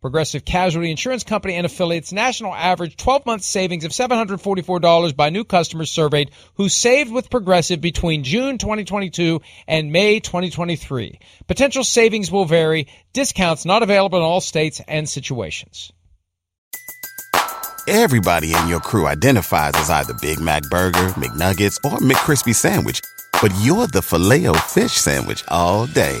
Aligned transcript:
Progressive 0.00 0.44
Casualty 0.44 0.90
Insurance 0.90 1.24
Company 1.24 1.54
and 1.54 1.66
affiliates 1.66 2.12
national 2.12 2.54
average 2.54 2.96
12 2.96 3.26
month 3.26 3.42
savings 3.42 3.84
of 3.84 3.92
$744 3.92 5.16
by 5.16 5.30
new 5.30 5.44
customers 5.44 5.90
surveyed 5.90 6.30
who 6.54 6.68
saved 6.68 7.12
with 7.12 7.30
Progressive 7.30 7.80
between 7.80 8.24
June 8.24 8.58
2022 8.58 9.40
and 9.66 9.92
May 9.92 10.20
2023. 10.20 11.18
Potential 11.46 11.84
savings 11.84 12.30
will 12.30 12.44
vary. 12.44 12.88
Discounts 13.12 13.64
not 13.64 13.82
available 13.82 14.18
in 14.18 14.24
all 14.24 14.40
states 14.40 14.80
and 14.86 15.08
situations. 15.08 15.92
Everybody 17.88 18.52
in 18.52 18.66
your 18.66 18.80
crew 18.80 19.06
identifies 19.06 19.72
as 19.76 19.90
either 19.90 20.12
Big 20.20 20.40
Mac 20.40 20.64
Burger, 20.64 21.08
McNuggets, 21.10 21.78
or 21.84 21.98
McCrispy 21.98 22.52
Sandwich, 22.52 23.00
but 23.40 23.52
you're 23.60 23.86
the 23.86 24.02
filet 24.02 24.52
fish 24.58 24.92
Sandwich 24.92 25.44
all 25.48 25.86
day. 25.86 26.20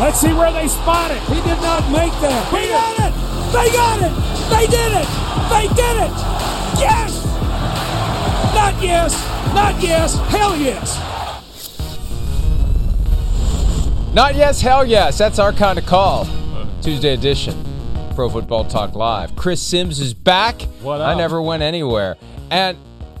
Let's 0.00 0.20
see 0.20 0.32
where 0.32 0.52
they 0.52 0.68
spot 0.68 1.10
it. 1.10 1.20
He 1.24 1.40
did 1.42 1.60
not 1.62 1.82
make 1.90 2.12
that. 2.20 2.52
We 2.52 2.68
got 2.68 2.98
it! 2.98 3.12
They 3.52 3.70
got 3.72 4.00
it! 4.02 4.12
They 4.50 4.66
did 4.66 4.92
it! 4.96 5.08
They 5.48 5.68
did 5.74 5.96
it! 6.04 6.12
Yes! 6.78 7.24
Not 8.54 8.82
yes! 8.82 9.14
Not 9.54 9.82
yes! 9.82 10.16
Hell 10.30 10.56
yes! 10.56 10.98
Not 14.14 14.34
yes, 14.34 14.60
hell 14.60 14.84
yes. 14.84 15.16
That's 15.16 15.38
our 15.38 15.52
kind 15.52 15.78
of 15.78 15.86
call. 15.86 16.28
Tuesday 16.82 17.14
edition. 17.14 17.54
Pro 18.14 18.28
Football 18.28 18.64
Talk 18.64 18.94
Live. 18.94 19.34
Chris 19.36 19.62
Simms 19.62 20.00
is 20.00 20.12
back. 20.12 20.60
What 20.82 21.00
I 21.00 21.14
never 21.14 21.40
went 21.40 21.62
anywhere. 21.62 22.18
And 22.50 22.76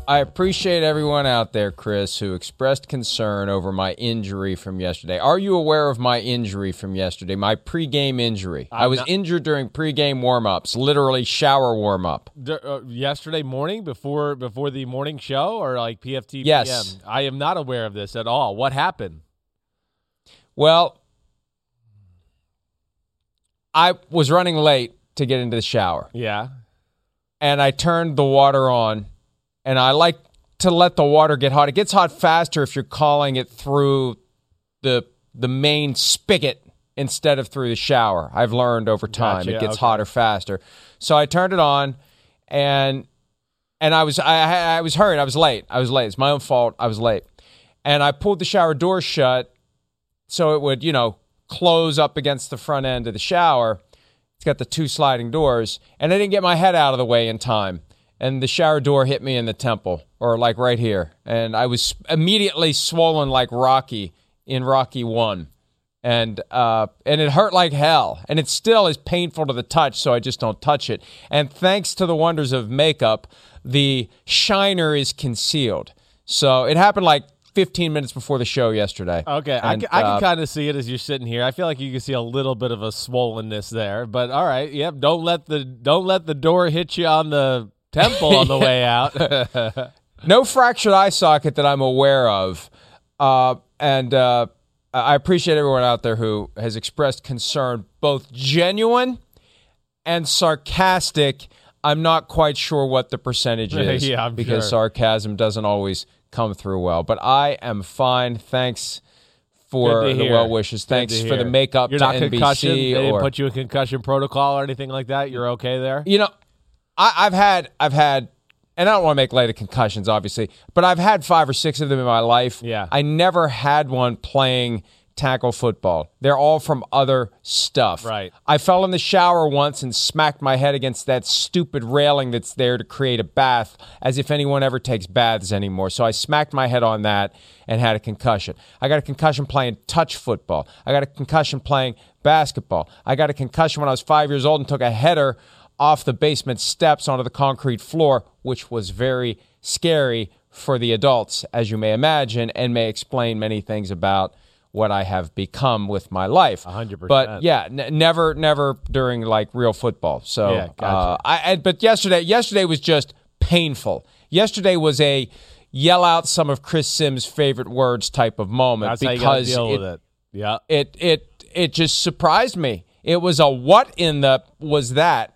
I 0.08 0.18
appreciate 0.18 0.82
everyone 0.82 1.26
out 1.26 1.52
there, 1.52 1.70
Chris, 1.70 2.18
who 2.18 2.34
expressed 2.34 2.88
concern 2.88 3.48
over 3.48 3.70
my 3.70 3.92
injury 3.92 4.56
from 4.56 4.80
yesterday. 4.80 5.18
Are 5.18 5.38
you 5.38 5.54
aware 5.54 5.88
of 5.90 5.98
my 5.98 6.18
injury 6.18 6.72
from 6.72 6.96
yesterday? 6.96 7.36
My 7.36 7.54
pregame 7.54 8.20
injury. 8.20 8.66
i 8.72 8.84
I'm 8.84 8.90
was 8.90 8.98
not- 8.98 9.08
injured 9.08 9.44
during 9.44 9.68
pregame 9.68 10.20
warm-ups, 10.20 10.74
literally 10.74 11.22
shower 11.22 11.76
warm-up. 11.76 12.30
D- 12.42 12.52
uh, 12.52 12.80
yesterday 12.86 13.44
morning 13.44 13.84
before 13.84 14.34
before 14.34 14.70
the 14.70 14.84
morning 14.86 15.18
show 15.18 15.58
or 15.58 15.76
like 15.78 16.00
PFT 16.00 16.42
Yes. 16.44 16.94
PM? 16.94 17.02
I 17.06 17.22
am 17.22 17.38
not 17.38 17.56
aware 17.56 17.86
of 17.86 17.94
this 17.94 18.16
at 18.16 18.26
all. 18.26 18.56
What 18.56 18.72
happened? 18.72 19.20
Well, 20.56 21.00
I 23.72 23.94
was 24.10 24.32
running 24.32 24.56
late 24.56 24.94
to 25.14 25.26
get 25.26 25.38
into 25.38 25.56
the 25.56 25.62
shower. 25.62 26.10
Yeah. 26.12 26.48
and 27.40 27.60
I 27.62 27.70
turned 27.72 28.16
the 28.16 28.24
water 28.24 28.68
on, 28.70 29.06
and 29.64 29.78
I 29.78 29.92
like 29.92 30.18
to 30.58 30.70
let 30.70 30.96
the 30.96 31.04
water 31.04 31.36
get 31.36 31.52
hot. 31.52 31.68
It 31.68 31.74
gets 31.74 31.92
hot 31.92 32.12
faster 32.12 32.62
if 32.62 32.76
you're 32.76 32.84
calling 32.84 33.36
it 33.36 33.48
through 33.48 34.18
the 34.82 35.04
the 35.34 35.48
main 35.48 35.94
spigot 35.94 36.62
instead 36.96 37.38
of 37.38 37.48
through 37.48 37.68
the 37.68 37.76
shower. 37.76 38.30
I've 38.34 38.52
learned 38.52 38.88
over 38.88 39.08
time 39.08 39.46
Gotcha, 39.46 39.56
it 39.56 39.60
gets 39.60 39.74
okay. 39.74 39.80
hotter 39.80 40.04
faster. 40.04 40.60
So 40.98 41.16
I 41.16 41.26
turned 41.26 41.52
it 41.52 41.58
on, 41.58 41.96
and 42.48 43.06
and 43.80 43.94
I 43.94 44.04
was 44.04 44.18
I, 44.18 44.34
I 44.34 44.76
I 44.78 44.80
was 44.80 44.94
hurried. 44.94 45.18
I 45.18 45.24
was 45.24 45.36
late. 45.36 45.64
I 45.68 45.80
was 45.80 45.90
late. 45.90 46.06
It's 46.06 46.18
my 46.18 46.30
own 46.30 46.40
fault. 46.40 46.74
I 46.78 46.86
was 46.86 46.98
late, 46.98 47.24
and 47.84 48.02
I 48.02 48.12
pulled 48.12 48.38
the 48.38 48.44
shower 48.44 48.74
door 48.74 49.00
shut 49.00 49.54
so 50.28 50.54
it 50.54 50.62
would 50.62 50.84
you 50.84 50.92
know 50.92 51.16
close 51.48 51.98
up 51.98 52.16
against 52.16 52.50
the 52.50 52.56
front 52.56 52.86
end 52.86 53.06
of 53.06 53.12
the 53.12 53.18
shower. 53.18 53.80
It's 54.36 54.44
got 54.44 54.58
the 54.58 54.64
two 54.64 54.88
sliding 54.88 55.30
doors, 55.30 55.78
and 56.00 56.12
I 56.12 56.18
didn't 56.18 56.30
get 56.30 56.42
my 56.42 56.56
head 56.56 56.74
out 56.74 56.94
of 56.94 56.98
the 56.98 57.04
way 57.04 57.28
in 57.28 57.38
time. 57.38 57.82
And 58.22 58.40
the 58.40 58.46
shower 58.46 58.78
door 58.78 59.04
hit 59.04 59.20
me 59.20 59.36
in 59.36 59.46
the 59.46 59.52
temple, 59.52 60.04
or 60.20 60.38
like 60.38 60.56
right 60.56 60.78
here. 60.78 61.10
And 61.26 61.56
I 61.56 61.66
was 61.66 61.96
immediately 62.08 62.72
swollen 62.72 63.28
like 63.28 63.50
Rocky 63.50 64.12
in 64.46 64.62
Rocky 64.62 65.02
One, 65.02 65.48
and 66.04 66.40
uh, 66.48 66.86
and 67.04 67.20
it 67.20 67.32
hurt 67.32 67.52
like 67.52 67.72
hell. 67.72 68.20
And 68.28 68.38
it 68.38 68.48
still 68.48 68.86
is 68.86 68.96
painful 68.96 69.46
to 69.46 69.52
the 69.52 69.64
touch, 69.64 70.00
so 70.00 70.14
I 70.14 70.20
just 70.20 70.38
don't 70.38 70.62
touch 70.62 70.88
it. 70.88 71.02
And 71.32 71.52
thanks 71.52 71.96
to 71.96 72.06
the 72.06 72.14
wonders 72.14 72.52
of 72.52 72.70
makeup, 72.70 73.26
the 73.64 74.08
shiner 74.24 74.94
is 74.94 75.12
concealed. 75.12 75.92
So 76.24 76.62
it 76.64 76.76
happened 76.76 77.04
like 77.04 77.24
15 77.54 77.92
minutes 77.92 78.12
before 78.12 78.38
the 78.38 78.44
show 78.44 78.70
yesterday. 78.70 79.24
Okay. 79.26 79.58
I, 79.58 79.72
And, 79.72 79.86
I 79.90 80.02
can 80.02 80.10
uh, 80.10 80.20
kind 80.20 80.40
of 80.40 80.48
see 80.48 80.68
it 80.68 80.76
as 80.76 80.88
you're 80.88 80.96
sitting 80.98 81.26
here. 81.26 81.42
I 81.42 81.50
feel 81.50 81.66
like 81.66 81.80
you 81.80 81.90
can 81.90 82.00
see 82.00 82.12
a 82.12 82.20
little 82.20 82.54
bit 82.54 82.70
of 82.70 82.82
a 82.82 82.88
swollenness 82.88 83.68
there. 83.70 84.06
But 84.06 84.30
all 84.30 84.46
right. 84.46 84.72
Yep. 84.72 85.00
Don't 85.00 85.24
let 85.24 85.46
the 85.46 85.64
don't 85.64 86.06
let 86.06 86.26
the 86.26 86.34
door 86.34 86.70
hit 86.70 86.96
you 86.96 87.06
on 87.06 87.30
the 87.30 87.70
temple 87.92 88.36
on 88.36 88.48
the 88.48 88.58
way 88.58 88.82
out. 88.84 89.14
no 90.26 90.44
fractured 90.44 90.92
eye 90.92 91.10
socket 91.10 91.54
that 91.56 91.66
I'm 91.66 91.80
aware 91.80 92.28
of. 92.28 92.70
Uh, 93.20 93.56
and 93.78 94.12
uh, 94.12 94.46
I 94.92 95.14
appreciate 95.14 95.56
everyone 95.56 95.82
out 95.82 96.02
there 96.02 96.16
who 96.16 96.50
has 96.56 96.76
expressed 96.76 97.22
concern, 97.24 97.84
both 98.00 98.32
genuine 98.32 99.18
and 100.04 100.26
sarcastic. 100.28 101.46
I'm 101.84 102.02
not 102.02 102.28
quite 102.28 102.56
sure 102.56 102.86
what 102.86 103.10
the 103.10 103.18
percentage 103.18 103.74
is 103.76 104.08
Yeah, 104.08 104.28
because 104.28 104.64
sure. 104.64 104.70
sarcasm 104.90 105.36
doesn't 105.36 105.64
always 105.64 106.06
come 106.30 106.54
through 106.54 106.80
well. 106.80 107.02
But 107.02 107.18
I 107.22 107.58
am 107.62 107.82
fine. 107.82 108.36
Thanks 108.36 109.00
for 109.68 110.12
the 110.12 110.28
well 110.28 110.50
wishes. 110.50 110.84
Thanks 110.84 111.20
for 111.22 111.36
the 111.36 111.44
makeup 111.46 111.90
You're 111.90 111.98
to 111.98 112.04
not 112.04 112.14
NBC 112.16 112.30
concussion. 112.30 112.68
They 112.70 112.92
didn't 112.94 113.12
or 113.12 113.20
put 113.20 113.38
you 113.38 113.46
in 113.46 113.52
concussion 113.52 114.02
protocol 114.02 114.58
or 114.58 114.62
anything 114.64 114.90
like 114.90 115.06
that. 115.06 115.30
You're 115.30 115.48
okay 115.50 115.78
there. 115.78 116.02
you 116.06 116.18
know, 116.18 116.28
I, 116.96 117.12
I've 117.16 117.32
had, 117.32 117.70
I've 117.80 117.92
had, 117.92 118.28
and 118.76 118.88
I 118.88 118.92
don't 118.92 119.04
want 119.04 119.16
to 119.16 119.22
make 119.22 119.32
light 119.32 119.50
of 119.50 119.56
concussions, 119.56 120.08
obviously, 120.08 120.50
but 120.74 120.84
I've 120.84 120.98
had 120.98 121.24
five 121.24 121.48
or 121.48 121.52
six 121.52 121.80
of 121.80 121.88
them 121.88 121.98
in 121.98 122.04
my 122.04 122.20
life. 122.20 122.62
Yeah. 122.62 122.88
I 122.90 123.02
never 123.02 123.48
had 123.48 123.88
one 123.90 124.16
playing 124.16 124.82
tackle 125.14 125.52
football. 125.52 126.10
They're 126.20 126.36
all 126.36 126.58
from 126.58 126.84
other 126.90 127.30
stuff. 127.42 128.04
Right. 128.04 128.32
I 128.46 128.58
fell 128.58 128.84
in 128.84 128.90
the 128.92 128.98
shower 128.98 129.46
once 129.46 129.82
and 129.82 129.94
smacked 129.94 130.40
my 130.40 130.56
head 130.56 130.74
against 130.74 131.06
that 131.06 131.26
stupid 131.26 131.84
railing 131.84 132.30
that's 132.30 132.54
there 132.54 132.78
to 132.78 132.84
create 132.84 133.20
a 133.20 133.24
bath, 133.24 133.76
as 134.00 134.18
if 134.18 134.30
anyone 134.30 134.62
ever 134.62 134.78
takes 134.78 135.06
baths 135.06 135.52
anymore. 135.52 135.90
So 135.90 136.04
I 136.04 136.10
smacked 136.12 136.52
my 136.52 136.66
head 136.66 136.82
on 136.82 137.02
that 137.02 137.34
and 137.68 137.80
had 137.80 137.94
a 137.94 138.00
concussion. 138.00 138.56
I 138.80 138.88
got 138.88 138.98
a 138.98 139.02
concussion 139.02 139.46
playing 139.46 139.76
touch 139.86 140.16
football. 140.16 140.66
I 140.86 140.92
got 140.92 141.02
a 141.02 141.06
concussion 141.06 141.60
playing 141.60 141.94
basketball. 142.22 142.88
I 143.04 143.14
got 143.14 143.30
a 143.30 143.34
concussion 143.34 143.80
when 143.80 143.88
I 143.88 143.92
was 143.92 144.00
five 144.00 144.30
years 144.30 144.44
old 144.44 144.60
and 144.60 144.68
took 144.68 144.80
a 144.80 144.90
header 144.90 145.36
off 145.78 146.04
the 146.04 146.12
basement 146.12 146.60
steps 146.60 147.08
onto 147.08 147.22
the 147.22 147.30
concrete 147.30 147.80
floor, 147.80 148.24
which 148.42 148.70
was 148.70 148.90
very 148.90 149.38
scary 149.60 150.30
for 150.50 150.78
the 150.78 150.92
adults, 150.92 151.44
as 151.52 151.70
you 151.70 151.78
may 151.78 151.92
imagine, 151.92 152.50
and 152.50 152.74
may 152.74 152.88
explain 152.88 153.38
many 153.38 153.60
things 153.60 153.90
about 153.90 154.34
what 154.70 154.90
I 154.90 155.02
have 155.04 155.34
become 155.34 155.88
with 155.88 156.10
my 156.10 156.26
life. 156.26 156.64
hundred 156.64 157.00
percent. 157.00 157.08
But 157.08 157.42
yeah, 157.42 157.64
n- 157.64 157.98
never, 157.98 158.34
never 158.34 158.78
during 158.90 159.22
like 159.22 159.48
real 159.52 159.72
football. 159.72 160.22
So, 160.24 160.54
Yeah, 160.54 160.66
gotcha. 160.78 160.84
uh, 160.84 161.16
I, 161.24 161.52
I, 161.52 161.56
but 161.56 161.82
yesterday, 161.82 162.20
yesterday 162.20 162.64
was 162.64 162.80
just 162.80 163.12
painful. 163.40 164.06
Yesterday 164.30 164.76
was 164.76 165.00
a, 165.00 165.28
yell 165.72 166.04
out 166.04 166.28
some 166.28 166.50
of 166.50 166.62
Chris 166.62 166.86
Simms' 166.86 167.24
favorite 167.24 167.68
words 167.68 168.10
type 168.10 168.38
of 168.38 168.48
moment 168.48 168.92
That's 168.92 169.00
because 169.00 169.50
it, 169.50 169.80
it. 169.80 170.00
Yeah. 170.32 170.58
it 170.68 170.94
it 170.98 171.44
it 171.54 171.72
just 171.72 172.02
surprised 172.02 172.56
me. 172.56 172.84
It 173.02 173.16
was 173.16 173.40
a 173.40 173.48
what 173.48 173.92
in 173.96 174.20
the 174.20 174.44
was 174.60 174.94
that 174.94 175.31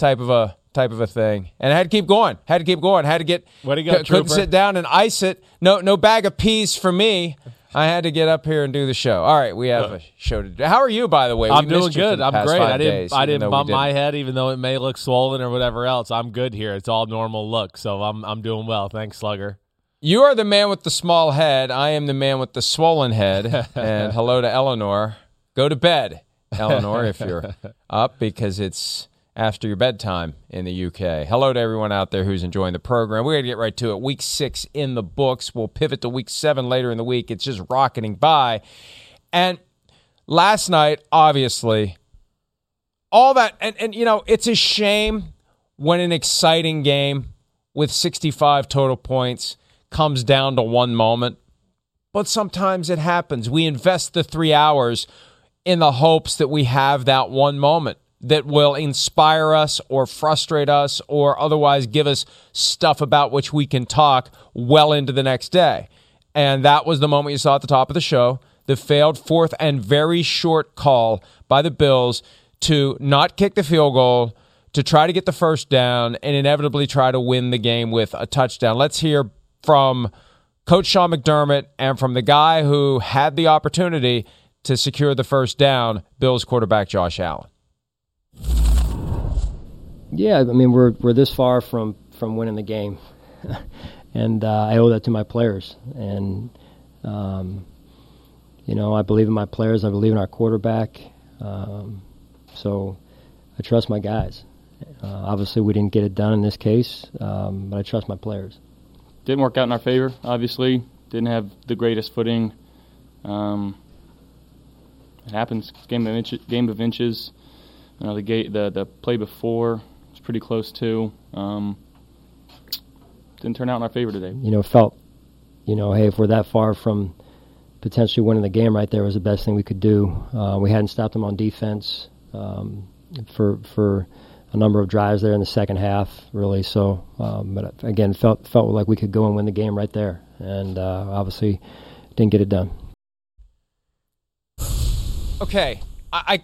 type 0.00 0.18
of 0.18 0.30
a 0.30 0.56
type 0.72 0.90
of 0.90 1.00
a 1.00 1.06
thing, 1.06 1.50
and 1.60 1.72
I 1.72 1.76
had 1.76 1.90
to 1.90 1.96
keep 1.96 2.06
going. 2.06 2.38
Had 2.46 2.58
to 2.58 2.64
keep 2.64 2.80
going. 2.80 3.04
Had 3.04 3.18
to 3.18 3.24
get. 3.24 3.46
Way 3.62 3.76
to 3.76 3.82
go, 3.82 3.98
cou- 3.98 4.04
Couldn't 4.04 4.28
sit 4.28 4.50
down 4.50 4.76
and 4.76 4.86
ice 4.86 5.22
it. 5.22 5.44
No 5.60 5.80
no 5.80 5.96
bag 5.96 6.26
of 6.26 6.36
peas 6.36 6.74
for 6.74 6.90
me. 6.90 7.36
I 7.72 7.86
had 7.86 8.02
to 8.02 8.10
get 8.10 8.26
up 8.26 8.46
here 8.46 8.64
and 8.64 8.72
do 8.72 8.84
the 8.86 8.94
show. 8.94 9.22
All 9.22 9.38
right, 9.38 9.56
we 9.56 9.68
have 9.68 9.92
uh. 9.92 9.94
a 9.94 10.00
show 10.16 10.42
to 10.42 10.48
do. 10.48 10.64
How 10.64 10.78
are 10.78 10.88
you, 10.88 11.06
by 11.06 11.28
the 11.28 11.36
way? 11.36 11.50
I'm 11.50 11.68
doing 11.68 11.84
you 11.84 11.92
for 11.92 11.98
good. 11.98 12.20
I'm 12.20 12.44
great. 12.44 12.60
I 12.60 12.78
didn't. 12.78 12.94
days, 12.94 13.12
I 13.12 13.26
didn't 13.26 13.48
bump 13.48 13.70
my 13.70 13.88
didn't. 13.88 13.96
head, 13.96 14.14
even 14.16 14.34
though 14.34 14.50
it 14.50 14.56
may 14.56 14.78
look 14.78 14.96
swollen 14.96 15.40
or 15.40 15.50
whatever 15.50 15.86
else. 15.86 16.10
I'm 16.10 16.32
good 16.32 16.52
here. 16.52 16.74
It's 16.74 16.88
all 16.88 17.06
normal 17.06 17.48
look, 17.48 17.76
so 17.76 18.02
I'm 18.02 18.24
I'm 18.24 18.42
doing 18.42 18.66
well. 18.66 18.88
Thanks, 18.88 19.18
Slugger. 19.18 19.58
You 20.00 20.22
are 20.22 20.34
the 20.34 20.44
man 20.44 20.70
with 20.70 20.82
the 20.82 20.90
small 20.90 21.32
head. 21.32 21.70
I 21.70 21.90
am 21.90 22.06
the 22.06 22.14
man 22.14 22.38
with 22.38 22.54
the 22.54 22.62
swollen 22.62 23.12
head. 23.12 23.68
and 23.74 24.12
hello 24.12 24.40
to 24.40 24.50
Eleanor. 24.50 25.16
Go 25.54 25.68
to 25.68 25.76
bed, 25.76 26.22
Eleanor, 26.52 27.04
if 27.04 27.20
you're 27.20 27.54
up, 27.90 28.18
because 28.18 28.58
it's 28.58 29.08
after 29.36 29.68
your 29.68 29.76
bedtime 29.76 30.34
in 30.48 30.64
the 30.64 30.86
UK. 30.86 31.26
Hello 31.26 31.52
to 31.52 31.60
everyone 31.60 31.92
out 31.92 32.10
there 32.10 32.24
who's 32.24 32.42
enjoying 32.42 32.72
the 32.72 32.78
program. 32.78 33.24
We're 33.24 33.34
going 33.34 33.44
to 33.44 33.48
get 33.48 33.58
right 33.58 33.76
to 33.78 33.90
it. 33.92 34.00
Week 34.00 34.22
six 34.22 34.66
in 34.74 34.94
the 34.94 35.02
books. 35.02 35.54
We'll 35.54 35.68
pivot 35.68 36.00
to 36.02 36.08
week 36.08 36.28
seven 36.28 36.68
later 36.68 36.90
in 36.90 36.98
the 36.98 37.04
week. 37.04 37.30
It's 37.30 37.44
just 37.44 37.60
rocketing 37.68 38.16
by. 38.16 38.62
And 39.32 39.58
last 40.26 40.68
night, 40.68 41.02
obviously, 41.12 41.96
all 43.12 43.34
that, 43.34 43.56
and, 43.60 43.76
and 43.78 43.94
you 43.94 44.04
know, 44.04 44.22
it's 44.26 44.46
a 44.46 44.54
shame 44.54 45.32
when 45.76 46.00
an 46.00 46.12
exciting 46.12 46.82
game 46.82 47.32
with 47.72 47.90
65 47.90 48.68
total 48.68 48.96
points 48.96 49.56
comes 49.90 50.24
down 50.24 50.56
to 50.56 50.62
one 50.62 50.94
moment. 50.94 51.38
But 52.12 52.26
sometimes 52.26 52.90
it 52.90 52.98
happens. 52.98 53.48
We 53.48 53.66
invest 53.66 54.12
the 54.12 54.24
three 54.24 54.52
hours 54.52 55.06
in 55.64 55.78
the 55.78 55.92
hopes 55.92 56.36
that 56.36 56.48
we 56.48 56.64
have 56.64 57.04
that 57.04 57.30
one 57.30 57.58
moment 57.58 57.98
that 58.20 58.44
will 58.44 58.74
inspire 58.74 59.54
us 59.54 59.80
or 59.88 60.06
frustrate 60.06 60.68
us 60.68 61.00
or 61.08 61.38
otherwise 61.40 61.86
give 61.86 62.06
us 62.06 62.26
stuff 62.52 63.00
about 63.00 63.32
which 63.32 63.52
we 63.52 63.66
can 63.66 63.86
talk 63.86 64.30
well 64.52 64.92
into 64.92 65.12
the 65.12 65.22
next 65.22 65.50
day. 65.50 65.88
And 66.34 66.64
that 66.64 66.86
was 66.86 67.00
the 67.00 67.08
moment 67.08 67.32
you 67.32 67.38
saw 67.38 67.56
at 67.56 67.60
the 67.60 67.66
top 67.66 67.90
of 67.90 67.94
the 67.94 68.00
show 68.00 68.40
the 68.66 68.76
failed 68.76 69.18
fourth 69.18 69.52
and 69.58 69.82
very 69.82 70.22
short 70.22 70.76
call 70.76 71.24
by 71.48 71.60
the 71.60 71.70
Bills 71.70 72.22
to 72.60 72.96
not 73.00 73.36
kick 73.36 73.54
the 73.54 73.64
field 73.64 73.94
goal, 73.94 74.36
to 74.74 74.82
try 74.82 75.06
to 75.06 75.12
get 75.12 75.26
the 75.26 75.32
first 75.32 75.68
down, 75.68 76.16
and 76.22 76.36
inevitably 76.36 76.86
try 76.86 77.10
to 77.10 77.18
win 77.18 77.50
the 77.50 77.58
game 77.58 77.90
with 77.90 78.14
a 78.16 78.26
touchdown. 78.26 78.76
Let's 78.76 79.00
hear 79.00 79.30
from 79.64 80.12
Coach 80.66 80.86
Sean 80.86 81.10
McDermott 81.10 81.66
and 81.80 81.98
from 81.98 82.14
the 82.14 82.22
guy 82.22 82.62
who 82.62 83.00
had 83.00 83.34
the 83.34 83.48
opportunity 83.48 84.24
to 84.62 84.76
secure 84.76 85.16
the 85.16 85.24
first 85.24 85.58
down, 85.58 86.04
Bills 86.20 86.44
quarterback 86.44 86.88
Josh 86.88 87.18
Allen. 87.18 87.49
Yeah, 90.12 90.40
I 90.40 90.44
mean 90.44 90.72
we're 90.72 90.90
we're 90.92 91.12
this 91.12 91.32
far 91.32 91.60
from 91.60 91.96
from 92.18 92.36
winning 92.36 92.56
the 92.56 92.62
game, 92.62 92.98
and 94.14 94.44
uh, 94.44 94.66
I 94.66 94.78
owe 94.78 94.90
that 94.90 95.04
to 95.04 95.10
my 95.10 95.22
players. 95.22 95.76
And 95.94 96.50
um, 97.04 97.64
you 98.66 98.74
know, 98.74 98.92
I 98.94 99.02
believe 99.02 99.28
in 99.28 99.32
my 99.32 99.46
players. 99.46 99.84
I 99.84 99.90
believe 99.90 100.12
in 100.12 100.18
our 100.18 100.26
quarterback. 100.26 101.00
Um, 101.40 102.02
so 102.54 102.98
I 103.58 103.62
trust 103.62 103.88
my 103.88 103.98
guys. 103.98 104.44
Uh, 105.02 105.06
obviously, 105.06 105.62
we 105.62 105.72
didn't 105.72 105.92
get 105.92 106.04
it 106.04 106.14
done 106.14 106.32
in 106.32 106.42
this 106.42 106.56
case, 106.56 107.06
um, 107.20 107.70
but 107.70 107.78
I 107.78 107.82
trust 107.82 108.08
my 108.08 108.16
players. 108.16 108.58
didn't 109.24 109.40
work 109.40 109.56
out 109.58 109.64
in 109.64 109.72
our 109.72 109.78
favor. 109.78 110.12
Obviously, 110.24 110.82
didn't 111.10 111.28
have 111.28 111.50
the 111.66 111.76
greatest 111.76 112.14
footing. 112.14 112.52
Um, 113.24 113.76
it 115.26 115.32
happens. 115.32 115.72
Game 115.88 116.06
of 116.06 116.14
inches. 116.16 116.40
Game 116.48 116.68
of 116.68 116.80
inches. 116.80 117.32
You 118.00 118.06
know, 118.06 118.14
the 118.14 118.22
gate, 118.22 118.52
the 118.52 118.70
the 118.70 118.86
play 118.86 119.16
before 119.18 119.82
was 120.10 120.20
pretty 120.20 120.40
close 120.40 120.72
too. 120.72 121.12
Um, 121.34 121.76
didn't 123.40 123.56
turn 123.56 123.68
out 123.68 123.76
in 123.76 123.82
our 123.82 123.90
favor 123.90 124.10
today. 124.10 124.34
You 124.40 124.50
know, 124.50 124.62
felt, 124.62 124.98
you 125.66 125.76
know, 125.76 125.92
hey, 125.92 126.06
if 126.06 126.18
we're 126.18 126.28
that 126.28 126.46
far 126.46 126.74
from 126.74 127.14
potentially 127.80 128.26
winning 128.26 128.42
the 128.42 128.48
game, 128.48 128.74
right 128.74 128.90
there 128.90 129.02
was 129.02 129.14
the 129.14 129.20
best 129.20 129.44
thing 129.44 129.54
we 129.54 129.62
could 129.62 129.80
do. 129.80 130.26
Uh, 130.32 130.58
we 130.58 130.70
hadn't 130.70 130.88
stopped 130.88 131.12
them 131.12 131.24
on 131.24 131.36
defense 131.36 132.08
um, 132.32 132.88
for 133.34 133.58
for 133.74 134.06
a 134.52 134.56
number 134.56 134.80
of 134.80 134.88
drives 134.88 135.20
there 135.22 135.32
in 135.32 135.40
the 135.40 135.46
second 135.46 135.76
half, 135.76 136.08
really. 136.32 136.62
So, 136.62 137.04
um, 137.18 137.54
but 137.54 137.84
again, 137.84 138.14
felt 138.14 138.48
felt 138.48 138.68
like 138.70 138.88
we 138.88 138.96
could 138.96 139.12
go 139.12 139.26
and 139.26 139.36
win 139.36 139.44
the 139.44 139.52
game 139.52 139.76
right 139.76 139.92
there, 139.92 140.22
and 140.38 140.78
uh, 140.78 141.06
obviously 141.10 141.60
didn't 142.16 142.32
get 142.32 142.40
it 142.40 142.48
done. 142.48 142.70
Okay, 145.42 145.80
I, 146.12 146.22
I 146.26 146.42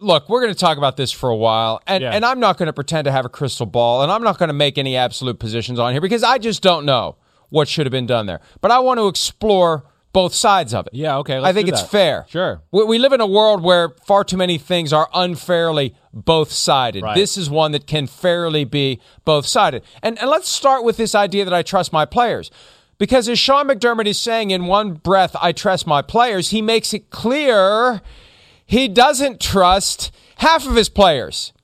look. 0.00 0.28
We're 0.28 0.40
going 0.40 0.52
to 0.52 0.58
talk 0.58 0.78
about 0.78 0.96
this 0.96 1.12
for 1.12 1.28
a 1.28 1.36
while, 1.36 1.80
and 1.86 2.02
Yeah. 2.02 2.10
and 2.12 2.24
I'm 2.24 2.40
not 2.40 2.56
going 2.58 2.66
to 2.68 2.72
pretend 2.72 3.04
to 3.06 3.12
have 3.12 3.24
a 3.24 3.28
crystal 3.28 3.66
ball, 3.66 4.02
and 4.02 4.10
I'm 4.12 4.22
not 4.22 4.38
going 4.38 4.48
to 4.48 4.54
make 4.54 4.78
any 4.78 4.96
absolute 4.96 5.38
positions 5.38 5.78
on 5.78 5.92
here 5.92 6.00
because 6.00 6.22
I 6.22 6.38
just 6.38 6.62
don't 6.62 6.84
know 6.84 7.16
what 7.50 7.68
should 7.68 7.86
have 7.86 7.90
been 7.92 8.06
done 8.06 8.26
there. 8.26 8.40
But 8.60 8.70
I 8.70 8.78
want 8.78 8.98
to 8.98 9.08
explore 9.08 9.84
both 10.12 10.34
sides 10.34 10.72
of 10.74 10.86
it. 10.86 10.94
Yeah, 10.94 11.18
okay, 11.18 11.38
I 11.38 11.52
think 11.52 11.68
it's 11.68 11.82
fair. 11.82 12.26
Sure. 12.28 12.62
We, 12.72 12.84
we 12.84 12.98
live 12.98 13.12
in 13.12 13.20
a 13.20 13.26
world 13.26 13.62
where 13.62 13.90
far 14.06 14.24
too 14.24 14.36
many 14.36 14.58
things 14.58 14.92
are 14.92 15.08
unfairly 15.14 15.94
both 16.12 16.50
sided. 16.50 17.02
Right. 17.02 17.14
This 17.14 17.36
is 17.36 17.50
one 17.50 17.72
that 17.72 17.86
can 17.86 18.06
fairly 18.06 18.64
be 18.64 19.00
both 19.24 19.46
sided. 19.46 19.82
And, 20.02 20.18
and 20.18 20.28
let's 20.30 20.48
start 20.48 20.82
with 20.82 20.96
this 20.96 21.14
idea 21.14 21.44
that 21.44 21.54
I 21.54 21.62
trust 21.62 21.92
my 21.92 22.04
players. 22.04 22.50
Because 22.96 23.28
as 23.28 23.38
Sean 23.38 23.68
McDermott 23.68 24.06
is 24.06 24.18
saying 24.18 24.50
in 24.50 24.66
one 24.66 24.94
breath, 24.94 25.36
I 25.40 25.52
trust 25.52 25.86
my 25.86 26.02
players, 26.02 26.50
he 26.50 26.62
makes 26.62 26.92
it 26.92 27.10
clear 27.10 28.00
he 28.68 28.86
doesn't 28.86 29.40
trust 29.40 30.14
half 30.36 30.66
of 30.66 30.76
his 30.76 30.90
players. 30.90 31.54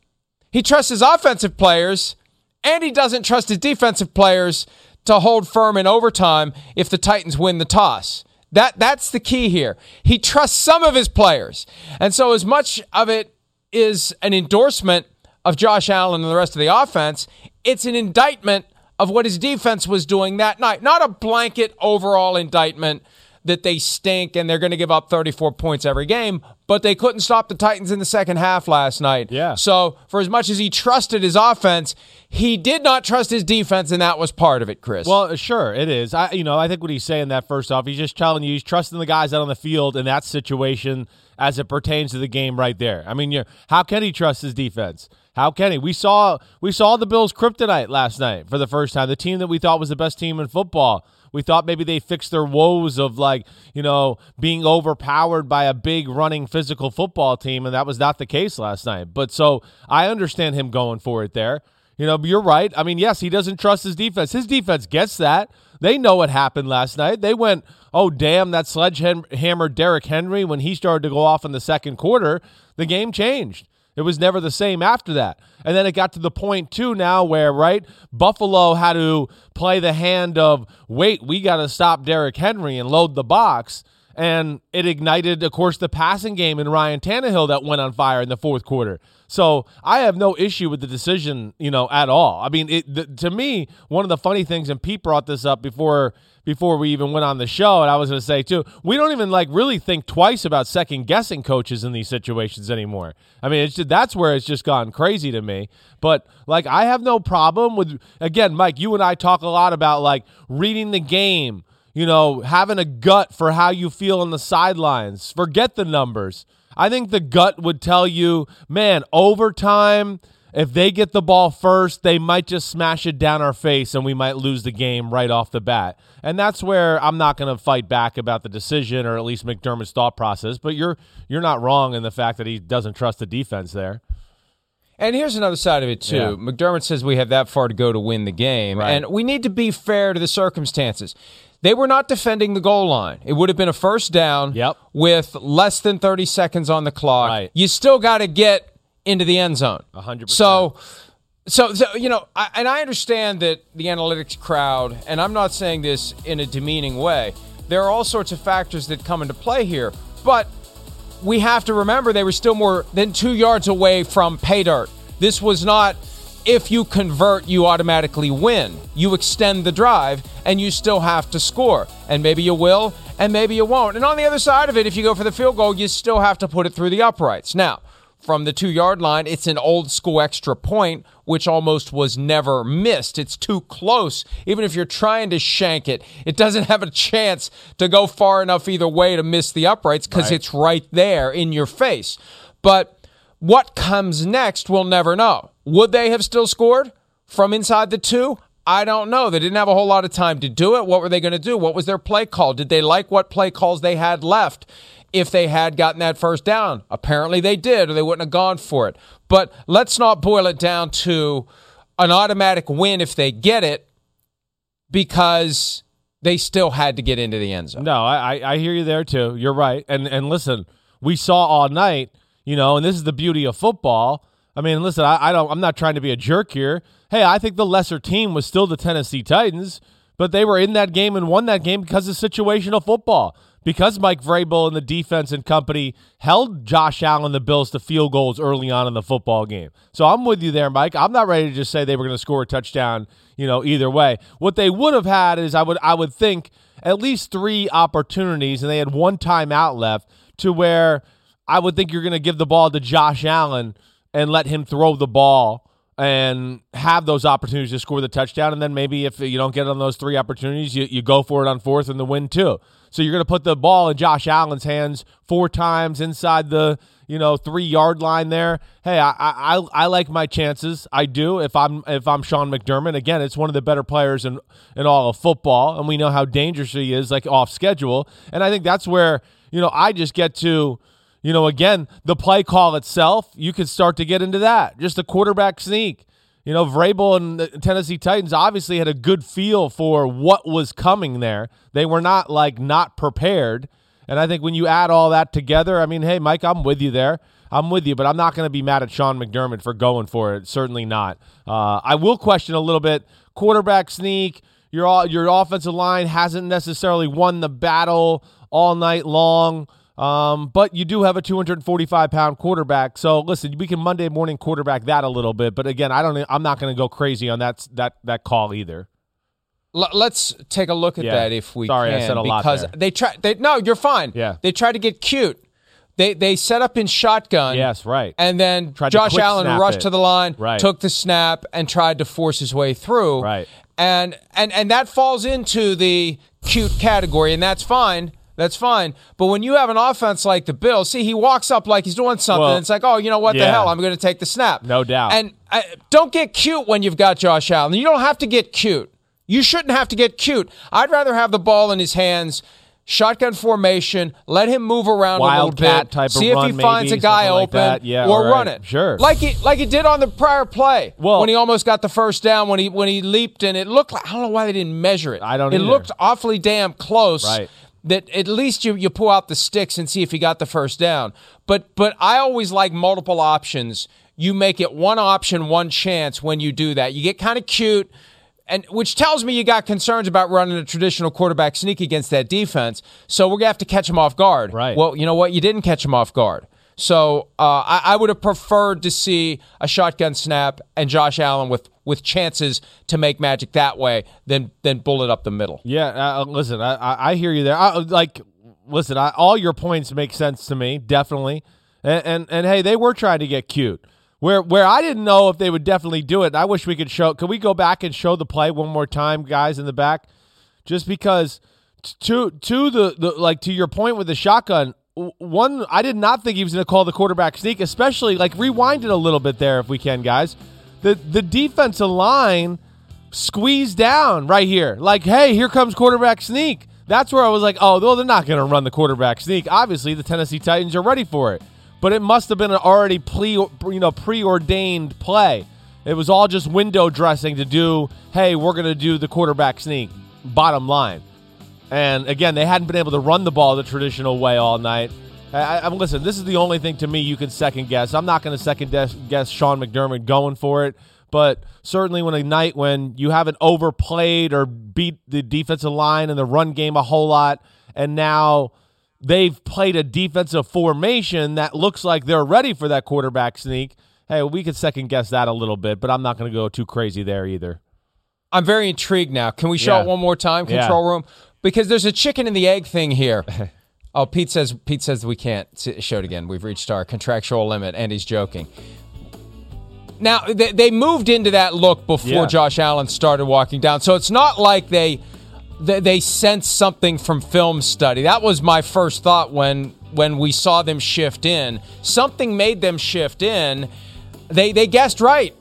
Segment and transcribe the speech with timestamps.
[0.50, 2.16] He trusts his offensive players,
[2.64, 4.66] and he doesn't trust his defensive players
[5.04, 8.24] to hold firm in overtime if the Titans win the toss.
[8.50, 9.76] That that's the key here.
[10.02, 11.66] He trusts some of his players.
[12.00, 13.36] And so as much of it
[13.70, 15.06] is an endorsement
[15.44, 17.26] of Josh Allen and the rest of the offense,
[17.64, 18.64] it's an indictment
[18.98, 20.82] of what his defense was doing that night.
[20.82, 23.02] Not a blanket overall indictment
[23.44, 26.94] that they stink and they're going to give up 34 points every game, but they
[26.94, 29.30] couldn't stop the Titans in the second half last night.
[29.30, 29.54] Yeah.
[29.54, 31.94] So, for as much as he trusted his offense,
[32.28, 35.06] he did not trust his defense, and that was part of it, Chris.
[35.06, 36.14] Well, sure, it is.
[36.14, 38.52] I, you know, I think what he's saying that first off, he's just telling you
[38.52, 41.06] he's trusting the guys out on the field in that situation
[41.38, 43.04] as it pertains to the game right there.
[43.06, 45.08] I mean, you're, how can he trust his defense?
[45.34, 45.78] How can he?
[45.78, 49.08] We saw we saw the Bills' kryptonite last night for the first time.
[49.08, 51.04] The team that we thought was the best team in football.
[51.34, 55.74] We thought maybe they fixed their woes of like, you know, being overpowered by a
[55.74, 59.12] big running physical football team, and that was not the case last night.
[59.12, 61.62] But so I understand him going for it there.
[61.96, 62.72] You know, you're right.
[62.76, 64.30] I mean, yes, he doesn't trust his defense.
[64.30, 65.50] His defense gets that.
[65.80, 67.20] They know what happened last night.
[67.20, 71.50] They went, oh, damn, that sledgehammer Derrick Henry when he started to go off in
[71.50, 72.40] the second quarter.
[72.76, 73.68] The game changed.
[73.96, 75.38] It was never the same after that.
[75.64, 79.80] And then it got to the point, too, now where, right, Buffalo had to play
[79.80, 83.84] the hand of, wait, we got to stop Derrick Henry and load the box.
[84.16, 88.22] and it ignited, of course, the passing game in Ryan Tannehill that went on fire
[88.22, 89.00] in the fourth quarter.
[89.26, 92.40] So I have no issue with the decision, you know, at all.
[92.40, 95.44] I mean, it, the, to me, one of the funny things, and Pete brought this
[95.44, 98.42] up before before we even went on the show, and I was going to say
[98.42, 102.70] too, we don't even like really think twice about second guessing coaches in these situations
[102.70, 103.14] anymore.
[103.42, 105.68] I mean, it's that's where it's just gone crazy to me.
[106.00, 108.78] But like, I have no problem with again, Mike.
[108.78, 111.64] You and I talk a lot about like reading the game.
[111.96, 115.30] You know, having a gut for how you feel on the sidelines.
[115.30, 116.44] Forget the numbers.
[116.76, 120.18] I think the gut would tell you, man, overtime
[120.54, 124.04] if they get the ball first, they might just smash it down our face and
[124.04, 125.98] we might lose the game right off the bat.
[126.22, 129.44] And that's where I'm not going to fight back about the decision or at least
[129.44, 130.96] McDermott's thought process, but you're
[131.28, 134.00] you're not wrong in the fact that he doesn't trust the defense there.
[134.96, 136.16] And here's another side of it too.
[136.16, 136.28] Yeah.
[136.38, 138.90] McDermott says we have that far to go to win the game, Right.
[138.92, 141.16] and we need to be fair to the circumstances.
[141.62, 143.18] They were not defending the goal line.
[143.24, 144.76] It would have been a first down Yep.
[144.92, 147.28] with less than 30 seconds on the clock.
[147.30, 147.50] Right.
[147.54, 148.68] You still got to get
[149.04, 149.82] into the end zone.
[149.94, 150.36] A hundred percent.
[150.36, 150.76] So,
[151.46, 155.52] so, so you know, I, and I understand that the analytics crowd, and I'm not
[155.52, 157.34] saying this in a demeaning way.
[157.68, 159.92] There are all sorts of factors that come into play here,
[160.24, 160.48] but
[161.22, 164.90] we have to remember they were still more than two yards away from pay dirt.
[165.18, 165.96] This was not
[166.44, 168.78] if you convert, you automatically win.
[168.94, 171.88] You extend the drive and you still have to score.
[172.08, 173.96] And maybe you will, and maybe you won't.
[173.96, 175.88] And on the other side of it, if you go for the field goal, you
[175.88, 177.54] still have to put it through the uprights.
[177.54, 177.80] Now,
[178.24, 182.64] from the two yard line, it's an old school extra point, which almost was never
[182.64, 183.18] missed.
[183.18, 184.24] It's too close.
[184.46, 188.42] Even if you're trying to shank it, it doesn't have a chance to go far
[188.42, 192.16] enough either way to miss the uprights because it's right there in your face.
[192.62, 193.06] But
[193.40, 195.50] what comes next, we'll never know.
[195.66, 196.92] Would they have still scored
[197.26, 198.38] from inside the two?
[198.66, 199.28] I don't know.
[199.28, 200.86] They didn't have a whole lot of time to do it.
[200.86, 201.58] What were they going to do?
[201.58, 202.54] What was their play call?
[202.54, 204.64] Did they like what play calls they had left?
[205.14, 208.58] If they had gotten that first down, apparently they did, or they wouldn't have gone
[208.58, 208.96] for it.
[209.28, 211.46] But let's not boil it down to
[211.98, 213.88] an automatic win if they get it,
[214.90, 215.84] because
[216.22, 217.84] they still had to get into the end zone.
[217.84, 219.36] No, I, I hear you there too.
[219.36, 219.84] You're right.
[219.88, 220.66] And and listen,
[221.00, 222.10] we saw all night,
[222.44, 224.26] you know, and this is the beauty of football.
[224.56, 226.82] I mean, listen, I, I don't I'm not trying to be a jerk here.
[227.10, 229.80] Hey, I think the lesser team was still the Tennessee Titans,
[230.16, 233.36] but they were in that game and won that game because of situational football.
[233.64, 238.12] Because Mike Vrabel and the defense and company held Josh Allen the Bills to field
[238.12, 239.70] goals early on in the football game.
[239.92, 240.94] So I'm with you there, Mike.
[240.94, 243.64] I'm not ready to just say they were going to score a touchdown, you know,
[243.64, 244.18] either way.
[244.38, 246.50] What they would have had is I would I would think
[246.82, 251.02] at least three opportunities, and they had one timeout left to where
[251.48, 253.76] I would think you're going to give the ball to Josh Allen
[254.12, 258.52] and let him throw the ball and have those opportunities to score the touchdown.
[258.52, 261.44] And then maybe if you don't get on those three opportunities, you, you go for
[261.44, 262.58] it on fourth and the win too.
[262.90, 266.78] So you're going to put the ball in Josh Allen's hands four times inside the
[267.06, 268.60] you know three yard line there.
[268.82, 270.86] Hey, I, I I like my chances.
[270.92, 271.40] I do.
[271.40, 274.38] If I'm if I'm Sean McDermott, again, it's one of the better players in
[274.76, 278.08] in all of football, and we know how dangerous he is, like off schedule.
[278.32, 279.20] And I think that's where
[279.50, 280.78] you know I just get to
[281.24, 284.78] you know, again, the play call itself, you could start to get into that.
[284.78, 286.04] Just a quarterback sneak.
[286.44, 290.70] You know, Vrabel and the Tennessee Titans obviously had a good feel for what was
[290.72, 291.48] coming there.
[291.72, 293.68] They were not like not prepared.
[294.06, 296.82] And I think when you add all that together, I mean, hey, Mike, I'm with
[296.82, 297.20] you there.
[297.50, 300.06] I'm with you, but I'm not going to be mad at Sean McDermott for going
[300.06, 300.46] for it.
[300.46, 301.16] Certainly not.
[301.46, 304.42] Uh, I will question a little bit quarterback sneak.
[304.70, 309.68] Your your offensive line hasn't necessarily won the battle all night long.
[309.96, 312.98] Um, but you do have a 245 pound quarterback.
[312.98, 315.54] So listen, we can Monday morning quarterback that a little bit.
[315.54, 316.16] But again, I don't.
[316.28, 318.88] I'm not going to go crazy on that that that call either.
[319.74, 321.14] L- let's take a look at Yeah.
[321.14, 322.70] that if we Sorry, I said a lot because there.
[322.76, 324.36] they try they no you're fine Yeah.
[324.42, 325.38] they try to get cute
[325.96, 328.14] they they set up in shotgun Yes, right.
[328.18, 329.82] and then Tried Josh Allen rushed it.
[329.82, 330.60] to the line Right.
[330.60, 333.48] took the snap and tried to force his way through Right.
[333.76, 339.26] and and and that falls into the cute category and that's fine that's fine but
[339.26, 342.18] when you have an offense like the Bills see he walks up like he's doing
[342.18, 344.26] something Well, it's like oh you know what the hell I'm going to take the
[344.26, 345.12] snap No doubt.
[345.12, 347.74] and uh, don't get cute when you've got Josh Allen.
[347.74, 348.92] You don't have to get cute.
[349.26, 350.50] You shouldn't have to get cute.
[350.72, 352.42] I'd rather have the ball in his hands,
[352.84, 356.58] shotgun formation, let him move around a little bit, type of see if he run,
[356.58, 357.84] finds a maybe, guy something like open, that.
[357.84, 358.64] Yeah, or all run it.
[358.64, 358.98] Sure.
[358.98, 361.88] like he like he did on the prior play Well- when he almost got the
[361.88, 364.46] first down when he when he leaped and it looked like I don't know why
[364.46, 365.22] they didn't measure it.
[365.22, 365.64] I don't It either.
[365.64, 367.24] looked awfully damn close.
[367.24, 367.48] Right.
[367.84, 370.46] That at least you you pull out the sticks and see if he got the
[370.46, 371.12] first down.
[371.46, 373.88] But but I always like multiple options.
[374.16, 376.94] You make it one option, one chance when you do that.
[376.94, 377.90] You get kind of cute
[378.46, 382.28] and which tells me you got concerns about running a traditional quarterback sneak against that
[382.28, 382.82] defense.
[383.06, 384.52] So we're gonna have to catch him off guard.
[384.52, 384.76] Right.
[384.76, 385.32] Well, you know what?
[385.32, 386.46] You didn't catch him off guard.
[386.76, 391.48] So uh, I, I would have preferred to see a shotgun snap and Josh Allen
[391.48, 395.60] with with chances to make magic that way than than bullet up the middle.
[395.64, 397.56] Yeah, uh, listen, I, I, hear you there.
[397.56, 398.20] I, like,
[398.66, 401.42] listen, I, all your points make sense to me, definitely.
[401.82, 403.84] And, and and hey, they were trying to get cute.
[404.20, 406.34] Where where I didn't know if they would definitely do it.
[406.34, 407.12] I wish we could show.
[407.12, 410.06] Could we go back and show the play one more time, guys in the back?
[410.64, 411.40] Just because
[411.82, 414.74] to to the, the like to your point with the shotgun.
[415.18, 418.32] One, I did not think he was going to call the quarterback sneak, especially like
[418.36, 420.36] rewind it a little bit there if we can, guys.
[420.84, 422.58] The the defensive line
[423.10, 424.76] squeezed down right here.
[424.78, 426.68] Like, hey, here comes quarterback sneak.
[426.86, 429.46] That's where I was like, oh, well, they're not going to run the quarterback sneak.
[429.50, 431.40] Obviously, the Tennessee Titans are ready for it,
[431.80, 435.46] but it must have been an already pre, you know, preordained play.
[435.86, 437.88] It was all just window dressing to do.
[438.12, 439.88] Hey, we're going to do the quarterback sneak.
[440.22, 441.00] Bottom line,
[441.70, 444.90] and again, they hadn't been able to run the ball the traditional way all night.
[445.34, 447.92] I, I, listen, this is the only thing to me you can second guess.
[447.94, 450.76] I'm not going to second guess, guess Sean McDermott going for it,
[451.10, 456.18] but certainly when a night when you haven't overplayed or beat the defensive line and
[456.18, 457.42] the run game a whole lot,
[457.74, 458.52] and now
[459.00, 463.74] they've played a defensive formation that looks like they're ready for that quarterback sneak.
[464.08, 466.48] Hey, we could second guess that a little bit, but I'm not going to go
[466.48, 467.60] too crazy there either.
[468.30, 469.30] I'm very intrigued now.
[469.30, 469.82] Can we show Yeah.
[469.82, 470.90] it one more time, control Yeah.
[470.90, 471.04] room?
[471.42, 473.24] Because there's a chicken and the egg thing here.
[473.94, 476.28] oh, Pete says Pete says we can't show it again.
[476.28, 478.46] We've reached our contractual limit, and he's joking.
[480.00, 482.26] Now they, they moved into that look before Yeah.
[482.26, 485.00] Josh Allen started walking down, so it's not like they
[485.60, 488.02] they, they sensed something from film study.
[488.02, 491.60] That was my first thought when when we saw them shift in.
[491.82, 493.68] Something made them shift in.
[494.28, 495.34] They they guessed right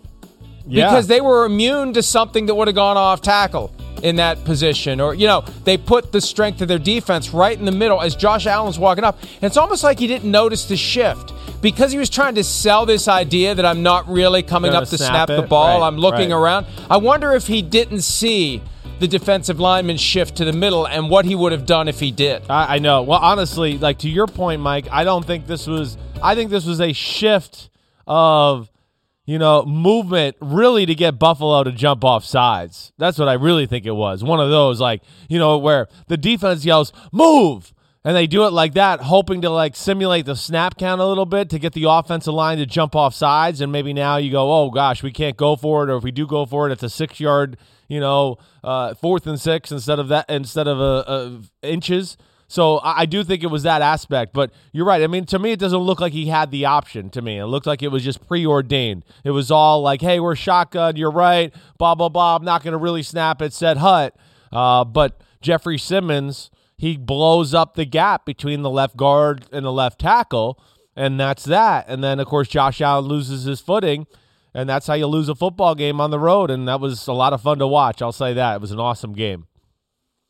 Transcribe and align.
Yeah. 0.66 0.90
because 0.90 1.08
they 1.08 1.22
were 1.22 1.46
immune 1.46 1.94
to 1.94 2.04
something 2.04 2.46
that 2.46 2.56
would 2.56 2.68
have 2.68 2.76
gone 2.76 2.98
off 2.98 3.22
tackle 3.22 3.74
in 4.02 4.18
that 4.18 4.44
position 4.44 5.00
or 5.00 5.14
you 5.14 5.28
know 5.28 5.42
they 5.64 5.78
put 5.78 6.12
the 6.12 6.20
strength 6.20 6.62
of 6.62 6.68
their 6.68 6.80
defense 6.80 7.30
right 7.30 7.58
in 7.58 7.64
the 7.66 7.72
middle 7.72 8.02
as 8.02 8.16
Josh 8.16 8.46
Allen's 8.46 8.78
walking 8.78 9.04
up 9.04 9.22
and 9.22 9.44
it's 9.44 9.56
almost 9.58 9.84
like 9.84 9.98
he 10.00 10.08
didn't 10.08 10.30
notice 10.30 10.66
the 10.66 10.76
shift 10.76 11.34
because 11.62 11.92
he 11.94 11.98
was 11.98 12.10
trying 12.10 12.36
to 12.36 12.44
sell 12.44 12.86
this 12.86 13.08
idea 13.08 13.56
that 13.56 13.66
I'm 13.66 13.82
not 13.82 14.08
really 14.10 14.44
coming 14.44 14.74
up 14.74 14.86
to 14.90 14.98
snap 14.98 15.28
snap, 15.28 15.28
the 15.28 15.42
ball 15.44 15.80
Right, 15.80 15.88
I'm 15.88 15.98
looking 15.98 16.32
right. 16.32 16.38
around 16.38 16.66
I 16.90 16.98
wonder 16.98 17.32
if 17.34 17.48
he 17.48 17.62
didn't 17.62 18.02
see 18.02 18.62
the 19.00 19.08
defensive 19.08 19.60
lineman 19.60 19.98
shift 19.98 20.36
to 20.38 20.46
the 20.46 20.54
middle 20.54 20.86
and 20.88 21.10
what 21.10 21.26
he 21.26 21.36
would 21.36 21.52
have 21.52 21.66
done 21.66 21.88
if 21.88 22.00
he 22.00 22.12
did 22.12 22.44
I, 22.50 22.76
I 22.76 22.80
know. 22.80 23.04
Well, 23.04 23.20
honestly, 23.20 23.78
like 23.78 24.00
to 24.00 24.10
your 24.10 24.28
point, 24.28 24.62
Mike, 24.62 24.88
I 24.92 25.04
don't 25.04 25.26
think 25.26 25.48
this 25.48 25.68
was. 25.68 25.98
I 26.22 26.36
think 26.36 26.52
this 26.52 26.66
was 26.66 26.80
a 26.80 26.94
shift 26.94 27.70
of, 28.08 28.70
you 29.26 29.40
know, 29.40 29.64
movement 29.64 30.36
really 30.42 30.86
to 30.86 30.96
get 30.96 31.18
Buffalo 31.18 31.64
to 31.64 31.72
jump 31.72 32.04
off 32.04 32.26
sides. 32.26 32.92
That's 32.98 33.18
what 33.18 33.30
I 33.30 33.34
really 33.34 33.66
think 33.66 33.86
it 33.86 33.92
was. 33.92 34.24
One 34.24 34.40
of 34.40 34.50
those, 34.50 34.82
like, 34.82 35.02
you 35.30 35.40
know, 35.40 35.58
where 35.58 35.88
the 36.08 36.18
defense 36.18 36.66
yells, 36.66 36.92
move. 37.12 37.74
And 38.06 38.18
they 38.18 38.28
do 38.28 38.46
it 38.46 38.52
like 38.52 38.74
that, 38.74 39.00
hoping 39.00 39.42
to 39.44 39.50
like 39.50 39.78
simulate 39.78 40.26
the 40.26 40.36
snap 40.36 40.78
count 40.78 41.00
a 41.00 41.06
little 41.06 41.26
bit 41.26 41.50
to 41.52 41.60
get 41.60 41.72
the 41.72 41.86
offensive 41.86 42.34
line 42.34 42.58
to 42.58 42.66
jump 42.66 42.98
off 42.98 43.16
sides. 43.16 43.62
And 43.62 43.72
maybe 43.72 43.94
now 43.94 44.18
you 44.18 44.30
go, 44.30 44.52
oh 44.52 44.70
gosh, 44.72 45.02
we 45.02 45.12
can't 45.12 45.38
go 45.38 45.56
for 45.56 45.84
it, 45.84 45.90
or 45.90 45.96
if 45.96 46.04
we 46.04 46.12
do 46.12 46.28
go 46.28 46.46
for 46.46 46.68
it, 46.68 46.74
it's 46.74 46.84
a 46.84 46.90
six 46.90 47.22
yard, 47.22 47.56
you 47.88 48.02
know, 48.02 48.40
uh, 48.62 48.94
fourth 48.96 49.26
and 49.26 49.40
six 49.40 49.72
instead 49.72 50.00
of 50.00 50.10
that 50.10 50.26
instead 50.30 50.68
of 50.68 50.82
uh, 50.82 50.98
uh, 51.10 51.32
inches. 51.62 52.18
So 52.48 52.80
I, 52.84 53.06
do 53.06 53.24
think 53.24 53.44
it 53.44 53.48
was 53.48 53.64
that 53.64 53.82
aspect, 53.82 54.34
but 54.34 54.52
you're 54.72 54.86
right. 54.86 55.02
I 55.02 55.08
mean, 55.08 55.26
to 55.26 55.40
me, 55.40 55.52
it 55.52 55.60
doesn't 55.60 55.80
look 55.80 56.00
like 56.00 56.14
he 56.14 56.28
had 56.28 56.52
the 56.52 56.66
option. 56.66 57.10
To 57.12 57.22
me, 57.22 57.40
it 57.40 57.46
looked 57.46 57.66
like 57.66 57.82
it 57.82 57.88
was 57.88 58.04
just 58.04 58.28
preordained. 58.28 59.06
It 59.24 59.32
was 59.32 59.50
all 59.50 59.82
like, 59.82 60.02
"Hey, 60.02 60.20
we're 60.20 60.36
shotgun. 60.36 60.96
You're 60.96 61.12
right." 61.12 61.54
Blah 61.78 61.96
blah 61.96 62.10
blah. 62.10 62.36
I'm 62.36 62.46
not 62.46 62.64
going 62.64 62.74
to 62.74 62.78
really 62.78 63.04
snap 63.04 63.42
it. 63.42 63.54
Said 63.54 63.78
Hut, 63.78 64.16
uh, 64.52 64.84
but 64.84 65.22
Jeffrey 65.42 65.78
Simmons 65.78 66.52
he 66.78 66.98
blows 66.98 67.54
up 67.54 67.76
the 67.76 67.86
gap 67.86 68.26
between 68.26 68.62
the 68.62 68.70
left 68.70 68.98
guard 68.98 69.46
and 69.54 69.66
the 69.66 69.72
left 69.72 70.00
tackle, 70.00 70.62
and 70.98 71.18
that's 71.20 71.46
that. 71.46 71.86
And 71.88 72.04
then 72.04 72.20
of 72.20 72.28
course 72.28 72.50
Josh 72.50 72.82
Allen 72.82 73.06
loses 73.06 73.46
his 73.46 73.62
footing. 73.62 74.06
And 74.54 74.70
that's 74.70 74.86
how 74.86 74.94
you 74.94 75.08
lose 75.08 75.30
a 75.30 75.36
football 75.36 75.74
game 75.74 76.00
on 76.00 76.12
the 76.12 76.20
road. 76.20 76.52
And 76.52 76.68
that 76.68 76.80
was 76.80 77.08
a 77.08 77.14
lot 77.14 77.34
of 77.34 77.42
fun 77.42 77.58
to 77.60 77.66
watch. 77.66 78.04
I'll 78.04 78.12
say 78.12 78.34
that. 78.34 78.56
It 78.56 78.62
was 78.62 78.72
an 78.72 78.80
awesome 78.80 79.14
game. 79.14 79.48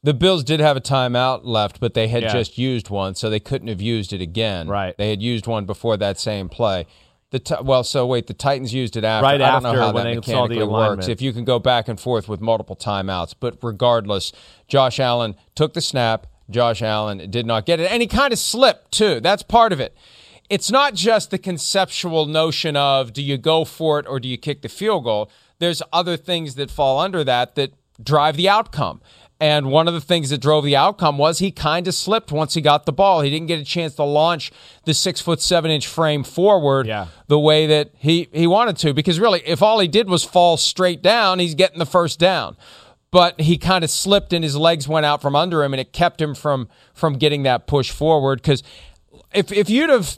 The 0.03 0.13
Bills 0.13 0.43
did 0.43 0.59
have 0.59 0.75
a 0.75 0.81
timeout 0.81 1.41
left, 1.43 1.79
but 1.79 1.93
they 1.93 2.09
had 2.09 2.23
Yeah. 2.23 2.33
just 2.33 2.57
used 2.57 2.89
one, 2.89 3.15
so 3.15 3.29
they 3.29 3.39
couldn't 3.39 3.69
have 3.69 3.81
used 3.81 4.11
it 4.11 4.19
again. 4.21 4.67
Right. 4.67 4.97
They 4.97 5.09
had 5.09 5.21
used 5.21 5.47
one 5.47 5.65
before 5.65 5.95
that 5.97 6.19
same 6.19 6.49
play. 6.49 6.85
The 7.31 7.39
ti- 7.39 7.55
well, 7.63 7.83
so 7.83 8.05
wait, 8.05 8.27
the 8.27 8.33
Titans 8.33 8.73
used 8.73 8.95
it 8.97 9.03
after. 9.03 9.23
Right 9.23 9.41
I 9.41 9.51
don't 9.51 9.63
know 9.63 9.69
after 9.69 9.81
how 9.81 9.91
when 9.93 10.03
that 10.03 10.09
they 10.09 10.15
saw 10.33 10.43
the 10.43 10.49
mechanically 10.49 10.57
works. 10.67 10.69
alignment. 10.85 11.09
If 11.09 11.21
you 11.21 11.33
can 11.33 11.45
go 11.45 11.57
back 11.57 11.87
and 11.87 11.99
forth 11.99 12.27
with 12.29 12.41
multiple 12.41 12.75
timeouts, 12.75 13.33
but 13.39 13.57
regardless, 13.63 14.31
Josh 14.67 14.99
Allen 14.99 15.35
took 15.55 15.73
the 15.73 15.81
snap. 15.81 16.27
Josh 16.49 16.81
Allen 16.81 17.31
did 17.31 17.45
not 17.47 17.65
get 17.65 17.79
it, 17.79 17.89
and 17.89 18.01
he 18.01 18.07
kind 18.07 18.33
of 18.33 18.37
slipped 18.39 18.91
too. 18.91 19.19
That's 19.21 19.41
part 19.41 19.71
of 19.71 19.79
it. 19.79 19.95
It's 20.49 20.69
not 20.69 20.93
just 20.93 21.31
the 21.31 21.37
conceptual 21.39 22.25
notion 22.25 22.75
of 22.75 23.13
do 23.13 23.23
you 23.23 23.37
go 23.37 23.63
for 23.63 23.97
it 23.99 24.05
or 24.07 24.19
do 24.19 24.27
you 24.27 24.37
kick 24.37 24.61
the 24.61 24.69
field 24.69 25.05
goal. 25.05 25.31
There's 25.59 25.81
other 25.93 26.17
things 26.17 26.55
that 26.55 26.69
fall 26.69 26.99
under 26.99 27.23
that 27.23 27.55
that 27.55 27.71
drive 28.03 28.35
the 28.37 28.49
outcome. 28.49 29.01
And 29.43 29.69
one 29.71 29.89
of 29.89 29.93
the 29.93 29.99
things 29.99 30.29
that 30.29 30.38
drove 30.38 30.63
the 30.63 30.77
outcome 30.77 31.17
was 31.17 31.39
he 31.39 31.51
kind 31.51 31.86
of 31.89 31.93
slipped 31.93 32.32
once 32.32 32.53
he 32.53 32.62
got 32.62 32.86
the 32.86 32.93
ball. 32.93 33.19
He 33.19 33.29
didn't 33.29 33.47
get 33.47 33.60
a 33.60 33.65
chance 33.65 33.93
to 33.95 34.03
launch 34.06 34.53
the 34.86 34.93
six 34.93 35.19
foot 35.19 35.41
seven 35.41 35.69
inch 35.69 35.86
frame 35.86 36.23
forward 36.23 36.88
Yeah. 36.88 37.08
the 37.27 37.38
way 37.38 37.67
that 37.67 37.91
he, 37.97 38.29
he 38.32 38.47
wanted 38.47 38.77
to. 38.77 38.93
Because 38.93 39.19
really, 39.19 39.41
if 39.45 39.62
all 39.62 39.79
he 39.79 39.89
did 39.89 40.08
was 40.08 40.23
fall 40.23 40.56
straight 40.56 41.01
down, 41.01 41.39
he's 41.39 41.56
getting 41.56 41.77
the 41.77 41.86
first 41.86 42.19
down. 42.19 42.56
But 43.12 43.41
he 43.41 43.58
kind 43.58 43.84
of 43.84 43.89
slipped 43.89 44.32
and 44.32 44.45
his 44.45 44.56
legs 44.56 44.88
went 44.88 45.06
out 45.06 45.21
from 45.21 45.36
under 45.36 45.62
him, 45.62 45.73
and 45.73 45.82
it 45.82 45.91
kept 45.91 46.21
him 46.21 46.36
from 46.36 46.69
from 46.93 47.17
getting 47.17 47.43
that 47.43 47.67
push 47.67 47.91
forward. 47.91 48.41
Because 48.41 48.63
if 49.34 49.51
if 49.51 49.69
you'd 49.69 49.89
have 49.89 50.17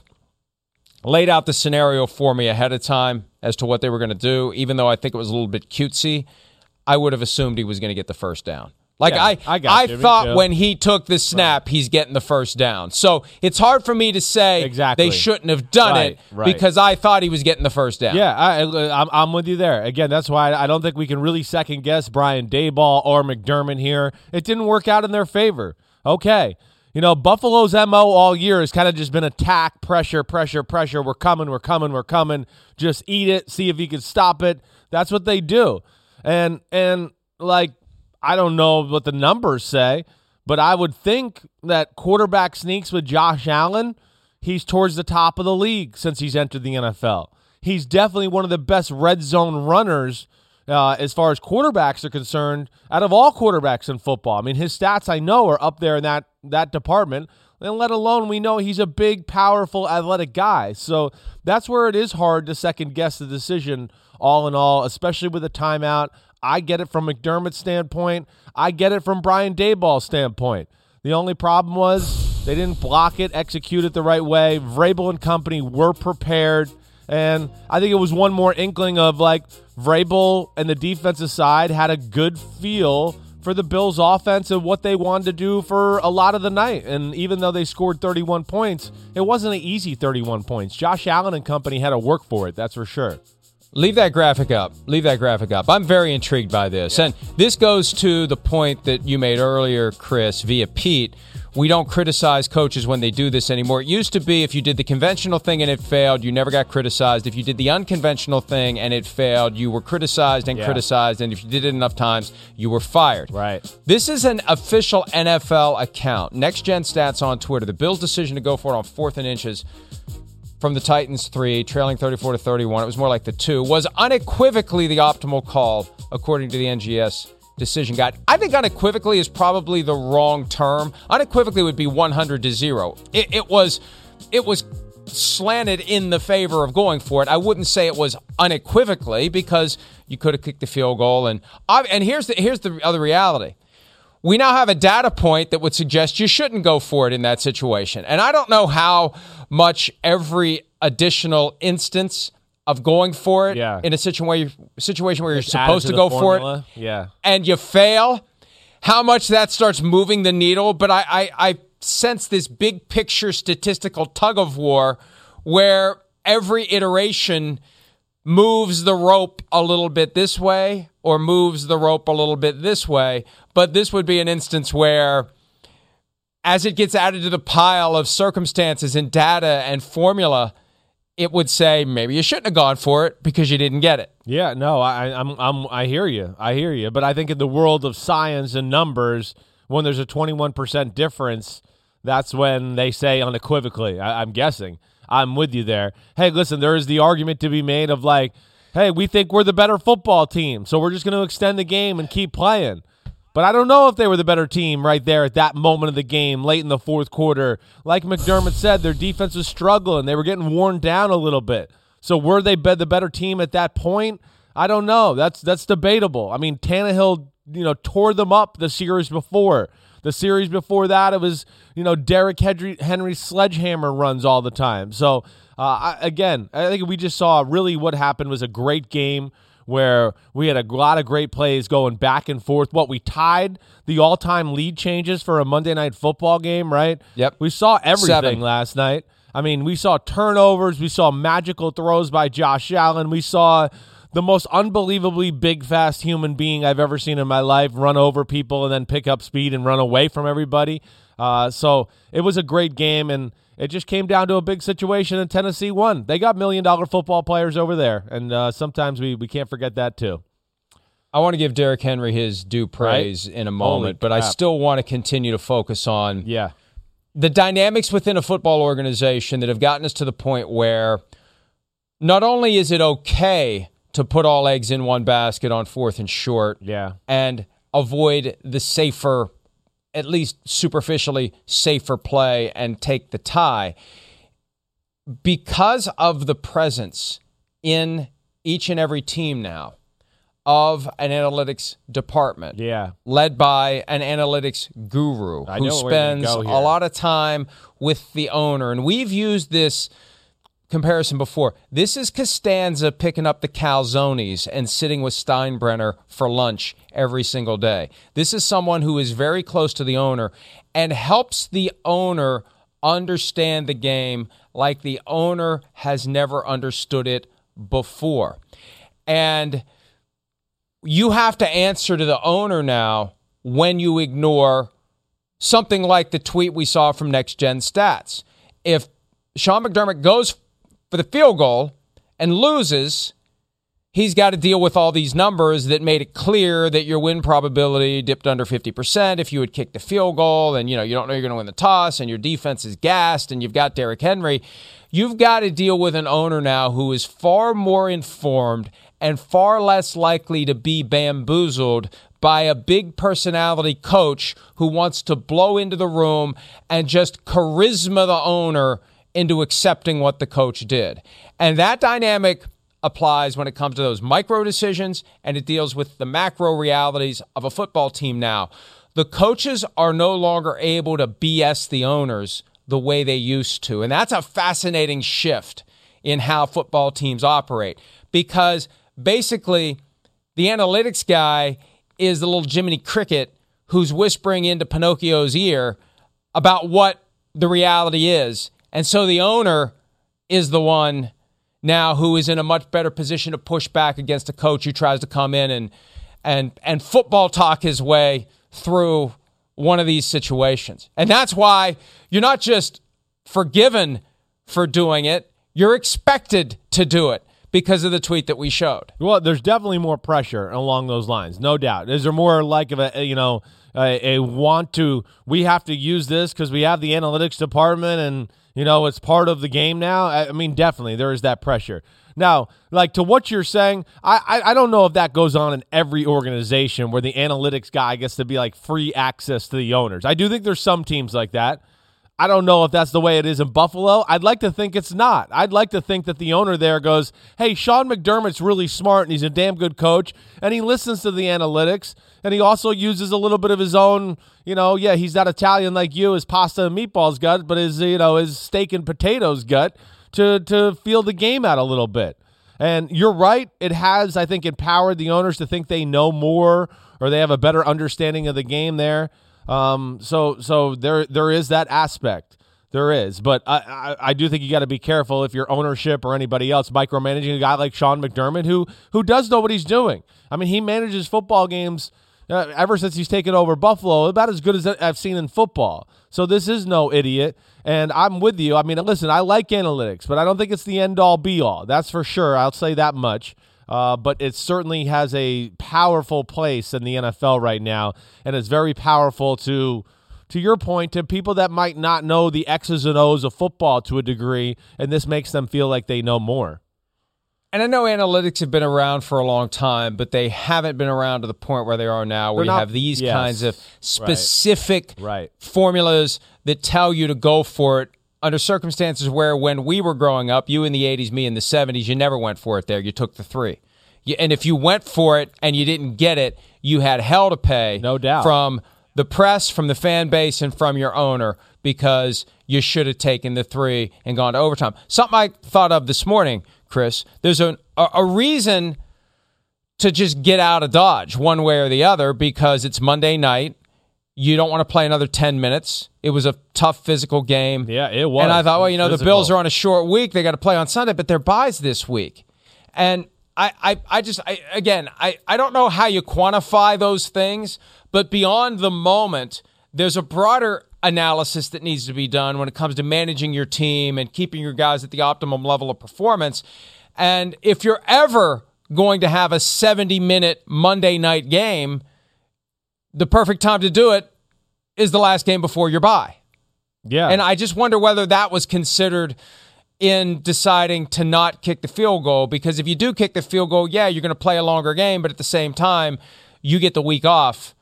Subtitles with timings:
[1.04, 4.10] laid out the scenario for me ahead of time as to what they were going
[4.10, 6.26] to do, even though I think it was a little bit cutesy,
[6.86, 8.72] I would have assumed he was going to get the first down.
[8.98, 9.98] Like Yeah, I, I got you.
[9.98, 12.92] Thought when he took the snap, he's getting the first down.
[12.92, 15.06] So it's hard for me to say Exactly.
[15.10, 16.46] they shouldn't have done Right, it right.
[16.46, 18.16] because I thought he was getting the first down.
[18.16, 18.62] Yeah, I,
[19.02, 19.84] I'm, I'm with you there.
[19.84, 23.80] Again, that's why I don't think we can really second guess Brian Daboll or McDermott
[23.80, 24.14] here.
[24.32, 25.76] It didn't work out in their favor.
[26.06, 26.56] Okay.
[26.94, 31.04] You know, Buffalo's MO all year has kind of just been attack, pressure, pressure, pressure.
[31.04, 32.46] We're coming, we're coming, we're coming.
[32.78, 34.62] Just eat it, see if you can stop it.
[34.92, 35.82] That's what they do.
[36.24, 37.72] And and like
[38.26, 40.04] I don't know what the numbers say,
[40.46, 43.96] but I would think that quarterback sneaks with Josh Allen,
[44.42, 47.28] he's towards the top of the league since he's entered the NFL.
[47.62, 50.28] He's definitely one of the best red zone runners
[50.68, 54.40] uh, as far as quarterbacks are concerned, out of all quarterbacks in football.
[54.40, 57.30] I mean, his stats I know are up there in that that department.
[57.62, 60.74] And let alone we know he's a big, powerful, athletic guy.
[60.74, 61.12] So
[61.44, 63.90] that's where it is hard to second guess the decision.
[64.20, 66.10] All in all, especially with a timeout,
[66.46, 68.28] I get it from McDermott's standpoint.
[68.56, 70.70] I get it from Brian Daboll's standpoint.
[71.02, 74.60] The only problem was they didn't block it, execute it the right way.
[74.60, 76.70] Vrabel and company were prepared.
[77.10, 79.44] And I think it was one more inkling of like
[79.78, 84.82] Vrabel and the defensive side had a good feel for the Bills' offense and what
[84.82, 86.86] they wanted to do for a lot of the night.
[86.86, 90.76] And even though they scored 31 points, it wasn't an easy 31 points.
[90.76, 93.20] Josh Allen and company had to work for it, that's for sure.
[93.78, 94.72] Leave that graphic up.
[94.86, 95.70] Leave that graphic up.
[95.70, 96.98] I'm very intrigued by this.
[96.98, 101.14] And this goes to the point that you made earlier, Chris, via Pete.
[101.56, 103.82] We don't criticize coaches when they do this anymore.
[103.82, 106.52] It used to be if you did the conventional thing and it failed, you never
[106.52, 107.28] got criticized.
[107.28, 110.66] If you did the unconventional thing and it failed, you were criticized and Yeah.
[110.66, 111.20] criticized.
[111.20, 113.30] And if you did it enough times, you were fired.
[113.30, 113.62] Right.
[113.86, 116.32] This is an official NFL account.
[116.32, 117.66] Next Gen Stats on Twitter.
[117.66, 119.66] The Bills' decision to go for it on fourth and inches
[120.60, 122.84] from the Titans three, trailing 34 to 31.
[122.84, 127.32] It was more like the two, was unequivocally the optimal call, according to the NGS
[127.58, 128.18] decision guide.
[128.28, 130.94] I think unequivocally is probably the wrong term.
[131.10, 132.98] Unequivocally would be 100 to zero.
[133.14, 133.80] It, it was,
[134.32, 134.64] it was
[135.06, 137.30] slanted in the favor of going for it.
[137.30, 141.28] I wouldn't say it was unequivocally because you could have kicked the field goal.
[141.28, 143.56] And and here's the here's the other reality
[144.26, 147.22] we now have a data point that would suggest you shouldn't go for it in
[147.22, 148.04] that situation.
[148.06, 149.14] And I don't know how
[149.52, 152.32] much every additional instance
[152.66, 153.80] of going for it Yeah.
[153.84, 156.64] in a situation situation where you're supposed to to, go for it.
[156.74, 157.10] Yeah.
[157.24, 158.26] and you fail,
[158.82, 160.74] how much that starts moving the needle.
[160.74, 164.98] But I, I, I sense this big picture statistical tug of war
[165.44, 167.60] where every iteration
[168.26, 172.64] moves the rope a little bit this way or moves the rope a little bit
[172.64, 173.24] this way.
[173.54, 175.28] But this would be an instance where,
[176.44, 180.54] as it gets added to the pile of circumstances and data and formula,
[181.16, 184.12] it would say maybe you shouldn't have gone for it because you didn't get it.
[184.26, 186.92] Yeah, no, I, I'm, I'm, I hear you, I hear you.
[186.92, 189.36] But I think in the world of science and numbers,
[189.68, 191.62] when there's a 21% difference,
[192.04, 194.00] that's when they say unequivocally.
[194.00, 194.80] I, I'm guessing.
[195.10, 195.94] I'm with you there.
[196.16, 198.34] Hey, listen, there is the argument to be made of like,
[198.74, 201.64] hey, we think we're the better football team, so we're just going to extend the
[201.64, 202.84] game and keep playing.
[203.34, 205.90] But I don't know if they were the better team right there at that moment
[205.90, 207.60] of the game, late in the fourth quarter.
[207.84, 210.06] Like McDermott said, their defense was struggling.
[210.06, 211.70] They were getting worn down a little bit.
[212.00, 214.22] So were they the better team at that point?
[214.56, 215.16] I don't know.
[215.16, 216.32] That's that's debatable.
[216.32, 219.68] I mean, Tannehill, you know, tore them up the series before.
[220.06, 224.52] The series before that, it was you know Derrick Henry, Henry sledgehammer runs all the
[224.52, 224.92] time.
[224.92, 225.24] So
[225.58, 229.32] uh, I, again, I think we just saw really what happened was a great game
[229.66, 232.72] where we had a lot of great plays going back and forth.
[232.72, 237.02] What we tied the all-time lead changes for a Monday night football game, right?
[237.16, 237.38] Yep.
[237.40, 238.40] We saw everything Seven.
[238.42, 239.08] last night.
[239.34, 243.70] I mean, we saw turnovers, we saw magical throws by Josh Allen, we saw
[244.16, 248.24] the most unbelievably big, fast human being I've ever seen in my life run over
[248.24, 250.82] people and then pick up speed and run away from everybody.
[251.20, 254.64] Uh, so it was a great game, and it just came down to a big
[254.64, 256.06] situation, and Tennessee won.
[256.06, 259.76] They got million dollar football players over there, and uh, sometimes we, we can't forget
[259.76, 260.24] that too.
[261.12, 264.60] I want to give Derrick Henry his due praise in a moment, but I still
[264.60, 266.52] want to continue to focus on Yeah.
[267.14, 271.00] the dynamics within a football organization that have gotten us to the point where
[272.00, 276.10] not only is it okay to put all eggs in one basket on fourth and
[276.10, 276.94] short Yeah.
[277.08, 279.30] and avoid the safer,
[279.94, 283.76] at least superficially safer play and take the tie,
[285.24, 287.20] because of the presence
[287.62, 288.08] in
[288.44, 289.74] each and every team now
[290.48, 292.92] of an analytics department Yeah.
[293.06, 296.94] led by an analytics guru I who know where you're gonna spends a lot of
[296.94, 297.48] time
[297.80, 298.72] with the owner.
[298.72, 299.90] And we've used this
[300.70, 301.54] comparison before.
[301.72, 307.58] This is Costanza picking up the calzones and sitting with Steinbrenner for lunch every single
[307.58, 307.90] day.
[308.14, 310.32] This is someone who is very close to the owner
[310.74, 312.44] and helps the owner
[312.82, 317.28] understand the game like the owner has never understood it
[317.70, 318.38] before.
[319.08, 319.64] And
[320.84, 324.70] you have to answer to the owner now when you ignore
[325.40, 328.24] something like the tweet we saw from Next Gen Stats.
[328.64, 328.88] If
[329.36, 330.36] Sean McDermott goes
[330.92, 331.74] for the field goal
[332.20, 333.14] and loses,
[333.92, 337.22] he's got to deal with all these numbers that made it clear that your win
[337.22, 340.94] probability dipped under 50% if you had kicked the field goal and you know you
[340.94, 343.54] don't know you're going to win the toss and your defense is gassed and you've
[343.54, 344.42] got Derrick Henry.
[344.90, 348.70] You've got to deal with an owner now who is far more informed
[349.02, 351.90] and far less likely to be bamboozled
[352.22, 356.34] by a big personality coach who wants to blow into the room
[356.70, 358.80] and just charisma the owner
[359.16, 361.02] into accepting what the coach did.
[361.40, 362.44] And that dynamic
[362.84, 367.22] applies when it comes to those micro decisions and it deals with the macro realities
[367.36, 368.50] of a football team now.
[368.94, 373.82] The coaches are no longer able to BS the owners the way they used to.
[373.82, 375.64] And that's a fascinating shift
[376.04, 377.80] in how football teams operate
[378.12, 378.68] because
[379.02, 379.78] basically
[380.36, 381.58] the analytics guy
[381.98, 383.34] is the little Jiminy Cricket
[383.68, 385.78] who's whispering into Pinocchio's ear
[386.36, 388.52] about what the reality is.
[388.76, 389.74] And so the owner
[390.28, 391.12] is the one
[391.64, 394.74] now who is in a much better position to push back against a coach who
[394.74, 395.72] tries to come in and
[396.26, 399.14] and and football talk his way through
[399.56, 400.90] one of these situations.
[400.98, 401.78] And that's why
[402.10, 402.82] you're not just
[403.26, 404.02] forgiven
[404.46, 408.92] for doing it, you're expected to do it because of the tweet that we showed.
[409.00, 411.90] Well, there's definitely more pressure along those lines, no doubt.
[411.90, 413.42] Is there more like of a you know
[413.74, 418.02] a, a want to we have to use this because we have the analytics department
[418.02, 420.08] and you know it's part of the game now?
[420.08, 421.84] I, mean, definitely there is that pressure.
[422.16, 425.54] Now, like to what you're saying, I, I, I don't know if that goes on
[425.54, 429.74] in every organization where the analytics guy gets to be like free access to the
[429.74, 430.06] owners.
[430.06, 431.62] I do think there's some teams like that.
[432.18, 434.06] I don't know if that's the way it is in Buffalo.
[434.08, 435.28] I'd like to think it's not.
[435.32, 439.12] I'd like to think that the owner there goes, hey, Sean McDermott's really smart and
[439.12, 441.94] he's a damn good coach and he listens to the analytics
[442.26, 445.28] and he also uses a little bit of his own, you know, yeah, he's not
[445.28, 448.84] Italian like you, his pasta and meatballs gut, but his, you know, his steak and
[448.84, 449.78] potatoes gut
[450.14, 452.18] to to feel the game out a little bit.
[452.58, 456.68] And you're right, it has I think empowered the owners to think they know more
[457.00, 459.12] or they have a better understanding of the game there.
[459.48, 462.38] Um, so so there there is that aspect.
[462.72, 465.50] There is, but I, I, I do think you got to be careful if your
[465.50, 469.52] ownership or anybody else micromanaging a guy like Sean McDermott who who does know what
[469.52, 470.02] he's doing.
[470.32, 471.92] I mean, he manages football games
[472.30, 475.88] uh, ever since he's taken over Buffalo, about as good as I've seen in football.
[476.10, 477.38] So this is no idiot.
[477.64, 478.56] And I'm with you.
[478.56, 481.42] I mean, listen, I like analytics, but I don't think it's the end all be
[481.42, 481.66] all.
[481.66, 482.38] That's for sure.
[482.38, 483.36] I'll say that much.
[483.68, 488.48] Uh, but it certainly has a powerful place in the NFL right now, and it's
[488.48, 489.84] very powerful to,
[490.30, 493.82] to your point, to people that might not know the X's and O's of football
[493.82, 496.62] to a degree, and this makes them feel like they know more.
[497.56, 500.90] And I know analytics have been around for a long time, but they haven't been
[500.90, 503.14] around to the point where they are now, where They're you not- have these yes.
[503.14, 505.32] kinds of specific Right.
[505.40, 507.92] formulas that tell you to go for it
[508.22, 511.40] under circumstances where when we were growing up, you in the 80s, me in the
[511.40, 512.80] 70s, you never went for it there.
[512.82, 513.60] You took the three.
[514.04, 517.30] You, and if you went for it and you didn't get it, you had hell
[517.30, 517.80] to pay.
[517.82, 518.24] No doubt.
[518.24, 518.60] From
[518.96, 523.34] the press, from the fan base, and from your owner because you should have taken
[523.34, 524.74] the three and gone to overtime.
[524.90, 526.44] Something I thought of this morning,
[526.76, 527.06] Chris.
[527.22, 528.76] There's a, a, a reason
[529.78, 533.56] to just get out of Dodge one way or the other because it's Monday night.
[534.14, 535.88] You don't want to play another 10 minutes.
[536.04, 537.66] It was a tough physical game.
[537.70, 538.24] Yeah, it was.
[538.24, 540.12] And I thought, well, you know, the Bills are on a short week.
[540.12, 542.26] They got to play on Sunday, but they're buys this week.
[542.74, 543.06] And
[543.38, 547.58] I, I, I just, I, again, I, I don't know how you quantify those things,
[547.94, 552.54] but beyond the moment, there's a broader analysis that needs to be done when it
[552.54, 556.44] comes to managing your team and keeping your guys at the optimum level of performance.
[556.98, 561.82] And if you're ever going to have a 70 minute Monday night game,
[562.94, 564.12] the perfect time to do it
[564.78, 566.18] is the last game before your bye.
[566.84, 567.10] Yeah.
[567.10, 569.16] And I just wonder whether that was considered
[569.80, 573.50] in deciding to not kick the field goal because if you do kick the field
[573.50, 575.98] goal, yeah, you're going to play a longer game, but at the same time,
[576.42, 577.56] you get the week off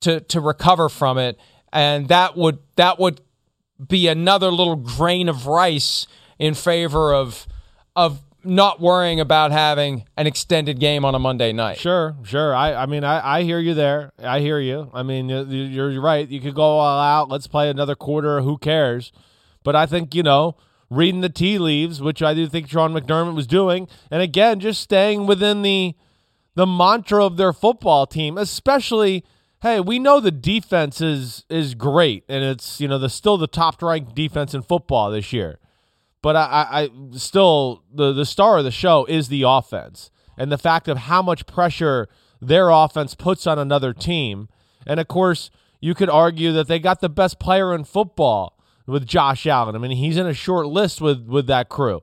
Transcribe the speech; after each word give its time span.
to 0.00 0.20
to 0.20 0.40
recover 0.40 0.88
from 0.88 1.18
it, 1.18 1.38
and 1.72 2.08
that 2.08 2.36
would 2.36 2.58
that 2.76 2.98
would 2.98 3.20
be 3.88 4.06
another 4.08 4.50
little 4.50 4.76
grain 4.76 5.28
of 5.28 5.46
rice 5.46 6.06
in 6.38 6.54
favor 6.54 7.14
of 7.14 7.46
of 7.96 8.20
not 8.44 8.80
worrying 8.80 9.20
about 9.20 9.52
having 9.52 10.04
an 10.16 10.26
extended 10.26 10.80
game 10.80 11.04
on 11.04 11.14
a 11.14 11.18
Monday 11.18 11.52
night. 11.52 11.78
Sure, 11.78 12.16
sure. 12.24 12.52
I, 12.52 12.74
I 12.74 12.86
mean, 12.86 13.04
I, 13.04 13.38
I 13.38 13.42
hear 13.44 13.60
you 13.60 13.72
there. 13.74 14.10
I 14.20 14.40
hear 14.40 14.58
you. 14.58 14.90
I 14.92 15.04
mean, 15.04 15.28
you- 15.28 15.44
you're, 15.44 15.90
you're 15.92 16.02
right. 16.02 16.28
You 16.28 16.40
could 16.40 16.56
go 16.56 16.62
all 16.64 16.98
out. 17.00 17.28
Let's 17.28 17.46
play 17.46 17.70
another 17.70 17.94
quarter. 17.94 18.40
Who 18.40 18.58
cares? 18.58 19.12
But 19.62 19.76
I 19.76 19.86
think 19.86 20.12
you 20.16 20.24
know, 20.24 20.56
reading 20.90 21.20
the 21.20 21.28
tea 21.28 21.58
leaves, 21.58 22.02
which 22.02 22.20
I 22.20 22.34
do 22.34 22.48
think 22.48 22.68
Sean 22.68 22.92
McDermott 22.92 23.34
was 23.36 23.46
doing, 23.46 23.86
and 24.10 24.20
again, 24.22 24.58
just 24.58 24.80
staying 24.80 25.26
within 25.26 25.62
the 25.62 25.94
the 26.56 26.66
mantra 26.66 27.24
of 27.24 27.36
their 27.36 27.52
football 27.52 28.06
team, 28.06 28.36
especially. 28.38 29.24
Hey, 29.62 29.78
we 29.78 30.00
know 30.00 30.18
the 30.18 30.32
defense 30.32 31.00
is 31.00 31.44
is 31.48 31.76
great, 31.76 32.24
and 32.28 32.42
it's 32.42 32.80
you 32.80 32.88
know 32.88 32.98
the 32.98 33.08
still 33.08 33.38
the 33.38 33.46
top 33.46 33.80
ranked 33.80 34.12
defense 34.12 34.54
in 34.54 34.62
football 34.62 35.12
this 35.12 35.32
year. 35.32 35.60
But 36.20 36.34
I, 36.34 36.66
I, 36.70 36.90
still 37.16 37.84
the 37.94 38.12
the 38.12 38.26
star 38.26 38.58
of 38.58 38.64
the 38.64 38.72
show 38.72 39.04
is 39.04 39.28
the 39.28 39.44
offense 39.46 40.10
and 40.36 40.50
the 40.50 40.58
fact 40.58 40.88
of 40.88 40.98
how 40.98 41.22
much 41.22 41.46
pressure 41.46 42.08
their 42.40 42.70
offense 42.70 43.14
puts 43.14 43.46
on 43.46 43.56
another 43.56 43.92
team. 43.92 44.48
And 44.84 44.98
of 44.98 45.06
course, 45.06 45.48
you 45.80 45.94
could 45.94 46.10
argue 46.10 46.50
that 46.54 46.66
they 46.66 46.80
got 46.80 47.00
the 47.00 47.08
best 47.08 47.38
player 47.38 47.72
in 47.72 47.84
football 47.84 48.58
with 48.88 49.06
Josh 49.06 49.46
Allen. 49.46 49.76
I 49.76 49.78
mean, 49.78 49.96
he's 49.96 50.16
in 50.16 50.26
a 50.26 50.34
short 50.34 50.66
list 50.66 51.00
with 51.00 51.28
with 51.28 51.46
that 51.46 51.68
crew. 51.68 52.02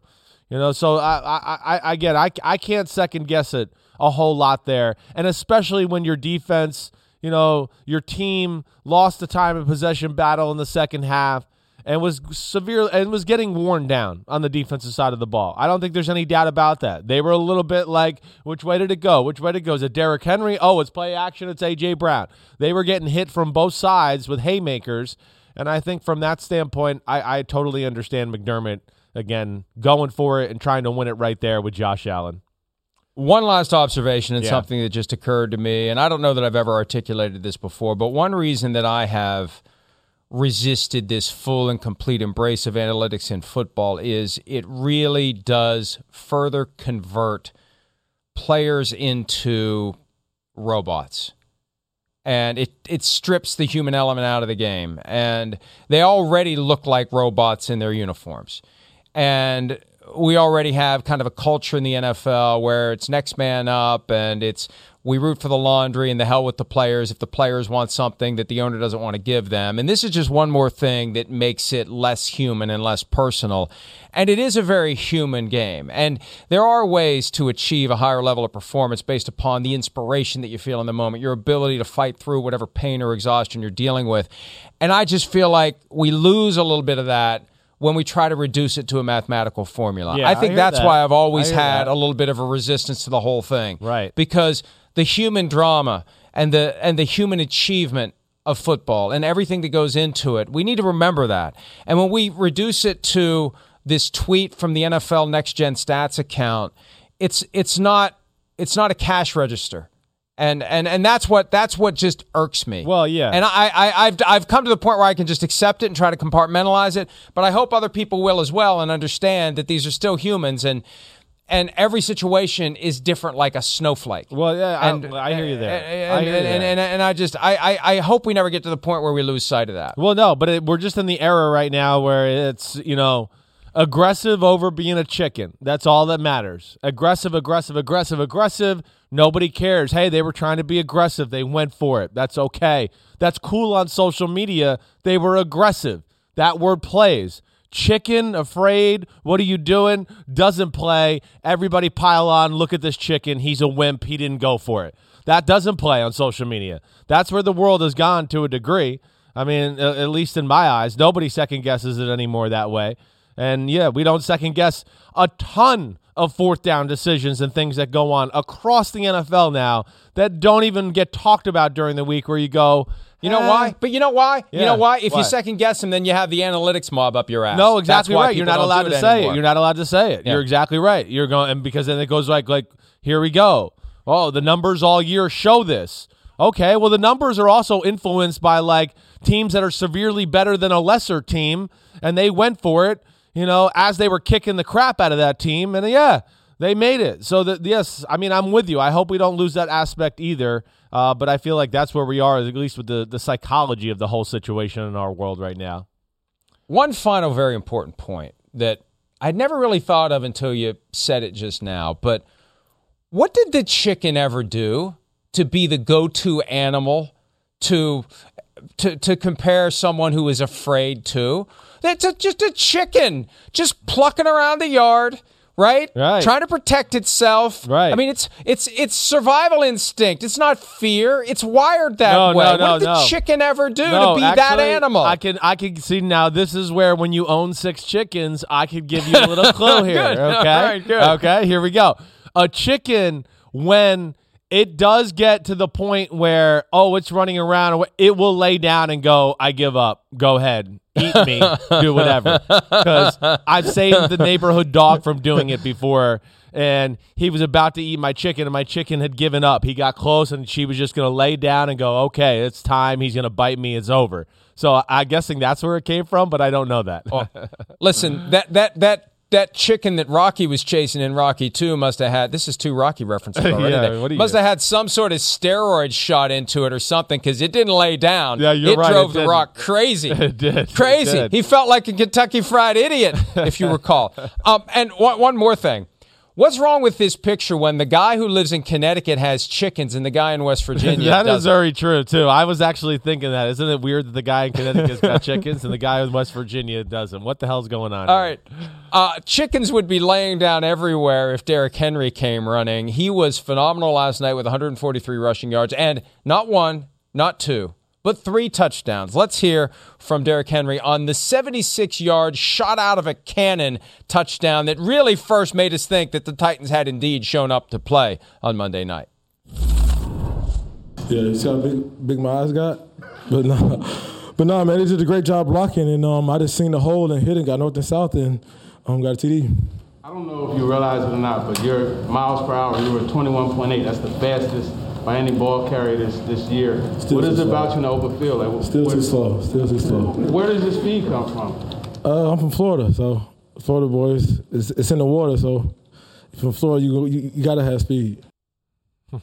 You 0.49 0.59
know, 0.59 0.71
so 0.71 0.95
I 0.95 1.17
I 1.17 1.57
I 1.75 1.93
again 1.93 2.15
I 2.15 2.29
I 2.41 2.55
can't 2.57 2.87
second 2.87 3.27
guess 3.27 3.53
it 3.53 3.73
a 3.99 4.11
whole 4.11 4.37
lot 4.37 4.65
there, 4.65 4.95
and 5.13 5.27
especially 5.27 5.85
when 5.85 6.05
your 6.05 6.15
defense, 6.15 6.89
you 7.21 7.29
know, 7.29 7.69
your 7.85 8.01
team 8.01 8.63
lost 8.83 9.19
the 9.19 9.27
time 9.27 9.57
and 9.57 9.67
possession 9.67 10.13
battle 10.13 10.51
in 10.51 10.57
the 10.57 10.65
second 10.65 11.03
half 11.03 11.45
and 11.85 12.01
was 12.01 12.21
severe 12.31 12.89
and 12.91 13.09
was 13.09 13.25
getting 13.25 13.53
worn 13.53 13.87
down 13.87 14.23
on 14.27 14.41
the 14.41 14.49
defensive 14.49 14.93
side 14.93 15.13
of 15.13 15.19
the 15.19 15.27
ball. 15.27 15.55
I 15.57 15.67
don't 15.67 15.81
think 15.81 15.93
there's 15.93 16.09
any 16.09 16.25
doubt 16.25 16.47
about 16.47 16.81
that. 16.81 17.07
They 17.07 17.21
were 17.21 17.31
a 17.31 17.37
little 17.37 17.63
bit 17.63 17.87
like, 17.87 18.21
which 18.43 18.63
way 18.63 18.77
did 18.77 18.91
it 18.91 18.99
go? 18.99 19.21
Which 19.21 19.39
way 19.39 19.51
did 19.51 19.59
it 19.59 19.65
go? 19.65 19.73
Is 19.73 19.83
it 19.83 19.93
Derrick 19.93 20.23
Henry? 20.23 20.57
Oh, 20.59 20.79
it's 20.79 20.89
play 20.89 21.15
action. 21.15 21.49
It's 21.49 21.61
AJ 21.61 21.97
Brown. 21.97 22.27
They 22.57 22.73
were 22.73 22.83
getting 22.83 23.07
hit 23.07 23.31
from 23.31 23.51
both 23.51 23.73
sides 23.73 24.27
with 24.27 24.41
haymakers, 24.41 25.17
and 25.55 25.69
I 25.69 25.79
think 25.79 26.03
from 26.03 26.19
that 26.19 26.41
standpoint, 26.41 27.01
I, 27.07 27.39
I 27.39 27.41
totally 27.43 27.85
understand 27.85 28.33
McDermott 28.33 28.81
again 29.15 29.65
going 29.79 30.11
for 30.11 30.41
it 30.41 30.51
and 30.51 30.61
trying 30.61 30.83
to 30.83 30.91
win 30.91 31.07
it 31.07 31.13
right 31.13 31.39
there 31.39 31.61
with 31.61 31.73
Josh 31.73 32.05
Allen. 32.05 32.41
One 33.19 33.43
last 33.43 33.73
observation 33.73 34.37
and 34.37 34.45
Yeah. 34.45 34.49
something 34.49 34.79
that 34.79 34.89
just 34.89 35.11
occurred 35.11 35.51
to 35.51 35.57
me, 35.57 35.89
and 35.89 35.99
I 35.99 36.07
don't 36.07 36.21
know 36.21 36.33
that 36.33 36.43
I've 36.43 36.55
ever 36.55 36.71
articulated 36.71 37.43
this 37.43 37.57
before, 37.57 37.93
but 37.93 38.07
one 38.07 38.33
reason 38.33 38.71
that 38.73 38.85
I 38.85 39.07
have 39.07 39.61
resisted 40.29 41.09
this 41.09 41.29
full 41.29 41.69
and 41.69 41.81
complete 41.81 42.21
embrace 42.21 42.65
of 42.65 42.75
analytics 42.75 43.29
in 43.29 43.41
football 43.41 43.97
is 43.97 44.39
it 44.45 44.63
really 44.65 45.33
does 45.33 45.99
further 46.09 46.65
convert 46.77 47.51
players 48.35 48.93
into 48.93 49.95
robots. 50.55 51.33
And 52.23 52.57
it, 52.57 52.71
it 52.87 53.03
strips 53.03 53.53
the 53.53 53.65
human 53.65 53.95
element 53.95 54.25
out 54.25 54.43
of 54.43 54.47
the 54.47 54.55
game. 54.55 54.99
And 55.03 55.57
they 55.89 56.01
already 56.03 56.55
look 56.55 56.85
like 56.85 57.11
robots 57.11 57.69
in 57.69 57.79
their 57.79 57.91
uniforms. 57.91 58.61
And 59.13 59.79
we 60.15 60.37
already 60.37 60.71
have 60.73 61.03
kind 61.03 61.21
of 61.21 61.27
a 61.27 61.31
culture 61.31 61.77
in 61.77 61.83
the 61.83 61.93
NFL 61.93 62.61
where 62.61 62.91
it's 62.91 63.09
next 63.09 63.37
man 63.37 63.67
up 63.67 64.09
and 64.11 64.43
it's 64.43 64.67
we 65.01 65.17
root 65.17 65.39
for 65.41 65.47
the 65.47 65.57
laundry 65.57 66.11
and 66.11 66.19
the 66.19 66.25
hell 66.25 66.43
with 66.43 66.57
the 66.57 66.65
players 66.65 67.09
if 67.09 67.19
the 67.19 67.27
players 67.27 67.69
want 67.69 67.89
something 67.89 68.35
that 68.35 68.49
the 68.49 68.59
owner 68.59 68.77
doesn't 68.77 68.99
want 68.99 69.13
to 69.13 69.19
give 69.19 69.49
them. 69.49 69.79
And 69.79 69.87
this 69.87 70.03
is 70.03 70.11
just 70.11 70.29
one 70.29 70.51
more 70.51 70.69
thing 70.69 71.13
that 71.13 71.29
makes 71.29 71.71
it 71.71 71.87
less 71.87 72.27
human 72.27 72.69
and 72.69 72.83
less 72.83 73.03
personal. 73.03 73.71
And 74.13 74.29
it 74.29 74.37
is 74.37 74.57
a 74.57 74.61
very 74.61 74.95
human 74.95 75.47
game. 75.47 75.89
And 75.89 76.19
there 76.49 76.67
are 76.67 76.85
ways 76.85 77.31
to 77.31 77.47
achieve 77.47 77.89
a 77.89 77.95
higher 77.95 78.21
level 78.21 78.43
of 78.43 78.51
performance 78.51 79.01
based 79.01 79.29
upon 79.29 79.63
the 79.63 79.73
inspiration 79.73 80.41
that 80.41 80.49
you 80.49 80.57
feel 80.57 80.81
in 80.81 80.85
the 80.85 80.93
moment, 80.93 81.21
your 81.21 81.31
ability 81.31 81.77
to 81.77 81.85
fight 81.85 82.17
through 82.17 82.41
whatever 82.41 82.67
pain 82.67 83.01
or 83.01 83.13
exhaustion 83.13 83.61
you're 83.61 83.71
dealing 83.71 84.05
with. 84.05 84.27
And 84.81 84.91
I 84.91 85.05
just 85.05 85.31
feel 85.31 85.49
like 85.49 85.79
we 85.89 86.11
lose 86.11 86.57
a 86.57 86.63
little 86.63 86.83
bit 86.83 86.97
of 86.97 87.05
that 87.05 87.47
when 87.79 87.95
we 87.95 88.03
try 88.03 88.29
to 88.29 88.35
reduce 88.35 88.77
it 88.77 88.87
to 88.89 88.99
a 88.99 89.03
mathematical 89.03 89.65
formula. 89.65 90.17
Yeah, 90.17 90.27
I 90.27 90.31
I 90.31 90.35
think 90.35 90.51
hear 90.51 90.57
that's 90.57 90.77
that. 90.79 90.85
why 90.85 91.03
I've 91.03 91.11
always 91.11 91.49
had 91.49 91.81
that. 91.85 91.87
a 91.87 91.93
little 91.93 92.13
bit 92.13 92.29
of 92.29 92.37
a 92.39 92.43
resistance 92.45 93.03
to 93.05 93.09
the 93.09 93.19
whole 93.21 93.41
thing. 93.41 93.77
Right. 93.81 94.13
Because 94.15 94.61
the 94.95 95.03
human 95.03 95.47
drama 95.47 96.05
and 96.33 96.53
the 96.53 96.77
and 96.85 96.99
the 96.99 97.03
human 97.05 97.39
achievement 97.39 98.13
of 98.45 98.57
football 98.57 99.11
and 99.11 99.23
everything 99.25 99.61
that 99.61 99.69
goes 99.69 99.95
into 99.95 100.37
it, 100.37 100.49
we 100.49 100.63
need 100.63 100.77
to 100.77 100.83
remember 100.83 101.27
that. 101.27 101.55
And 101.87 101.97
when 101.97 102.09
we 102.09 102.29
reduce 102.29 102.85
it 102.85 103.01
to 103.03 103.53
this 103.85 104.09
tweet 104.09 104.53
from 104.53 104.73
the 104.73 104.83
NFL 104.83 105.29
Next 105.29 105.53
Gen 105.53 105.75
Stats 105.75 106.19
account, 106.19 106.73
it's 107.19 107.45
it's 107.53 107.79
not 107.79 108.19
it's 108.57 108.75
not 108.75 108.91
a 108.91 108.95
cash 108.95 109.35
register. 109.35 109.89
And, 110.39 110.63
and 110.63 110.87
and 110.87 111.05
that's 111.05 111.27
what 111.27 111.51
that's 111.51 111.77
what 111.77 111.95
just 111.95 112.23
irks 112.33 112.65
me. 112.65 112.85
Well, 112.85 113.05
yeah. 113.05 113.29
And 113.29 113.43
I, 113.43 113.67
I 113.73 114.07
I've 114.07 114.15
I've 114.25 114.47
come 114.47 114.63
to 114.63 114.69
the 114.69 114.77
point 114.77 114.97
where 114.97 115.05
I 115.05 115.13
can 115.13 115.27
just 115.27 115.43
accept 115.43 115.83
it 115.83 115.87
and 115.87 115.95
try 115.97 116.09
to 116.09 116.15
compartmentalize 116.15 116.95
it. 116.95 117.09
But 117.33 117.43
I 117.43 117.51
hope 117.51 117.73
other 117.73 117.89
people 117.89 118.23
will 118.23 118.39
as 118.39 118.49
well 118.49 118.79
and 118.79 118.89
understand 118.89 119.57
that 119.57 119.67
these 119.67 119.85
are 119.85 119.91
still 119.91 120.15
humans 120.15 120.63
and 120.63 120.81
and 121.49 121.73
every 121.75 121.99
situation 121.99 122.77
is 122.77 123.01
different 123.01 123.35
like 123.35 123.55
a 123.55 123.61
snowflake. 123.61 124.27
Well, 124.31 124.55
yeah, 124.55 124.79
I- 124.79 124.89
and 124.91 125.13
I 125.13 125.33
hear 125.33 125.45
you 125.45 125.57
there. 125.57 125.83
And, 125.83 126.13
I 126.13 126.21
hear 126.21 126.31
you 126.31 126.37
and, 126.37 126.45
there. 126.45 126.53
and, 126.53 126.63
and, 126.63 126.79
and 126.79 127.01
I 127.01 127.11
just 127.11 127.35
I, 127.35 127.55
I 127.55 127.95
I 127.95 127.97
hope 127.99 128.25
we 128.25 128.33
never 128.33 128.49
get 128.49 128.63
to 128.63 128.69
the 128.69 128.77
point 128.77 129.03
where 129.03 129.11
we 129.11 129.23
lose 129.23 129.45
sight 129.45 129.67
of 129.67 129.75
that. 129.75 129.95
Well, 129.97 130.15
no, 130.15 130.37
but 130.37 130.47
it, 130.47 130.63
we're 130.65 130.77
just 130.77 130.97
in 130.97 131.05
the 131.05 131.19
era 131.19 131.49
right 131.49 131.71
now 131.71 131.99
where 131.99 132.47
it's, 132.49 132.77
you 132.77 132.95
know, 132.95 133.29
aggressive 133.75 134.41
over 134.41 134.71
being 134.71 134.97
a 134.97 135.03
chicken. 135.03 135.57
That's 135.59 135.85
all 135.85 136.05
that 136.05 136.21
matters. 136.21 136.77
Aggressive, 136.81 137.33
aggressive, 137.33 137.75
aggressive, 137.75 138.21
aggressive. 138.21 138.81
Nobody 139.11 139.49
cares. 139.49 139.91
Hey, 139.91 140.09
they 140.09 140.21
were 140.21 140.31
trying 140.31 140.57
to 140.57 140.63
be 140.63 140.79
aggressive. 140.79 141.29
They 141.29 141.43
went 141.43 141.73
for 141.73 142.01
it. 142.03 142.13
That's 142.13 142.37
okay. 142.37 142.89
That's 143.17 143.39
cool 143.39 143.73
on 143.73 143.87
social 143.87 144.27
media. 144.27 144.79
They 145.03 145.17
were 145.17 145.35
aggressive. 145.35 146.03
That 146.35 146.59
word 146.59 146.83
plays. 146.83 147.41
Chicken, 147.71 148.33
afraid, 148.33 149.07
what 149.21 149.39
are 149.39 149.43
you 149.43 149.57
doing? 149.57 150.07
Doesn't 150.31 150.71
play. 150.71 151.21
Everybody 151.43 151.89
pile 151.89 152.27
on. 152.27 152.53
Look 152.53 152.73
at 152.73 152.81
this 152.81 152.97
chicken. 152.97 153.39
He's 153.39 153.61
a 153.61 153.67
wimp. 153.67 154.05
He 154.05 154.17
didn't 154.17 154.41
go 154.41 154.57
for 154.57 154.85
it. 154.85 154.95
That 155.25 155.45
doesn't 155.45 155.77
play 155.77 156.01
on 156.01 156.11
social 156.11 156.47
media. 156.47 156.81
That's 157.07 157.31
where 157.31 157.43
the 157.43 157.53
world 157.53 157.81
has 157.81 157.93
gone 157.93 158.27
to 158.27 158.43
a 158.43 158.47
degree. 158.47 158.99
I 159.35 159.43
mean, 159.43 159.79
at 159.79 160.09
least 160.09 160.37
in 160.37 160.47
my 160.47 160.67
eyes, 160.67 160.97
nobody 160.97 161.29
second 161.29 161.61
guesses 161.61 161.99
it 161.99 162.09
anymore 162.09 162.49
that 162.49 162.71
way. 162.71 162.95
And 163.39 163.69
yeah, 163.71 163.87
we 163.87 164.03
don't 164.03 164.21
second 164.21 164.53
guess 164.55 164.83
a 165.15 165.29
ton 165.37 165.97
of 166.17 166.35
fourth 166.35 166.61
down 166.61 166.85
decisions 166.87 167.39
and 167.39 167.53
things 167.53 167.77
that 167.77 167.89
go 167.91 168.11
on 168.11 168.29
across 168.33 168.91
the 168.91 168.99
NFL 169.01 169.53
now 169.53 169.85
that 170.15 170.41
don't 170.41 170.65
even 170.65 170.91
get 170.91 171.13
talked 171.13 171.47
about 171.47 171.73
during 171.73 171.95
the 171.95 172.03
week 172.03 172.27
where 172.27 172.37
you 172.37 172.49
go, 172.49 172.87
You 173.21 173.29
know 173.29 173.39
"Eh." 173.41 173.47
why? 173.47 173.75
But 173.79 173.91
you 173.91 174.01
know 174.01 174.09
why? 174.09 174.43
You 174.51 174.65
know 174.65 174.75
why? 174.75 174.99
If 174.99 175.15
you 175.15 175.23
second 175.23 175.55
guess 175.57 175.79
them, 175.79 175.89
then 175.89 176.03
you 176.03 176.11
have 176.11 176.29
the 176.29 176.41
analytics 176.41 176.91
mob 176.91 177.15
up 177.15 177.29
your 177.29 177.45
ass. 177.45 177.57
No, 177.57 177.75
That's 177.75 177.85
exactly 177.87 178.15
right. 178.15 178.35
You're 178.35 178.45
not 178.45 178.59
allowed 178.59 178.83
to 178.83 178.91
it 178.95 178.99
say 178.99 179.11
anymore. 179.19 179.31
it. 179.31 179.35
You're 179.35 179.43
not 179.43 179.55
allowed 179.57 179.77
to 179.77 179.85
say 179.85 180.13
it. 180.15 180.25
Yeah. 180.25 180.33
You're 180.33 180.41
exactly 180.41 180.77
right. 180.77 181.07
You're 181.07 181.27
going 181.27 181.49
and 181.49 181.63
because 181.63 181.85
then 181.87 181.99
it 181.99 182.07
goes 182.07 182.27
like 182.27 182.49
like 182.49 182.65
here 183.01 183.21
we 183.21 183.29
go. 183.29 183.71
Oh, 184.05 184.31
the 184.31 184.41
numbers 184.41 184.83
all 184.83 185.01
year 185.01 185.29
show 185.29 185.63
this. 185.63 186.09
Okay, 186.37 186.75
well 186.75 186.89
the 186.89 186.97
numbers 186.97 187.39
are 187.39 187.47
also 187.47 187.81
influenced 187.83 188.41
by 188.41 188.59
like 188.59 188.93
teams 189.23 189.53
that 189.53 189.63
are 189.63 189.71
severely 189.71 190.25
better 190.25 190.57
than 190.57 190.71
a 190.73 190.79
lesser 190.81 191.21
team 191.21 191.69
and 192.01 192.17
they 192.17 192.29
went 192.29 192.59
for 192.61 192.89
it, 192.91 193.01
you 193.39 193.45
know, 193.45 193.71
as 193.73 193.97
they 193.97 194.09
were 194.09 194.19
kicking 194.19 194.57
the 194.57 194.63
crap 194.63 194.99
out 194.99 195.13
of 195.13 195.17
that 195.17 195.39
team 195.39 195.73
and 195.73 195.89
yeah, 195.89 196.21
they 196.59 196.75
made 196.75 196.99
it. 196.99 197.23
So 197.23 197.43
that 197.43 197.65
yes, 197.65 198.03
I 198.09 198.17
mean 198.17 198.33
I'm 198.33 198.51
with 198.51 198.69
you. 198.69 198.79
I 198.79 198.91
hope 198.91 199.09
we 199.09 199.17
don't 199.17 199.37
lose 199.37 199.53
that 199.53 199.69
aspect 199.69 200.19
either. 200.19 200.65
Uh, 200.91 201.13
but 201.13 201.29
I 201.29 201.37
feel 201.37 201.55
like 201.55 201.71
that's 201.71 201.93
where 201.93 202.03
we 202.03 202.19
are, 202.19 202.39
at 202.39 202.55
least 202.55 202.75
with 202.75 202.87
the, 202.87 203.05
the 203.07 203.19
psychology 203.19 203.89
of 203.91 203.99
the 203.99 204.07
whole 204.07 204.25
situation 204.25 204.83
in 204.83 204.95
our 204.95 205.13
world 205.13 205.39
right 205.39 205.55
now. 205.55 205.87
One 206.67 206.93
final 206.93 207.33
very 207.33 207.55
important 207.55 207.95
point 207.95 208.33
that 208.55 208.81
I'd 209.21 209.35
never 209.35 209.57
really 209.57 209.79
thought 209.79 210.11
of 210.11 210.23
until 210.23 210.53
you 210.53 210.75
said 210.91 211.23
it 211.23 211.31
just 211.33 211.61
now, 211.61 211.93
but 211.93 212.25
what 213.09 213.33
did 213.33 213.51
the 213.51 213.63
chicken 213.63 214.17
ever 214.17 214.43
do 214.43 214.95
to 215.33 215.45
be 215.45 215.65
the 215.67 215.77
go-to 215.77 216.41
animal 216.41 217.15
to 217.61 218.03
to 218.77 218.97
to 218.97 219.15
compare 219.15 219.71
someone 219.71 220.11
who 220.11 220.27
is 220.27 220.41
afraid 220.41 221.05
to? 221.05 221.47
That's 221.81 222.03
a, 222.05 222.13
just 222.13 222.41
a 222.41 222.51
chicken 222.51 223.27
just 223.53 223.85
plucking 223.85 224.27
around 224.27 224.59
the 224.61 224.67
yard, 224.67 225.21
right? 225.57 225.89
Right. 225.95 226.21
Trying 226.23 226.41
to 226.41 226.47
protect 226.47 226.95
itself. 226.95 227.67
Right. 227.67 227.91
I 227.91 227.95
mean, 227.95 228.09
it's 228.09 228.29
it's 228.45 228.67
it's 228.67 228.95
survival 228.95 229.61
instinct. 229.63 230.23
It's 230.23 230.37
not 230.37 230.59
fear. 230.59 231.23
It's 231.27 231.43
wired 231.43 231.97
that 231.99 232.13
No, 232.13 232.27
way. 232.33 232.45
no, 232.45 232.51
what 232.51 232.59
no, 232.59 232.79
did 232.79 232.85
the 232.87 232.93
no. 232.95 233.05
chicken 233.05 233.41
ever 233.41 233.69
do 233.69 233.83
No, 233.87 234.09
to 234.09 234.15
be 234.15 234.21
that 234.21 234.59
animal? 234.59 235.03
I 235.03 235.15
can 235.15 235.37
I 235.41 235.55
can 235.55 235.75
see 235.77 236.01
now. 236.01 236.29
This 236.29 236.53
is 236.55 236.71
where 236.71 236.95
when 236.95 237.13
you 237.13 237.25
own 237.27 237.53
six 237.53 237.83
chickens, 237.83 238.43
I 238.49 238.65
could 238.65 238.87
give 238.87 239.07
you 239.07 239.17
a 239.17 239.27
little 239.27 239.51
clue 239.53 239.83
here. 239.83 239.95
Good. 240.03 240.17
Okay, 240.19 240.49
All 240.49 240.63
right, 240.63 240.87
good. 240.87 241.03
okay. 241.03 241.45
Here 241.45 241.61
we 241.61 241.71
go. 241.71 241.95
A 242.35 242.47
chicken 242.47 243.25
when 243.51 244.15
it 244.49 244.77
does 244.77 245.11
get 245.11 245.45
to 245.45 245.55
the 245.55 245.67
point 245.67 246.11
where 246.13 246.63
oh 246.73 246.95
it's 246.95 247.11
running 247.11 247.37
around, 247.37 247.85
it 247.97 248.15
will 248.17 248.35
lay 248.35 248.57
down 248.57 248.89
and 248.89 249.03
go. 249.03 249.35
I 249.39 249.51
give 249.51 249.75
up. 249.75 250.05
Go 250.15 250.37
ahead, 250.37 250.79
eat 250.95 251.15
me, 251.25 251.41
do 251.81 251.93
whatever. 251.93 252.39
Because 252.47 253.17
I've 253.21 253.69
saved 253.69 254.09
the 254.09 254.17
neighborhood 254.17 254.71
dog 254.71 255.03
from 255.03 255.21
doing 255.21 255.49
it 255.49 255.63
before. 255.63 256.21
And 256.51 256.97
he 257.15 257.29
was 257.29 257.41
about 257.41 257.75
to 257.75 257.83
eat 257.83 257.99
my 257.99 258.11
chicken, 258.11 258.47
and 258.47 258.51
my 258.51 258.63
chicken 258.63 259.01
had 259.01 259.15
given 259.15 259.43
up. 259.43 259.63
He 259.63 259.75
got 259.75 259.95
close, 259.95 260.31
and 260.31 260.49
she 260.49 260.65
was 260.65 260.77
just 260.77 260.95
going 260.95 261.05
to 261.05 261.13
lay 261.15 261.35
down 261.35 261.69
and 261.69 261.77
go, 261.77 262.05
"Okay, 262.05 262.41
it's 262.41 262.63
time. 262.63 263.01
He's 263.01 263.13
going 263.13 263.23
to 263.23 263.29
bite 263.29 263.59
me. 263.59 263.75
It's 263.75 263.89
over." 263.89 264.25
So 264.55 264.83
I'm 264.89 265.07
guessing 265.07 265.37
that's 265.37 265.61
where 265.61 265.77
it 265.77 265.85
came 265.85 266.05
from, 266.05 266.29
but 266.29 266.41
I 266.41 266.49
don't 266.49 266.67
know 266.67 266.83
that. 266.83 267.03
Oh, 267.11 267.27
Listen, 267.79 268.31
that 268.31 268.51
that 268.51 268.79
that 268.79 269.08
that 269.31 269.53
chicken 269.53 269.95
that 269.97 270.09
Rocky 270.09 270.47
was 270.47 270.63
chasing 270.63 271.01
in 271.01 271.13
Rocky 271.13 271.49
2 271.49 271.77
must 271.77 271.99
have 271.99 272.09
had 272.11 272.31
this 272.31 272.47
is 272.47 272.57
two 272.57 272.73
Rocky 272.73 273.03
references 273.03 273.45
already. 273.45 273.73
Yeah, 273.93 273.99
what 274.01 274.11
must 274.13 274.33
have 274.33 274.43
had 274.43 274.59
some 274.61 274.87
sort 274.87 275.11
of 275.11 275.19
steroid 275.19 275.93
shot 275.93 276.31
into 276.31 276.65
it 276.65 276.73
or 276.73 276.79
something 276.79 277.19
because 277.19 277.39
it 277.41 277.51
didn't 277.51 277.73
lay 277.73 277.95
down. 277.97 278.39
Yeah, 278.39 278.51
you're 278.53 278.73
it 278.73 278.77
right, 278.77 278.91
drove 278.91 279.11
it 279.11 279.13
the 279.13 279.19
didn't. 279.19 279.29
rock 279.29 279.55
crazy. 279.55 280.09
It 280.19 280.37
did, 280.37 280.57
it 280.57 280.73
Crazy. 280.75 281.11
did. 281.17 281.31
He 281.31 281.41
felt 281.43 281.69
like 281.69 281.87
a 281.87 281.93
Kentucky 281.93 282.41
fried 282.41 282.75
idiot, 282.77 283.15
if 283.35 283.59
you 283.59 283.67
recall. 283.71 284.13
Um, 284.45 284.63
and 284.73 284.91
one, 284.93 285.19
one 285.19 285.37
more 285.37 285.55
thing. 285.55 285.85
What's 286.39 286.57
wrong 286.57 286.81
with 286.81 286.97
this 286.97 287.17
picture 287.17 287.57
when 287.57 287.79
the 287.79 287.85
guy 287.85 288.15
who 288.15 288.25
lives 288.25 288.53
in 288.53 288.63
Connecticut 288.63 289.19
has 289.19 289.45
chickens 289.45 289.93
and 289.93 290.05
the 290.05 290.09
guy 290.09 290.31
in 290.31 290.45
West 290.45 290.63
Virginia 290.63 291.09
That 291.09 291.25
is 291.25 291.43
doesn't? 291.43 291.51
very 291.51 291.73
true 291.73 292.05
too. 292.05 292.27
I 292.27 292.45
was 292.45 292.61
actually 292.61 292.97
thinking 292.97 293.31
that. 293.31 293.49
Isn't 293.49 293.67
it 293.67 293.81
weird 293.81 294.05
that 294.05 294.11
the 294.13 294.21
guy 294.21 294.45
in 294.45 294.53
Connecticut's 294.53 295.01
got 295.01 295.21
chickens 295.21 295.65
and 295.65 295.73
the 295.73 295.77
guy 295.77 295.99
in 295.99 296.13
West 296.13 296.31
Virginia 296.31 296.85
doesn't? 296.85 297.25
What 297.25 297.39
the 297.39 297.45
hell's 297.45 297.67
going 297.67 297.91
on? 297.91 298.07
All 298.07 298.23
here? 298.23 298.25
right. 298.25 298.39
Uh, 298.89 299.19
chickens 299.25 299.69
would 299.73 299.89
be 299.89 299.99
laying 299.99 300.39
down 300.39 300.63
everywhere 300.63 301.33
if 301.33 301.43
Derrick 301.43 301.75
Henry 301.75 302.09
came 302.09 302.47
running. 302.47 302.87
He 302.87 303.09
was 303.09 303.37
phenomenal 303.37 303.91
last 303.91 304.21
night 304.21 304.35
with 304.35 304.45
143 304.45 305.17
rushing 305.17 305.51
yards 305.51 305.73
and 305.73 306.01
not 306.23 306.47
one, 306.47 306.85
not 307.13 307.41
two, 307.41 307.73
but 308.03 308.17
three 308.17 308.49
touchdowns. 308.49 309.15
Let's 309.15 309.39
hear 309.39 309.71
from 309.97 310.23
Derrick 310.23 310.49
Henry 310.49 310.79
on 310.79 311.05
the 311.05 311.13
76 311.13 311.99
yard 312.01 312.37
shot 312.37 312.79
out 312.79 312.97
of 312.97 313.07
a 313.07 313.13
cannon 313.13 313.79
touchdown 314.07 314.65
that 314.65 314.79
really 314.79 315.15
first 315.15 315.53
made 315.53 315.73
us 315.73 315.85
think 315.85 316.11
that 316.11 316.25
the 316.25 316.33
Titans 316.33 316.69
had 316.69 316.87
indeed 316.87 317.25
shown 317.25 317.51
up 317.51 317.69
to 317.71 317.79
play 317.79 318.19
on 318.41 318.55
Monday 318.55 318.83
night. 318.83 319.09
Yeah, 321.09 321.21
you 321.21 321.35
see 321.35 321.47
how 321.47 321.57
big, 321.57 322.07
big 322.07 322.19
my 322.19 322.29
eyes 322.29 322.53
got? 322.53 322.79
But 323.29 323.45
no, 323.45 323.83
but 324.37 324.47
no, 324.47 324.63
man, 324.63 324.79
they 324.79 324.85
did 324.85 325.01
a 325.01 325.05
great 325.05 325.25
job 325.25 325.47
blocking, 325.47 325.89
and 325.89 326.05
um, 326.05 326.29
I 326.29 326.37
just 326.37 326.55
seen 326.55 326.71
the 326.71 326.79
hole 326.79 327.11
and 327.11 327.25
hit 327.25 327.35
it, 327.37 327.45
got 327.45 327.59
north 327.59 327.75
and 327.75 327.85
south, 327.85 328.13
and 328.13 328.39
um, 328.85 329.01
got 329.01 329.23
a 329.23 329.27
TD. 329.27 329.55
I 330.03 330.09
don't 330.09 330.27
know 330.27 330.51
if 330.51 330.57
you 330.57 330.69
realize 330.69 331.03
it 331.03 331.07
or 331.07 331.17
not, 331.17 331.47
but 331.47 331.63
your 331.63 331.95
miles 332.03 332.45
per 332.47 332.53
hour, 332.53 332.79
you 332.81 332.91
were 332.91 333.01
21.8. 333.01 333.83
That's 333.83 333.99
the 333.99 334.11
fastest 334.19 334.71
by 335.05 335.17
any 335.17 335.31
ball 335.31 335.69
carrier 335.69 335.97
this, 335.97 336.17
this 336.19 336.49
year. 336.49 336.77
Still 336.99 337.17
what 337.17 337.25
is 337.25 337.39
it 337.39 337.43
too 337.43 337.49
about 337.49 337.69
you 337.71 337.75
in 337.77 337.81
the 337.83 337.89
open 337.89 338.19
field? 338.19 338.39
Like, 338.39 338.63
Still 338.63 338.85
where, 338.85 338.95
too 338.95 339.01
slow. 339.01 339.41
Still 339.41 339.67
too 339.67 339.79
slow. 339.79 340.11
Where 340.13 340.47
does 340.47 340.63
your 340.63 340.73
speed 340.73 341.07
come 341.07 341.31
from? 341.31 342.01
Uh, 342.05 342.31
I'm 342.31 342.37
from 342.39 342.51
Florida, 342.51 342.93
so 342.93 343.27
Florida 343.59 343.87
boys, 343.87 344.39
it's, 344.51 344.71
it's 344.71 344.91
in 344.91 344.99
the 344.99 345.05
water, 345.05 345.37
so 345.37 345.75
from 346.37 346.53
Florida, 346.53 346.85
you, 346.85 347.05
you, 347.07 347.31
you 347.33 347.43
gotta 347.43 347.63
have 347.63 347.81
speed. 347.81 348.23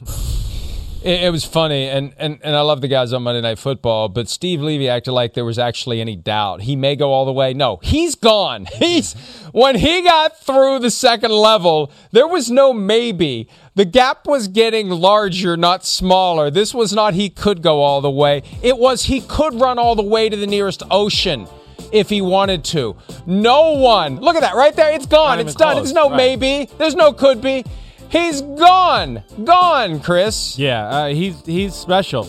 It, 1.03 1.23
it 1.23 1.31
was 1.31 1.45
funny, 1.45 1.87
and, 1.87 2.13
and, 2.17 2.39
and 2.43 2.55
I 2.55 2.61
love 2.61 2.81
the 2.81 2.87
guys 2.87 3.13
on 3.13 3.23
Monday 3.23 3.41
Night 3.41 3.59
Football, 3.59 4.09
but 4.09 4.27
Steve 4.27 4.61
Levy 4.61 4.89
acted 4.89 5.11
like 5.11 5.35
there 5.35 5.45
was 5.45 5.59
actually 5.59 6.01
any 6.01 6.15
doubt. 6.15 6.61
He 6.61 6.75
may 6.75 6.95
go 6.95 7.11
all 7.13 7.25
the 7.25 7.31
way. 7.31 7.53
No, 7.53 7.79
he's 7.83 8.15
gone. 8.15 8.65
He's 8.73 9.13
when 9.51 9.75
he 9.75 10.01
got 10.01 10.39
through 10.39 10.79
the 10.79 10.91
second 10.91 11.31
level, 11.31 11.91
there 12.11 12.27
was 12.27 12.49
no 12.49 12.73
maybe. 12.73 13.47
The 13.77 13.85
gap 13.85 14.25
was 14.25 14.47
getting 14.47 14.89
larger, 14.89 15.55
not 15.55 15.85
smaller. 15.85 16.49
This 16.49 16.73
was 16.73 16.93
not 16.93 17.13
he 17.13 17.29
could 17.29 17.61
go 17.61 17.83
all 17.83 18.01
the 18.01 18.09
way. 18.09 18.41
It 18.63 18.79
was 18.79 19.03
he 19.03 19.21
could 19.21 19.53
run 19.53 19.77
all 19.77 19.93
the 19.93 20.01
way 20.01 20.29
to 20.29 20.35
the 20.35 20.47
nearest 20.47 20.81
ocean 20.89 21.47
if 21.91 22.09
he 22.09 22.19
wanted 22.19 22.63
to. 22.65 22.95
No 23.27 23.73
one. 23.73 24.19
Look 24.19 24.35
at 24.35 24.41
that 24.41 24.55
right 24.55 24.75
there. 24.75 24.91
It's 24.95 25.05
gone. 25.05 25.39
It's 25.39 25.53
done. 25.53 25.73
close. 25.73 25.83
There's 25.83 25.93
no 25.93 26.09
Right. 26.09 26.17
maybe. 26.17 26.69
There's 26.79 26.95
no 26.95 27.13
could 27.13 27.39
be. 27.39 27.63
He's 28.09 28.41
gone. 28.41 29.21
Gone, 29.43 29.99
Chris. 29.99 30.57
Yeah, 30.57 30.87
uh, 30.87 31.07
he's 31.09 31.45
he's 31.45 31.75
special. 31.75 32.27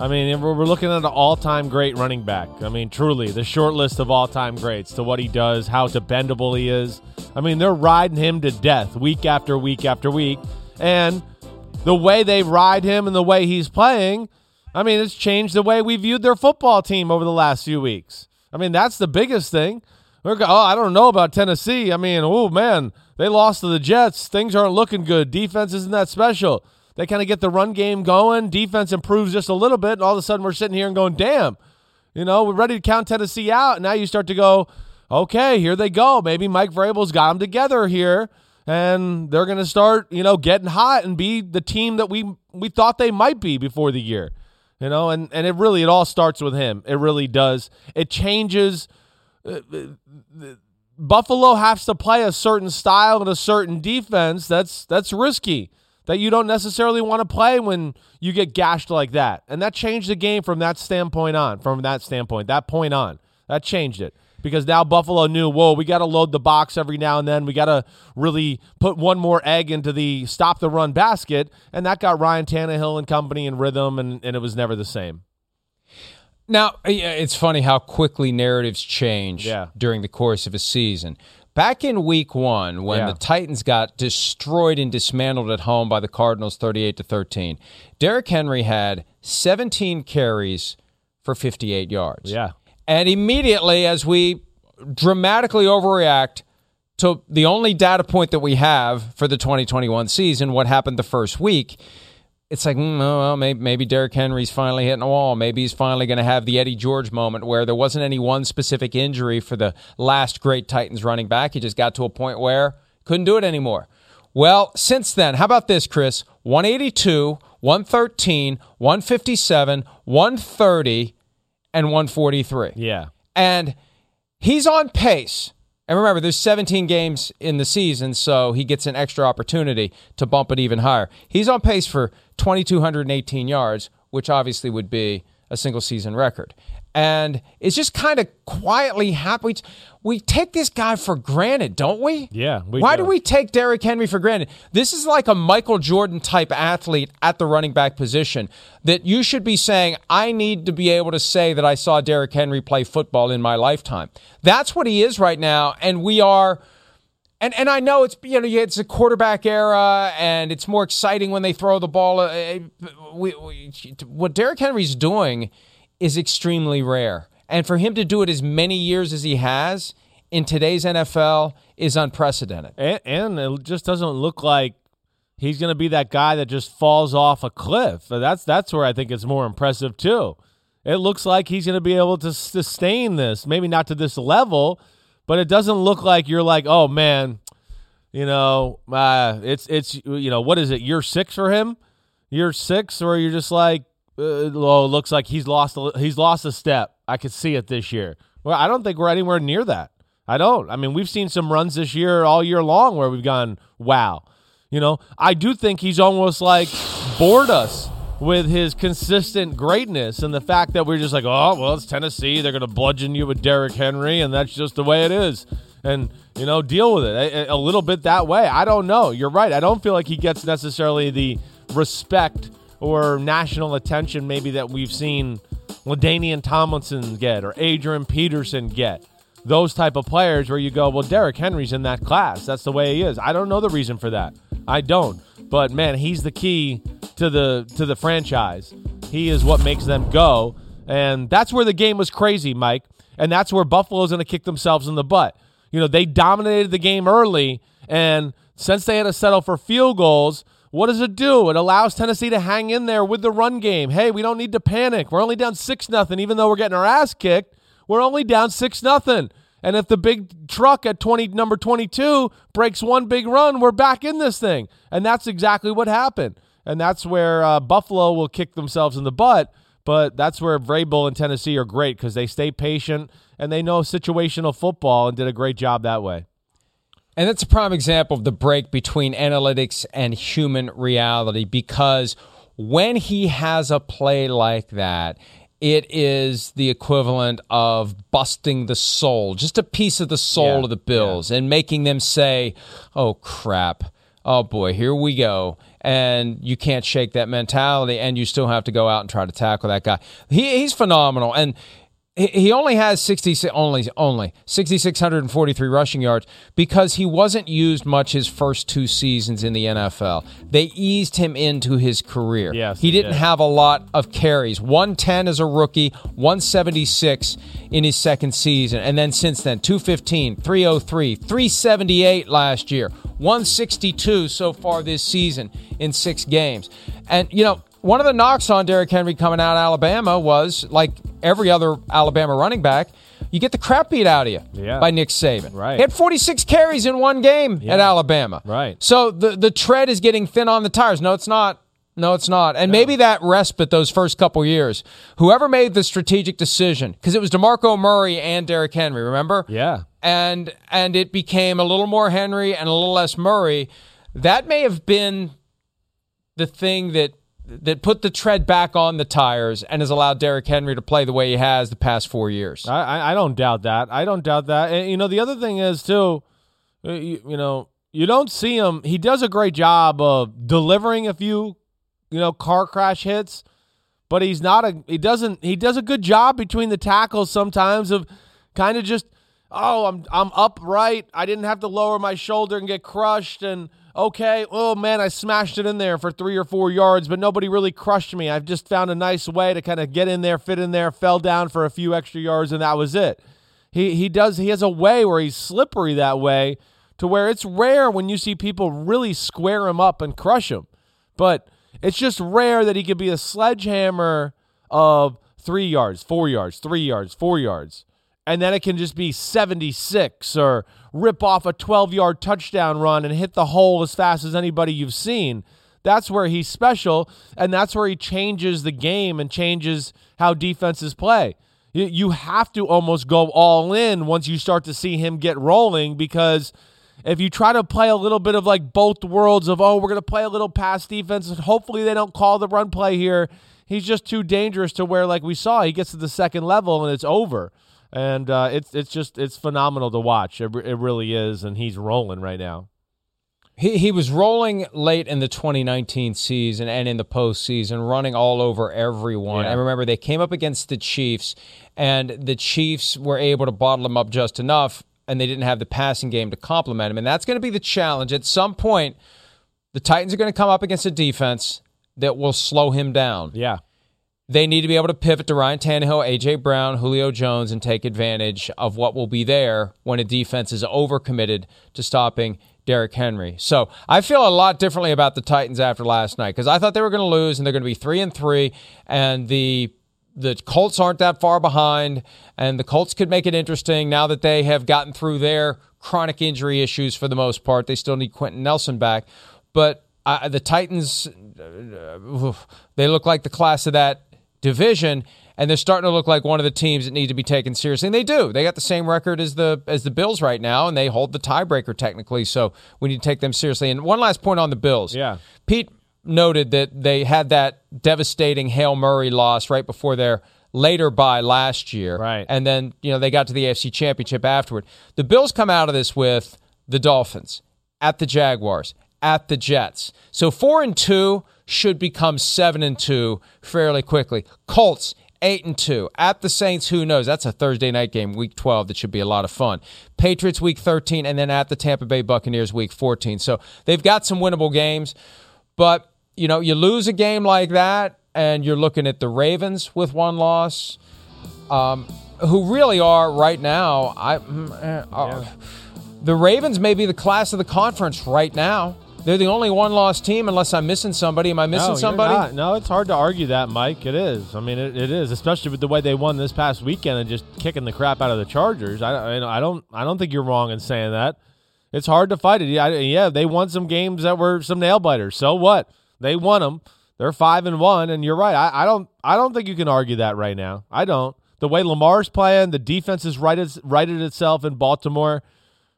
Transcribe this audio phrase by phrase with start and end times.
[0.00, 2.48] I mean, we're we're looking at an all-time great running back.
[2.62, 6.54] I mean, truly, the short list of all-time greats to what he does, how dependable
[6.54, 7.00] he is.
[7.36, 10.40] I mean, they're riding him to death week after week after week,
[10.80, 11.22] and
[11.84, 14.28] the way they ride him and the way he's playing,
[14.74, 17.80] I mean, it's changed the way we viewed their football team over the last few
[17.80, 18.28] weeks.
[18.52, 19.82] I mean, that's the biggest thing.
[20.22, 21.92] We're go- oh, I don't know about Tennessee.
[21.92, 24.28] I mean, oh man, they lost to the Jets.
[24.28, 25.30] Things aren't looking good.
[25.30, 26.64] Defense isn't that special.
[26.96, 28.50] They kind of get the run game going.
[28.50, 30.94] Defense improves just a little bit, and all of a sudden we're sitting here and
[30.94, 31.56] going, damn,
[32.14, 33.76] you know, we're ready to count Tennessee out.
[33.76, 34.68] And now you start to go,
[35.10, 36.20] okay, here they go.
[36.20, 38.28] Maybe Mike Vrabel's got them together here,
[38.66, 42.24] and they're going to start, you know, getting hot and be the team that we
[42.52, 44.30] we thought they might be before the year.
[44.78, 46.82] You know, and and it really it all starts with him.
[46.86, 47.70] It really does.
[47.94, 48.88] It changes.
[49.44, 49.60] Uh,
[50.98, 54.46] Buffalo has to play a certain style and a certain defense.
[54.46, 55.70] That's that's risky.
[56.06, 59.44] That you don't necessarily want to play when you get gashed like that.
[59.48, 61.60] And that changed the game from that standpoint on.
[61.60, 65.84] From that standpoint, that point on, that changed it because now Buffalo knew, whoa, we
[65.84, 67.46] got to load the box every now and then.
[67.46, 67.84] We got to
[68.16, 72.46] really put one more egg into the stop the run basket, and that got Ryan
[72.46, 75.22] Tannehill and company in rhythm, and, and it was never the same.
[76.48, 79.68] Now, it's funny how quickly narratives change Yeah.
[79.78, 81.16] during the course of a season.
[81.54, 83.06] Back in week one, when Yeah.
[83.12, 87.58] the Titans got destroyed and dismantled at home by the Cardinals 38 to 13,
[87.98, 90.76] Derrick Henry had 17 carries
[91.22, 92.32] for 58 yards.
[92.32, 92.50] Yeah.
[92.90, 94.42] And immediately, as we
[94.94, 96.42] dramatically overreact
[96.96, 101.04] to the only data point that we have for the 2021 season, what happened the
[101.04, 101.80] first week,
[102.50, 105.36] it's like, mm, oh, well, maybe, maybe Derrick Henry's finally hitting a wall.
[105.36, 108.44] Maybe he's finally going to have the Eddie George moment where there wasn't any one
[108.44, 111.54] specific injury for the last great Titans running back.
[111.54, 112.74] He just got to a point where
[113.04, 113.86] couldn't do it anymore.
[114.34, 116.24] Well, since then, how about this, Chris?
[116.42, 121.14] 182, 113, 157, 130,
[121.72, 122.72] and 143.
[122.76, 123.06] Yeah.
[123.34, 123.74] And
[124.38, 125.52] he's on pace.
[125.88, 130.24] And remember, there's 17 games in the season, so he gets an extra opportunity to
[130.24, 131.08] bump it even higher.
[131.28, 136.54] He's on pace for 2,218 yards, which obviously would be a single season record.
[136.94, 139.54] And it's just kind of quietly happy.
[140.02, 142.28] We take this guy for granted, don't we?
[142.32, 143.04] Yeah, we Why do.
[143.04, 144.48] do we take Derrick Henry for granted?
[144.72, 148.48] This is like a Michael Jordan type athlete at the running back position
[148.82, 152.00] that you should be saying, I need to be able to say that I saw
[152.00, 154.10] Derrick Henry play football in my lifetime.
[154.42, 155.74] That's what he is right now.
[155.80, 156.60] And we are.
[157.42, 161.30] And and I know it's you know it's a quarterback era and it's more exciting
[161.30, 162.20] when they throw the ball.
[162.20, 162.58] Uh,
[163.14, 163.72] we, we,
[164.04, 165.50] what Derrick Henry's doing
[166.00, 169.94] is extremely rare, and for him to do it as many years as he has
[170.30, 172.72] in today's NFL is unprecedented.
[172.76, 174.74] And, and it just doesn't look like
[175.36, 178.06] he's going to be that guy that just falls off a cliff.
[178.08, 180.36] That's that's where I think it's more impressive too.
[180.84, 184.16] It looks like he's going to be able to sustain this, maybe not to this
[184.16, 184.80] level,
[185.26, 187.38] but it doesn't look like you're like, oh man,
[188.12, 190.80] you know, uh, it's it's you know what is it?
[190.80, 191.76] Year six for him,
[192.28, 193.84] year six, or you're just like,
[194.20, 196.94] uh, oh, it looks like he's lost a, he's lost a step.
[197.08, 198.16] I could see it this year.
[198.44, 199.90] Well, I don't think we're anywhere near that.
[200.28, 200.70] I don't.
[200.70, 204.24] I mean, we've seen some runs this year all year long where we've gone, wow.
[204.70, 206.68] You know, I do think he's almost like
[207.18, 207.88] bored us
[208.20, 212.40] with his consistent greatness and the fact that we're just like, oh, well, it's Tennessee.
[212.40, 215.46] They're going to bludgeon you with Derrick Henry, and that's just the way it is.
[215.82, 218.46] And, you know, deal with it a, a little bit that way.
[218.46, 219.10] I don't know.
[219.10, 219.52] You're right.
[219.52, 221.38] I don't feel like he gets necessarily the
[221.72, 222.50] respect
[222.80, 225.38] or national attention maybe that we've seen
[225.84, 229.06] LaDainian Tomlinson get or Adrian Peterson get.
[229.44, 232.44] Those type of players where you go, well, Derrick Henry's in that class.
[232.44, 233.18] That's the way he is.
[233.18, 234.34] I don't know the reason for that.
[234.68, 235.20] I don't.
[235.48, 236.82] But man, he's the key
[237.16, 238.74] to the to the franchise.
[239.10, 240.56] He is what makes them go.
[240.86, 242.84] And that's where the game was crazy, Mike.
[243.16, 245.36] And that's where Buffalo's to kick themselves in the butt.
[245.70, 249.98] You know, they dominated the game early, and since they had to settle for field
[249.98, 251.50] goals, what does it do?
[251.50, 253.90] It allows Tennessee to hang in there with the run game.
[253.90, 255.10] Hey, we don't need to panic.
[255.10, 257.56] We're only down 6 nothing, even though we're getting our ass kicked.
[257.88, 259.30] We're only down 6 nothing.
[259.62, 264.04] And if the big truck at 20 number 22 breaks one big run, we're back
[264.04, 264.68] in this thing.
[264.90, 266.38] And that's exactly what happened.
[266.64, 269.52] And that's where uh, Buffalo will kick themselves in the butt.
[269.84, 273.80] But that's where Vrabel and Tennessee are great because they stay patient and they know
[273.80, 276.26] situational football and did a great job that way.
[277.16, 282.16] And that's a prime example of the break between analytics and human reality because
[282.56, 285.18] when he has a play like that,
[285.60, 290.64] it is the equivalent of busting the soul, just a piece of the soul Yeah,
[290.64, 292.54] of the Bills, and making them say,
[292.96, 293.84] oh, crap.
[294.24, 295.58] Oh, boy, here we go.
[295.82, 299.24] And you can't shake that mentality, and you still have to go out and try
[299.26, 299.98] to tackle that guy.
[300.28, 301.34] He, he's phenomenal.
[301.34, 301.54] And
[302.26, 308.26] he- only has 66 only only 6643 rushing yards because he wasn't used much his
[308.26, 310.24] first two seasons in the NFL.
[310.50, 312.52] They eased him into his career.
[312.52, 313.18] Yes, he didn't did.
[313.18, 314.60] have a lot of carries.
[314.60, 317.36] 110 as a rookie, 176
[317.70, 324.52] in his second season and then since then 215, 303, 378 last year, 162 so
[324.52, 326.68] far this season in 6 games.
[327.08, 330.64] And you know, one of the knocks on Derrick Henry coming out of Alabama was
[330.70, 330.90] like
[331.22, 332.88] every other Alabama running back,
[333.30, 334.80] you get the crap beat out of you Yeah.
[334.80, 335.54] by Nick Saban.
[335.54, 335.76] Right.
[335.76, 338.42] He had 46 carries in one game at Alabama.
[338.44, 338.82] Right.
[338.82, 341.00] So the the tread is getting thin on the tires.
[341.00, 341.62] No, it's not.
[341.96, 342.56] No, it's not.
[342.56, 344.82] And maybe that respite those first couple years,
[345.18, 349.44] whoever made the strategic decision, because it was DeMarco Murray and Derrick Henry, remember?
[349.48, 349.82] Yeah.
[350.02, 353.68] And and it became a little more Henry and a little less Murray.
[354.14, 355.32] That may have been
[356.36, 357.12] the thing that
[357.50, 361.04] that put the tread back on the tires and has allowed Derrick Henry to play
[361.04, 362.66] the way he has the past four years.
[362.68, 363.88] I, I, don't doubt that.
[363.90, 364.72] I don't doubt that.
[364.72, 366.22] And, you know, the other thing is, too,
[366.82, 368.82] you, you know, you don't see him.
[368.84, 371.56] He does a great job of delivering a few,
[372.10, 373.42] you know, car crash hits,
[374.08, 377.90] but he's not a, he doesn't, he does a good job between the tackles sometimes
[377.90, 378.06] of
[378.54, 379.06] kind of just,
[379.50, 381.08] oh, I'm, I'm upright.
[381.12, 383.42] I didn't have to lower my shoulder and get crushed.
[383.42, 387.18] And, okay, oh man, I smashed it in there for three or four yards, but
[387.18, 388.30] nobody really crushed me.
[388.30, 390.90] I've just found a nice way to kind of get in there, fit in there,
[390.90, 393.20] fell down for a few extra yards, and that was it.
[393.72, 396.56] He he does he has a way where he's slippery that way
[396.98, 400.66] to where it's rare when you see people really square him up and crush him.
[401.16, 401.48] But
[401.82, 404.34] it's just rare that he could be a sledgehammer
[404.70, 407.84] of three yards, four yards, three yards, four yards.
[408.26, 413.04] And then it can just be 76 or rip off a 12 yard touchdown run
[413.04, 415.44] and hit the hole as fast as anybody you've seen.
[415.82, 420.94] That's where he's special, and that's where he changes the game and changes how defenses
[420.94, 421.36] play.
[421.72, 425.96] You, have to almost go all in once you start to see him get rolling
[425.96, 426.52] because
[427.04, 429.88] if you try to play a little bit of like both worlds of, oh, we're
[429.88, 432.96] going to play a little pass defense, and hopefully they don't call the run play
[432.96, 433.28] here,
[433.66, 436.84] he's just too dangerous to where, like we saw, he gets to the second level
[436.84, 437.52] and it's over.
[437.92, 440.40] And uh, it's it's just it's phenomenal to watch.
[440.40, 442.68] It, it really is, and he's rolling right now.
[443.56, 448.40] He, he was rolling late in the 2019 season and in the postseason, running all
[448.40, 449.44] over everyone.
[449.44, 449.50] Yeah.
[449.50, 451.34] And remember, they came up against the Chiefs,
[451.76, 455.58] and the Chiefs were able to bottle him up just enough, and they didn't have
[455.58, 456.96] the passing game to complement him.
[456.96, 458.14] And that's going to be the challenge.
[458.14, 458.96] At some point,
[459.74, 461.60] the Titans are going to come up against a defense
[461.98, 463.32] that will slow him down.
[463.34, 463.58] Yeah.
[464.30, 466.36] They need to be able to pivot to Ryan Tannehill, A.J.
[466.36, 470.62] Brown, Julio Jones, and take advantage of what will be there when a defense is
[470.62, 473.34] overcommitted to stopping Derrick Henry.
[473.40, 476.74] So I feel a lot differently about the Titans after last night because I thought
[476.74, 478.52] they were going to lose and they're going to be three and three,
[478.86, 479.74] and the
[480.14, 482.04] the Colts aren't that far behind,
[482.38, 486.22] and the Colts could make it interesting now that they have gotten through their chronic
[486.22, 487.66] injury issues for the most part.
[487.66, 489.06] They still need Quenton Nelson back,
[489.52, 492.32] but uh, the Titans, uh,
[492.76, 494.04] they look like the class of that
[494.40, 495.04] division,
[495.36, 497.54] and they're starting to look like one of the teams that need to be taken
[497.54, 497.86] seriously.
[497.86, 498.32] And they do.
[498.32, 501.12] They got the same record as the as the Bills right now, and they hold
[501.12, 502.24] the tiebreaker technically.
[502.24, 503.70] So we need to take them seriously.
[503.70, 504.94] And one last point on the Bills.
[504.94, 505.18] Yeah.
[505.46, 505.70] Pete
[506.04, 510.22] noted that they had that devastating Hail Mary loss right before their
[510.52, 511.96] later bye last year.
[511.96, 512.26] Right.
[512.28, 514.64] And then, you know, they got to the AFC championship afterward.
[514.96, 517.42] The Bills come out of this with the Dolphins,
[517.80, 519.92] at the Jaguars, at the Jets.
[520.10, 524.24] So four and two should become seven and two fairly quickly.
[524.46, 525.90] Colts eight and two.
[525.98, 527.06] At the Saints, who knows?
[527.06, 528.68] That's a Thursday night game, week 12.
[528.68, 529.60] That should be a lot of fun.
[529.96, 533.18] Patriots, week 13, and then at the Tampa Bay Buccaneers, week 14.
[533.18, 534.94] So they've got some winnable games.
[535.56, 539.74] But, you know, you lose a game like that, and you're looking at the Ravens
[539.74, 540.78] with one loss,
[541.50, 541.84] um,
[542.20, 543.92] who really are right now.
[543.96, 545.24] I, mm, eh, uh,
[546.02, 548.76] The Ravens may be the class of the conference right now.
[549.04, 551.30] They're the only one loss team, unless I'm missing somebody.
[551.30, 552.34] Am I missing no, somebody?
[552.34, 553.86] No, it's hard to argue that, Mike.
[553.86, 554.34] It is.
[554.34, 557.08] I mean, it, it is, especially with the way they won this past weekend and
[557.08, 558.82] just kicking the crap out of the Chargers.
[558.82, 561.16] I, I don't, I don't think you're wrong in saying that.
[561.72, 562.46] It's hard to fight it.
[562.46, 565.16] Yeah, yeah, they won some games that were some nail biters.
[565.16, 565.70] So what?
[566.00, 566.60] They won them.
[566.98, 568.34] They're five and one, and you're right.
[568.34, 570.64] I, I don't, I don't think you can argue that right now.
[570.70, 571.16] I don't.
[571.38, 575.22] The way Lamar's playing, the defense has righted, righted itself in Baltimore.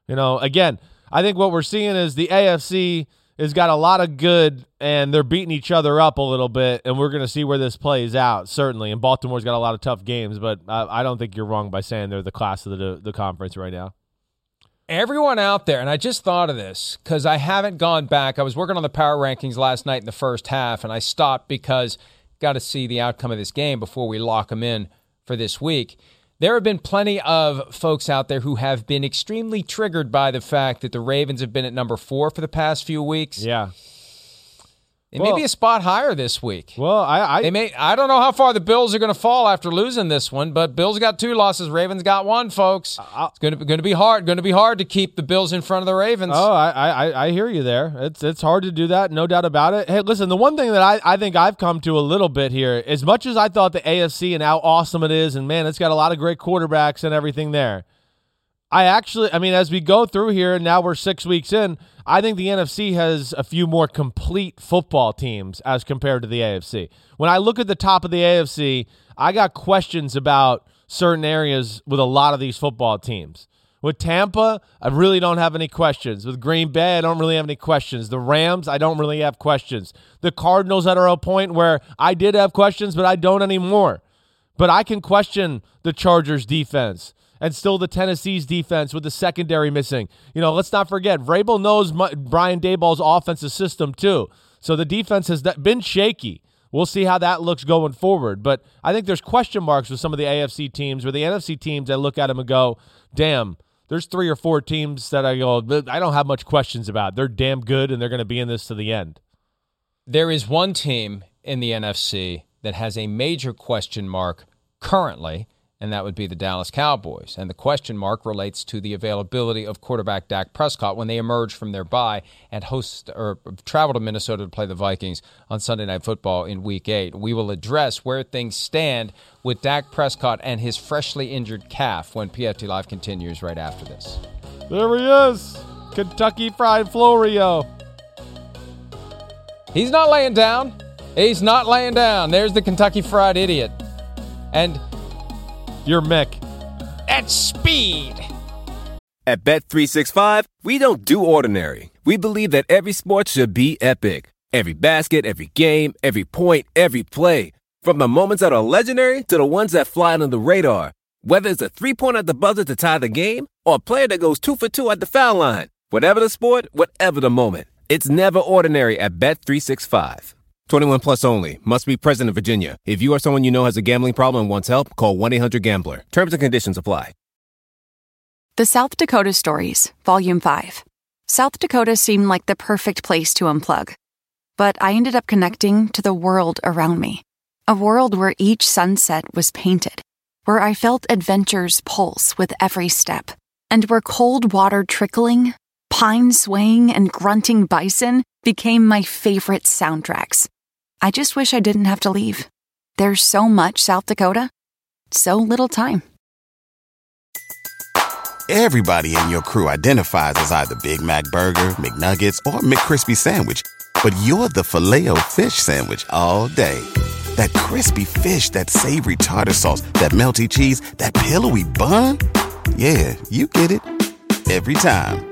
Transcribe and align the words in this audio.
You 0.09 0.17
know, 0.17 0.39
again, 0.39 0.81
I 1.13 1.23
think 1.23 1.37
what 1.37 1.53
we're 1.53 1.63
seeing 1.63 1.95
is 1.95 2.15
the 2.15 2.29
AFC 2.29 3.07
has 3.39 3.53
got 3.53 3.71
a 3.71 3.75
lot 3.75 4.01
of 4.01 4.17
good, 4.17 4.65
and 4.81 5.13
they're 5.13 5.23
beating 5.23 5.51
each 5.51 5.71
other 5.71 6.01
up 6.01 6.19
a 6.19 6.23
little 6.23 6.49
bit, 6.49 6.83
and 6.85 6.99
we're 6.99 7.09
going 7.09 7.23
to 7.23 7.29
see 7.29 7.45
where 7.45 7.59
this 7.59 7.77
plays 7.77 8.15
out, 8.15 8.49
certainly. 8.49 8.91
And 8.91 9.01
Baltimore's 9.01 9.45
got 9.45 9.55
a 9.55 9.59
lot 9.59 9.75
of 9.75 9.81
tough 9.81 10.05
games, 10.05 10.39
but 10.39 10.61
I, 10.69 11.01
I 11.01 11.03
don't 11.03 11.19
think 11.19 11.37
you're 11.37 11.47
wrong 11.47 11.71
by 11.71 11.81
saying 11.81 12.11
they're 12.11 12.23
the 12.23 12.33
class 12.33 12.67
of 12.67 12.79
the, 12.79 13.01
the 13.03 13.13
conference 13.13 13.57
right 13.57 13.73
now. 13.73 13.95
Everyone 14.89 15.39
out 15.39 15.67
there, 15.67 15.81
and 15.81 15.89
I 15.89 15.97
just 15.97 16.25
thought 16.25 16.51
of 16.51 16.57
this 16.57 16.99
because 17.03 17.25
I 17.25 17.37
haven't 17.37 17.79
gone 17.79 18.07
back. 18.07 18.39
I 18.39 18.43
was 18.43 18.57
working 18.57 18.77
on 18.77 18.83
the 18.83 18.91
power 18.91 19.17
rankings 19.17 19.57
last 19.57 19.87
night 19.87 20.03
in 20.03 20.07
the 20.07 20.13
first 20.13 20.49
half, 20.49 20.85
and 20.85 20.93
I 20.93 20.99
stopped 20.99 21.49
because 21.49 21.97
got 22.41 22.55
to 22.55 22.61
see 22.61 22.87
the 22.87 23.01
outcome 23.01 23.31
of 23.31 23.39
this 23.39 23.53
game 23.53 23.81
before 23.81 24.09
we 24.09 24.19
lock 24.19 24.49
them 24.49 24.63
in 24.63 24.89
for 25.25 25.37
this 25.37 25.61
week. 25.61 25.99
There 26.43 26.55
have 26.55 26.65
been 26.65 26.81
plenty 26.81 27.21
of 27.21 27.73
folks 27.73 28.09
out 28.09 28.27
there 28.27 28.41
who 28.41 28.57
have 28.57 28.85
been 28.85 29.05
extremely 29.05 29.63
triggered 29.63 30.11
by 30.11 30.33
the 30.33 30.41
fact 30.41 30.81
that 30.81 30.91
the 30.91 30.99
Ravens 30.99 31.41
have 31.41 31.53
been 31.53 31.65
at 31.65 31.73
number 31.73 31.97
four 31.97 32.31
for 32.31 32.41
the 32.41 32.49
past 32.49 32.83
few 32.83 33.01
weeks. 33.01 33.45
Yeah. 33.45 33.71
It 35.13 35.21
well, 35.21 35.35
may 35.35 35.41
be 35.41 35.45
a 35.45 35.49
spot 35.49 35.83
higher 35.83 36.15
this 36.15 36.43
week. 36.43 36.73
Well, 36.79 37.01
I, 37.01 37.21
I 37.21 37.43
they 37.43 37.51
may 37.51 37.71
I 37.75 37.97
don't 37.97 38.09
know 38.09 38.19
how 38.19 38.33
far 38.33 38.55
the 38.55 38.61
Bills 38.61 38.95
are 38.95 38.99
going 38.99 39.13
to 39.13 39.19
fall 39.19 39.47
after 39.47 39.71
losing 39.71 40.09
this 40.09 40.33
one, 40.33 40.53
but 40.53 40.75
Bills 40.75 40.99
got 40.99 41.19
two 41.19 41.35
losses, 41.35 41.69
Ravens 41.69 42.03
got 42.03 42.25
one, 42.25 42.49
folks. 42.49 42.99
Uh, 42.99 43.29
it's 43.29 43.39
going 43.39 43.53
to 43.53 43.63
going 43.63 43.77
to 43.77 43.83
be 43.83 43.93
hard, 43.93 44.25
going 44.25 44.39
to 44.39 44.43
be 44.43 44.53
hard 44.53 44.79
to 44.79 44.87
keep 44.87 45.17
the 45.17 45.23
Bills 45.23 45.53
in 45.53 45.61
front 45.61 45.83
of 45.83 45.87
the 45.87 45.95
Ravens. 45.95 46.33
Oh, 46.35 46.53
I, 46.53 46.71
I 46.71 47.27
I 47.27 47.31
hear 47.31 47.47
you 47.47 47.63
there. 47.63 47.93
It's 47.97 48.23
it's 48.23 48.41
hard 48.41 48.63
to 48.63 48.73
do 48.73 48.87
that, 48.87 49.13
no 49.13 49.27
doubt 49.27 49.45
about 49.45 49.75
it. 49.75 49.91
Hey, 49.91 50.01
listen, 50.01 50.31
the 50.31 50.37
one 50.37 50.57
thing 50.57 50.73
that 50.73 50.81
I, 50.81 50.99
I 51.05 51.19
think 51.19 51.37
I've 51.37 51.59
come 51.59 51.83
to 51.83 51.99
a 51.99 52.01
little 52.01 52.31
bit 52.31 52.51
here, 52.51 52.83
as 52.87 53.05
much 53.05 53.27
as 53.27 53.37
I 53.37 53.51
thought 53.51 53.75
the 53.75 53.83
AFC 53.83 54.33
and 54.33 54.43
how 54.43 54.61
awesome 54.61 55.03
it 55.03 55.11
is, 55.11 55.37
and 55.37 55.47
man, 55.47 55.67
it's 55.67 55.79
got 55.79 55.91
a 55.91 55.95
lot 55.95 56.13
of 56.13 56.19
great 56.19 56.39
quarterbacks 56.39 57.05
and 57.05 57.13
everything 57.13 57.51
there. 57.53 57.85
I 58.73 58.85
actually, 58.85 59.31
I 59.31 59.39
mean, 59.39 59.53
as 59.53 59.71
we 59.71 59.81
go 59.81 60.07
through 60.07 60.31
here, 60.31 60.55
and 60.55 60.65
now 60.65 60.81
we're 60.81 60.95
six 60.95 61.27
weeks 61.27 61.53
in, 61.53 61.77
I 62.07 62.23
think 62.23 62.39
the 62.39 62.47
NFC 62.47 62.95
has 62.95 63.35
a 63.37 63.45
few 63.45 63.67
more 63.67 63.87
complete 63.87 64.59
football 64.59 65.13
teams 65.13 65.61
as 65.61 65.85
compared 65.85 66.23
to 66.23 66.29
the 66.29 66.41
AFC. 66.41 66.89
When 67.19 67.29
I 67.29 67.37
look 67.37 67.59
at 67.59 67.67
the 67.67 67.75
top 67.75 68.03
of 68.03 68.11
the 68.11 68.23
AFC, 68.23 68.87
I 69.15 69.33
got 69.33 69.53
questions 69.53 70.17
about 70.17 70.67
certain 70.87 71.23
areas 71.23 71.83
with 71.87 72.01
a 72.01 72.05
lot 72.05 72.33
of 72.33 72.41
these 72.41 72.57
football 72.57 72.99
teams. 72.99 73.47
With 73.83 73.99
Tampa, 73.99 74.63
I 74.81 74.89
really 74.89 75.21
don't 75.21 75.39
have 75.39 75.55
any 75.55 75.69
questions. 75.69 76.25
With 76.25 76.41
Green 76.41 76.73
Bay, 76.73 76.97
I 76.97 77.03
don't 77.03 77.19
really 77.19 77.37
have 77.37 77.45
any 77.45 77.57
questions. 77.57 78.09
The 78.09 78.21
Rams, 78.21 78.69
I 78.69 78.79
don't 78.79 78.97
really 78.97 79.21
have 79.21 79.39
questions. 79.39 79.93
The 80.23 80.33
Cardinals 80.33 80.87
are 80.87 81.09
a 81.09 81.19
point 81.19 81.53
where 81.53 81.81
I 81.99 82.15
did 82.15 82.35
have 82.35 82.55
questions, 82.55 82.95
but 82.95 83.05
I 83.05 83.17
don't 83.17 83.43
anymore. 83.43 84.01
But 84.57 84.71
I 84.71 84.83
can 84.83 85.03
question 85.03 85.63
the 85.83 85.93
Chargers 85.93 86.47
defense 86.47 87.13
and 87.43 87.55
still 87.55 87.77
the 87.77 87.89
Tennessee's 87.89 88.47
defense 88.47 88.95
with 88.95 89.03
the 89.03 89.11
secondary 89.11 89.69
missing. 89.69 90.09
You 90.33 90.41
know, 90.41 90.55
let's 90.55 90.71
not 90.71 90.89
forget, 90.89 91.19
Vrabel 91.19 91.61
knows 91.61 91.91
Brian 92.17 92.61
Daboll's 92.61 93.01
offensive 93.03 93.51
system 93.51 93.93
too. 93.93 94.29
So 94.61 94.77
the 94.77 94.85
defense 94.85 95.27
has 95.27 95.43
been 95.43 95.81
shaky. 95.81 96.41
We'll 96.71 96.87
see 96.87 97.03
how 97.03 97.19
that 97.19 97.43
looks 97.43 97.65
going 97.65 97.95
forward. 97.95 98.45
But 98.45 98.63
I 98.85 98.93
think 98.93 99.07
there's 99.07 99.21
question 99.21 99.65
marks 99.65 99.91
with 99.91 99.99
some 99.99 100.13
of 100.13 100.19
the 100.19 100.25
AFC 100.25 100.73
teams, 100.73 101.05
where 101.05 101.11
the 101.11 101.25
NFC 101.25 101.59
teams, 101.59 101.91
I 101.91 101.97
look 101.97 102.17
at 102.17 102.29
them 102.29 102.39
and 102.39 102.47
go, 102.49 102.79
damn, 103.13 103.57
there's 103.89 104.07
three 104.07 104.29
or 104.29 104.37
four 104.37 104.61
teams 104.61 105.11
that 105.11 105.27
I 105.27 105.37
go, 105.37 105.59
I 105.89 105.99
don't 105.99 106.15
have 106.15 106.27
much 106.27 106.45
questions 106.45 106.89
about. 106.89 107.17
They're 107.17 107.27
damn 107.27 107.61
good 107.61 107.91
and 107.91 108.01
they're 108.01 108.09
going 108.09 108.21
to 108.21 108.25
be 108.25 108.39
in 108.39 108.47
this 108.47 108.69
to 108.69 108.77
the 108.77 108.93
end. 108.93 109.19
There 110.07 110.31
is 110.31 110.49
one 110.49 110.75
team 110.75 111.25
in 111.43 111.59
the 111.59 111.73
NFC 111.73 112.45
that 112.63 112.75
has 112.75 112.97
a 112.97 113.09
major 113.09 113.53
question 113.53 114.09
mark 114.09 114.45
currently, 114.81 115.49
and 115.83 115.93
that 115.93 116.05
would 116.05 116.15
be 116.15 116.29
the 116.29 116.37
Dallas 116.37 116.71
Cowboys. 116.71 117.35
And 117.37 117.51
the 117.51 117.55
question 117.55 117.99
mark 117.99 118.25
relates 118.25 118.63
to 118.67 118.81
the 118.81 118.95
availability 118.95 119.67
of 119.67 119.81
quarterback 119.81 120.29
Dak 120.29 120.53
Prescott 120.53 120.97
when 120.97 121.09
they 121.09 121.17
emerge 121.17 121.55
from 121.55 121.73
their 121.73 121.83
bye 121.83 122.23
and 122.53 122.63
host 122.63 123.11
or 123.13 123.41
travel 123.65 123.93
to 123.95 123.99
Minnesota 123.99 124.45
to 124.45 124.49
play 124.49 124.65
the 124.65 124.77
Vikings 124.77 125.23
on 125.51 125.59
Sunday 125.59 125.85
Night 125.85 126.05
Football 126.05 126.45
in 126.45 126.63
Week 126.63 126.89
Eight. 126.89 127.17
We 127.17 127.35
will 127.35 127.51
address 127.51 128.05
where 128.05 128.23
things 128.23 128.55
stand 128.55 129.13
with 129.43 129.61
Dak 129.61 129.91
Prescott 129.91 130.39
and 130.45 130.61
his 130.61 130.77
freshly 130.77 131.33
injured 131.33 131.69
calf 131.69 132.15
when 132.15 132.31
PFT 132.31 132.69
Live 132.69 132.87
continues 132.87 133.43
right 133.43 133.59
after 133.59 133.85
this. 133.85 134.21
There 134.71 134.97
he 134.97 135.05
is, 135.05 135.59
Kentucky 135.95 136.51
Fried 136.51 136.93
Florio. 136.93 137.67
He's 139.75 139.91
not 139.91 140.11
laying 140.11 140.35
down. 140.35 140.81
He's 141.17 141.43
not 141.43 141.67
laying 141.67 141.95
down. 141.95 142.31
There's 142.31 142.53
the 142.53 142.63
Kentucky 142.63 143.03
Fried 143.03 143.37
Idiot. 143.37 143.73
And 144.53 144.79
you're 145.87 146.03
Mick. 146.03 146.43
At 147.09 147.31
speed. 147.31 148.15
At 149.27 149.45
Bet365, 149.45 150.45
we 150.63 150.79
don't 150.79 151.05
do 151.05 151.23
ordinary. 151.23 151.91
We 152.05 152.17
believe 152.17 152.51
that 152.51 152.67
every 152.69 152.93
sport 152.93 153.29
should 153.29 153.55
be 153.55 153.81
epic. 153.81 154.31
Every 154.53 154.73
basket, 154.73 155.25
every 155.25 155.51
game, 155.55 155.95
every 156.03 156.25
point, 156.25 156.67
every 156.75 157.03
play. 157.05 157.53
From 157.83 157.99
the 157.99 158.09
moments 158.09 158.41
that 158.41 158.53
are 158.53 158.63
legendary 158.63 159.23
to 159.25 159.37
the 159.37 159.45
ones 159.45 159.73
that 159.73 159.87
fly 159.87 160.15
under 160.15 160.27
the 160.27 160.39
radar. 160.39 160.93
Whether 161.23 161.51
it's 161.51 161.63
a 161.63 161.69
three 161.69 161.95
pointer 161.95 162.19
at 162.19 162.27
the 162.27 162.35
buzzer 162.35 162.65
to 162.65 162.77
tie 162.77 162.99
the 162.99 163.09
game 163.09 163.47
or 163.65 163.77
a 163.77 163.79
player 163.79 164.09
that 164.09 164.21
goes 164.21 164.39
two 164.39 164.57
for 164.57 164.69
two 164.69 164.91
at 164.91 165.01
the 165.01 165.07
foul 165.07 165.37
line. 165.37 165.69
Whatever 165.91 166.21
the 166.21 166.29
sport, 166.29 166.67
whatever 166.73 167.21
the 167.21 167.31
moment. 167.31 167.69
It's 167.89 168.09
never 168.09 168.39
ordinary 168.39 168.99
at 168.99 169.19
Bet365. 169.19 170.35
21 170.73 171.01
plus 171.01 171.23
only. 171.23 171.59
Must 171.65 171.85
be 171.85 171.99
present 171.99 172.29
in 172.29 172.35
Virginia. 172.35 172.79
If 172.87 173.03
you 173.03 173.13
or 173.13 173.19
someone 173.19 173.45
you 173.45 173.51
know 173.51 173.67
has 173.67 173.77
a 173.77 173.83
gambling 173.83 174.15
problem 174.15 174.45
and 174.45 174.51
wants 174.51 174.69
help, 174.69 174.97
call 174.97 175.19
1 175.19 175.35
800 175.35 175.63
Gambler. 175.63 176.05
Terms 176.11 176.33
and 176.33 176.41
conditions 176.41 176.79
apply. 176.79 177.13
The 178.57 178.65
South 178.65 178.97
Dakota 178.97 179.35
Stories, 179.35 179.93
Volume 180.07 180.41
5. 180.41 180.83
South 181.29 181.59
Dakota 181.59 181.95
seemed 181.95 182.25
like 182.25 182.47
the 182.47 182.57
perfect 182.57 183.03
place 183.03 183.35
to 183.35 183.45
unplug. 183.45 183.93
But 184.57 184.79
I 184.81 184.95
ended 184.95 185.15
up 185.15 185.27
connecting 185.27 185.91
to 185.91 186.01
the 186.01 186.15
world 186.15 186.59
around 186.65 186.99
me. 186.99 187.21
A 187.69 187.75
world 187.75 188.17
where 188.17 188.35
each 188.39 188.67
sunset 188.67 189.25
was 189.35 189.51
painted, 189.51 190.01
where 190.47 190.63
I 190.63 190.73
felt 190.73 191.05
adventure's 191.11 191.83
pulse 191.83 192.39
with 192.39 192.55
every 192.61 192.89
step, 192.89 193.31
and 193.71 193.85
where 193.91 194.01
cold 194.01 194.55
water 194.55 194.85
trickling, 194.89 195.53
pine 195.91 196.33
swaying, 196.33 196.91
and 196.91 197.13
grunting 197.13 197.67
bison 197.67 198.23
became 198.43 198.87
my 198.87 199.03
favorite 199.03 199.65
soundtracks. 199.65 200.49
I 201.05 201.11
just 201.11 201.35
wish 201.35 201.53
I 201.53 201.59
didn't 201.59 201.87
have 201.87 201.99
to 202.01 202.11
leave. 202.11 202.49
There's 202.97 203.21
so 203.21 203.49
much 203.49 203.83
South 203.83 204.07
Dakota, 204.07 204.51
so 205.11 205.37
little 205.37 205.67
time. 205.67 206.03
Everybody 208.49 209.17
in 209.17 209.29
your 209.29 209.43
crew 209.43 209.69
identifies 209.69 210.35
as 210.37 210.53
either 210.53 210.77
Big 210.77 211.01
Mac 211.03 211.25
Burger, 211.33 211.75
McNuggets, 211.81 212.39
or 212.47 212.61
McCrispy 212.61 213.17
Sandwich, 213.17 213.63
but 214.05 214.15
you're 214.23 214.49
the 214.49 214.63
filet 214.63 215.09
fish 215.31 215.55
Sandwich 215.55 216.07
all 216.11 216.47
day. 216.47 216.79
That 217.35 217.53
crispy 217.55 218.05
fish, 218.05 218.51
that 218.51 218.71
savory 218.71 219.17
tartar 219.17 219.55
sauce, 219.55 219.81
that 219.95 220.13
melty 220.13 220.49
cheese, 220.49 220.81
that 220.99 221.15
pillowy 221.15 221.65
bun. 221.65 222.19
Yeah, 222.77 223.17
you 223.29 223.49
get 223.49 223.73
it 223.73 223.83
every 224.51 224.75
time. 224.75 225.32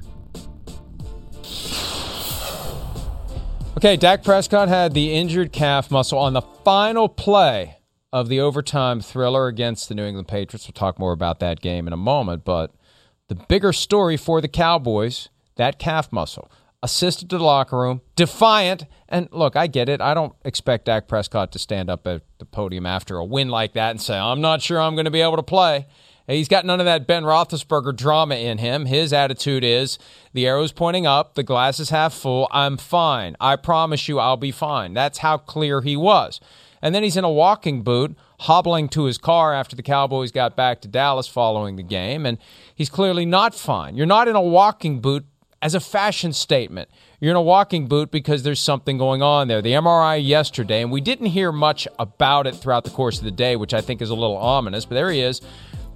Okay, 3.77 3.95
Dak 3.95 4.23
Prescott 4.23 4.67
had 4.67 4.93
the 4.93 5.13
injured 5.13 5.51
calf 5.53 5.89
muscle 5.89 6.19
on 6.19 6.33
the 6.33 6.41
final 6.41 7.07
play 7.07 7.77
of 8.13 8.27
the 8.27 8.39
overtime 8.39 8.99
thriller 8.99 9.47
against 9.47 9.87
the 9.87 9.95
New 9.95 10.03
England 10.03 10.27
Patriots. 10.27 10.67
We'll 10.67 10.73
talk 10.73 10.99
more 10.99 11.13
about 11.13 11.39
that 11.39 11.61
game 11.61 11.87
in 11.87 11.93
a 11.93 11.97
moment, 11.97 12.43
but 12.43 12.75
the 13.29 13.35
bigger 13.35 13.71
story 13.71 14.17
for 14.17 14.41
the 14.41 14.49
Cowboys, 14.49 15.29
that 15.55 15.79
calf 15.79 16.11
muscle, 16.11 16.51
assisted 16.83 17.29
to 17.29 17.37
the 17.37 17.43
locker 17.43 17.77
room, 17.77 18.01
defiant. 18.15 18.85
And 19.07 19.29
look, 19.31 19.55
I 19.55 19.67
get 19.67 19.87
it. 19.87 20.01
I 20.01 20.13
don't 20.13 20.33
expect 20.43 20.85
Dak 20.85 21.07
Prescott 21.07 21.53
to 21.53 21.59
stand 21.59 21.89
up 21.89 22.05
at 22.05 22.23
the 22.39 22.45
podium 22.45 22.85
after 22.85 23.17
a 23.17 23.25
win 23.25 23.47
like 23.47 23.73
that 23.73 23.91
and 23.91 24.01
say, 24.01 24.17
I'm 24.17 24.41
not 24.41 24.61
sure 24.61 24.81
I'm 24.81 24.95
going 24.95 25.05
to 25.05 25.11
be 25.11 25.21
able 25.21 25.37
to 25.37 25.43
play. 25.43 25.87
He's 26.31 26.47
got 26.47 26.65
none 26.65 26.79
of 26.79 26.85
that 26.85 27.07
Ben 27.07 27.23
Roethlisberger 27.23 27.95
drama 27.95 28.35
in 28.35 28.57
him. 28.57 28.85
His 28.85 29.11
attitude 29.13 29.63
is 29.63 29.99
the 30.33 30.47
arrow's 30.47 30.71
pointing 30.71 31.05
up, 31.05 31.35
the 31.35 31.43
glass 31.43 31.79
is 31.79 31.89
half 31.89 32.13
full. 32.13 32.47
I'm 32.51 32.77
fine. 32.77 33.35
I 33.39 33.55
promise 33.55 34.07
you 34.07 34.19
I'll 34.19 34.37
be 34.37 34.51
fine. 34.51 34.93
That's 34.93 35.19
how 35.19 35.37
clear 35.37 35.81
he 35.81 35.97
was. 35.97 36.39
And 36.81 36.95
then 36.95 37.03
he's 37.03 37.17
in 37.17 37.23
a 37.23 37.31
walking 37.31 37.83
boot, 37.83 38.17
hobbling 38.41 38.89
to 38.89 39.03
his 39.03 39.17
car 39.17 39.53
after 39.53 39.75
the 39.75 39.83
Cowboys 39.83 40.31
got 40.31 40.55
back 40.55 40.81
to 40.81 40.87
Dallas 40.87 41.27
following 41.27 41.75
the 41.75 41.83
game, 41.83 42.25
and 42.25 42.39
he's 42.73 42.89
clearly 42.89 43.25
not 43.25 43.53
fine. 43.53 43.95
You're 43.95 44.07
not 44.07 44.27
in 44.27 44.35
a 44.35 44.41
walking 44.41 44.99
boot 44.99 45.25
as 45.61 45.75
a 45.75 45.79
fashion 45.79 46.33
statement. 46.33 46.89
You're 47.19 47.31
in 47.31 47.37
a 47.37 47.41
walking 47.41 47.87
boot 47.87 48.09
because 48.09 48.41
there's 48.41 48.59
something 48.59 48.97
going 48.97 49.21
on 49.21 49.47
there. 49.47 49.61
The 49.61 49.73
MRI 49.73 50.25
yesterday, 50.25 50.81
and 50.81 50.91
we 50.91 51.01
didn't 51.01 51.27
hear 51.27 51.51
much 51.51 51.87
about 51.99 52.47
it 52.47 52.55
throughout 52.55 52.83
the 52.83 52.89
course 52.89 53.19
of 53.19 53.25
the 53.25 53.31
day, 53.31 53.55
which 53.55 53.73
I 53.73 53.81
think 53.81 54.01
is 54.01 54.09
a 54.09 54.15
little 54.15 54.37
ominous, 54.37 54.85
but 54.85 54.95
there 54.95 55.11
he 55.11 55.21
is, 55.21 55.39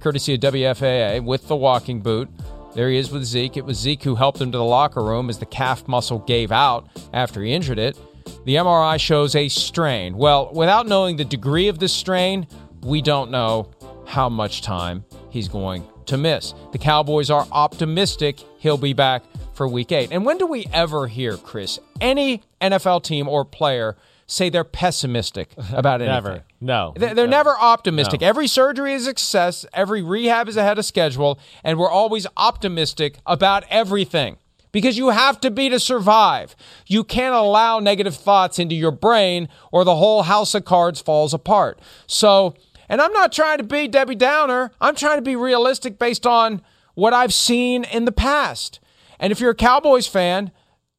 courtesy 0.06 0.34
of 0.34 0.40
WFAA, 0.40 1.20
with 1.24 1.48
the 1.48 1.56
walking 1.56 2.00
boot. 2.00 2.28
There 2.76 2.88
he 2.88 2.96
is 2.96 3.10
with 3.10 3.24
Zeke. 3.24 3.56
It 3.56 3.64
was 3.64 3.76
Zeke 3.76 4.04
who 4.04 4.14
helped 4.14 4.40
him 4.40 4.52
to 4.52 4.58
the 4.58 4.62
locker 4.62 5.02
room 5.02 5.28
as 5.28 5.40
the 5.40 5.46
calf 5.46 5.88
muscle 5.88 6.20
gave 6.20 6.52
out 6.52 6.86
after 7.12 7.42
he 7.42 7.52
injured 7.52 7.80
it. 7.80 7.98
The 8.44 8.54
MRI 8.54 9.00
shows 9.00 9.34
a 9.34 9.48
strain. 9.48 10.16
Well, 10.16 10.52
without 10.52 10.86
knowing 10.86 11.16
the 11.16 11.24
degree 11.24 11.66
of 11.66 11.80
the 11.80 11.88
strain, 11.88 12.46
we 12.82 13.02
don't 13.02 13.32
know 13.32 13.72
how 14.06 14.28
much 14.28 14.62
time 14.62 15.04
he's 15.28 15.48
going 15.48 15.82
to 16.04 16.16
miss. 16.16 16.54
The 16.70 16.78
Cowboys 16.78 17.28
are 17.28 17.48
optimistic 17.50 18.38
he'll 18.58 18.78
be 18.78 18.92
back 18.92 19.24
for 19.54 19.66
week 19.66 19.90
eight. 19.90 20.10
And 20.12 20.24
when 20.24 20.38
do 20.38 20.46
we 20.46 20.68
ever 20.72 21.08
hear, 21.08 21.36
Chris, 21.36 21.80
any 22.00 22.44
NFL 22.60 23.02
team 23.02 23.26
or 23.26 23.44
player 23.44 23.96
say 24.26 24.48
they're 24.50 24.64
pessimistic 24.64 25.50
about 25.72 26.00
anything? 26.02 26.14
Never. 26.24 26.44
No. 26.60 26.92
They're, 26.96 27.14
they're 27.14 27.26
never 27.26 27.56
optimistic. 27.58 28.20
No. 28.20 28.26
Every 28.26 28.46
surgery 28.46 28.92
is 28.94 29.02
a 29.02 29.10
success, 29.10 29.64
every 29.72 30.02
rehab 30.02 30.48
is 30.48 30.56
ahead 30.56 30.78
of 30.78 30.84
schedule, 30.84 31.38
and 31.62 31.78
we're 31.78 31.90
always 31.90 32.26
optimistic 32.36 33.18
about 33.26 33.64
everything 33.70 34.38
because 34.72 34.98
you 34.98 35.08
have 35.08 35.40
to 35.40 35.50
be 35.50 35.68
to 35.70 35.80
survive. 35.80 36.54
You 36.86 37.04
can't 37.04 37.34
allow 37.34 37.78
negative 37.78 38.16
thoughts 38.16 38.58
into 38.58 38.74
your 38.74 38.90
brain 38.90 39.48
or 39.72 39.84
the 39.84 39.96
whole 39.96 40.24
house 40.24 40.54
of 40.54 40.64
cards 40.64 41.00
falls 41.00 41.32
apart. 41.32 41.80
So, 42.06 42.54
and 42.88 43.00
I'm 43.00 43.12
not 43.12 43.32
trying 43.32 43.58
to 43.58 43.64
be 43.64 43.88
Debbie 43.88 44.16
Downer. 44.16 44.72
I'm 44.80 44.94
trying 44.94 45.16
to 45.18 45.22
be 45.22 45.36
realistic 45.36 45.98
based 45.98 46.26
on 46.26 46.62
what 46.94 47.12
I've 47.14 47.32
seen 47.32 47.84
in 47.84 48.04
the 48.04 48.12
past. 48.12 48.80
And 49.18 49.30
if 49.32 49.40
you're 49.40 49.52
a 49.52 49.54
Cowboys 49.54 50.06
fan, 50.06 50.50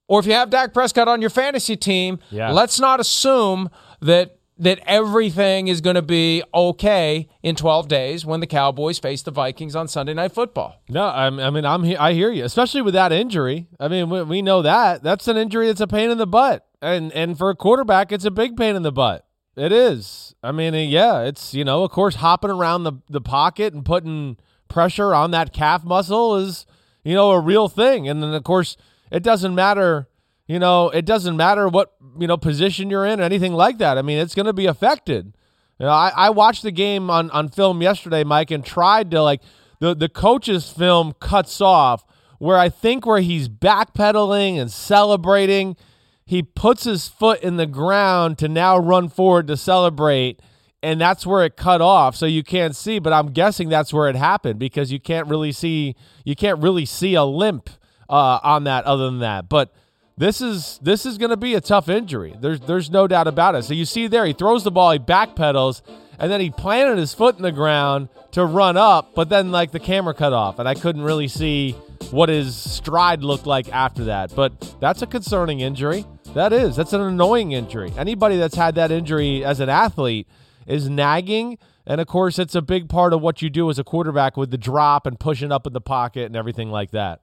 or 0.08 0.20
if 0.20 0.26
you 0.26 0.34
have 0.34 0.50
Dak 0.50 0.74
Prescott 0.74 1.08
on 1.08 1.22
your 1.22 1.30
fantasy 1.30 1.76
team, 1.76 2.20
yeah. 2.30 2.52
let's 2.52 2.80
not 2.80 3.00
assume 3.00 3.70
that 4.02 4.38
that 4.60 4.80
everything 4.88 5.68
is 5.68 5.82
going 5.82 5.96
to 5.96 6.02
be 6.02 6.42
okay 6.52 7.28
in 7.44 7.56
12 7.56 7.88
days 7.88 8.26
when 8.26 8.40
the 8.40 8.48
Cowboys 8.48 8.98
face 8.98 9.22
the 9.22 9.30
Vikings 9.30 9.76
on 9.76 9.88
Sunday 9.88 10.16
Night 10.16 10.32
Football. 10.32 10.82
No, 10.90 11.06
I 11.06 11.30
mean 11.30 11.66
I'm 11.66 11.84
I 12.00 12.14
hear 12.14 12.32
you, 12.32 12.44
especially 12.44 12.82
with 12.82 12.94
that 12.94 13.12
injury. 13.12 13.68
I 13.80 13.88
mean 13.88 14.10
we, 14.10 14.24
we 14.24 14.42
know 14.42 14.62
that 14.62 15.04
that's 15.04 15.28
an 15.28 15.38
injury 15.38 15.68
that's 15.68 15.82
a 15.82 15.88
pain 15.88 16.10
in 16.10 16.18
the 16.18 16.28
butt, 16.28 16.66
and 16.82 17.12
and 17.14 17.38
for 17.38 17.50
a 17.50 17.56
quarterback, 17.56 18.12
it's 18.12 18.26
a 18.26 18.32
big 18.32 18.58
pain 18.58 18.76
in 18.76 18.84
the 18.84 18.92
butt. 18.92 19.26
It 19.56 19.72
is. 19.72 20.36
I 20.44 20.52
mean, 20.52 20.76
uh, 20.76 20.78
yeah, 20.78 21.24
it's 21.24 21.56
you 21.56 21.64
know, 21.64 21.84
of 21.84 21.92
course, 21.92 22.16
hopping 22.16 22.52
around 22.52 22.84
the 22.84 22.94
the 23.10 23.22
pocket 23.22 23.74
and 23.74 23.84
putting 23.84 24.38
pressure 24.70 25.14
on 25.14 25.32
that 25.32 25.52
calf 25.52 25.84
muscle 25.84 26.36
is 26.36 26.66
you 27.04 27.16
know 27.16 27.32
a 27.32 27.40
real 27.40 27.68
thing, 27.68 28.08
and 28.08 28.22
then 28.22 28.34
of 28.34 28.44
course 28.44 28.78
it 29.12 29.24
doesn't 29.24 29.56
matter 29.56 30.08
you 30.48 30.60
know, 30.60 30.90
it 30.90 31.06
doesn't 31.06 31.36
matter 31.36 31.68
what, 31.68 31.94
you 32.18 32.26
know, 32.26 32.38
position 32.38 32.90
you're 32.90 33.06
in 33.06 33.20
or 33.20 33.24
anything 33.24 33.54
like 33.54 33.80
that. 33.80 33.98
I 33.98 34.02
mean, 34.02 34.18
it's 34.18 34.34
going 34.34 34.46
to 34.46 34.54
be 34.54 34.66
affected. 34.66 35.36
You 35.78 35.86
know, 35.86 35.92
I, 35.92 36.12
I 36.16 36.30
watched 36.30 36.64
the 36.64 36.72
game 36.72 37.10
on, 37.10 37.30
on 37.32 37.50
film 37.50 37.82
yesterday, 37.82 38.24
Mike, 38.24 38.50
and 38.50 38.66
tried 38.66 39.12
to 39.12 39.22
like 39.22 39.42
the, 39.80 39.94
the 39.94 40.10
coach's 40.10 40.72
film 40.72 41.14
cuts 41.20 41.60
off 41.60 42.06
where 42.40 42.58
I 42.58 42.70
think 42.70 43.06
where 43.06 43.20
he's 43.20 43.50
backpedaling 43.50 44.60
and 44.60 44.72
celebrating, 44.72 45.76
he 46.26 46.44
puts 46.44 46.86
his 46.86 47.08
foot 47.08 47.42
in 47.42 47.58
the 47.58 47.68
ground 47.68 48.38
to 48.38 48.48
now 48.48 48.78
run 48.78 49.10
forward 49.10 49.48
to 49.48 49.58
celebrate, 49.58 50.40
and 50.82 51.02
that's 51.02 51.26
where 51.26 51.44
it 51.44 51.58
cut 51.58 51.82
off. 51.82 52.16
So 52.16 52.26
you 52.26 52.44
can't 52.44 52.76
see, 52.76 53.00
but 53.00 53.12
I'm 53.12 53.32
guessing 53.32 53.70
that's 53.70 53.92
where 53.92 54.08
it 54.08 54.16
happened 54.16 54.60
because 54.60 54.92
you 54.92 55.00
can't 55.00 55.28
really 55.28 55.52
see 55.52 55.96
you 56.24 56.36
can't 56.36 56.60
really 56.60 56.86
see 56.86 57.16
a 57.16 57.24
limp 57.24 57.70
uh, 58.10 58.40
on 58.44 58.66
that 58.66 58.86
other 58.86 59.06
than 59.06 59.20
that. 59.20 59.50
But 59.50 59.74
this 60.18 60.42
is 60.42 60.80
this 60.82 61.06
is 61.06 61.18
going 61.18 61.30
to 61.30 61.38
be 61.38 61.54
a 61.54 61.62
tough 61.62 61.90
injury. 61.90 62.36
There's 62.40 62.60
there's 62.62 62.90
no 62.90 63.08
doubt 63.08 63.28
about 63.28 63.56
it. 63.56 63.64
So 63.64 63.74
you 63.74 63.86
see 63.86 64.08
there, 64.08 64.26
he 64.26 64.34
throws 64.34 64.64
the 64.64 64.72
ball, 64.72 64.92
he 64.92 65.00
backpedals, 65.00 65.82
and 66.20 66.32
then 66.32 66.42
he 66.42 66.50
planted 66.50 66.98
his 66.98 67.14
foot 67.14 67.38
in 67.38 67.44
the 67.44 67.52
ground 67.52 68.10
to 68.32 68.46
run 68.46 68.78
up, 68.78 69.14
but 69.16 69.30
then 69.30 69.52
like 69.52 69.72
the 69.72 69.80
camera 69.80 70.14
cut 70.14 70.34
off, 70.34 70.60
and 70.60 70.68
I 70.68 70.74
couldn't 70.74 71.04
really 71.04 71.28
see 71.28 71.74
what 72.12 72.30
his 72.30 72.56
stride 72.56 73.24
looked 73.24 73.46
like 73.46 73.72
after 73.72 74.06
that. 74.06 74.34
But 74.36 74.76
that's 74.80 75.02
a 75.02 75.08
concerning 75.08 75.60
injury. 75.60 76.06
That 76.34 76.54
is. 76.54 76.76
That's 76.76 76.94
an 76.94 77.02
annoying 77.02 77.52
injury. 77.52 77.92
Anybody 77.98 78.38
that's 78.38 78.56
had 78.56 78.76
that 78.76 78.92
injury 78.92 79.44
as 79.44 79.60
an 79.60 79.70
athlete 79.70 80.28
is 80.66 80.90
nagging. 80.90 81.58
And 81.86 82.02
of 82.02 82.08
course, 82.08 82.38
it's 82.38 82.54
a 82.54 82.62
big 82.62 82.90
part 82.90 83.14
of 83.14 83.22
what 83.22 83.42
you 83.42 83.50
do 83.50 83.70
as 83.70 83.80
a 83.80 83.84
quarterback 83.84 84.36
with 84.36 84.52
the 84.52 84.58
drop 84.58 85.08
and 85.08 85.20
pushing 85.20 85.52
up 85.52 85.66
in 85.66 85.74
the 85.74 85.82
pocket 85.82 86.26
and 86.26 86.36
everything 86.36 86.70
like 86.70 86.92
that. 86.92 87.22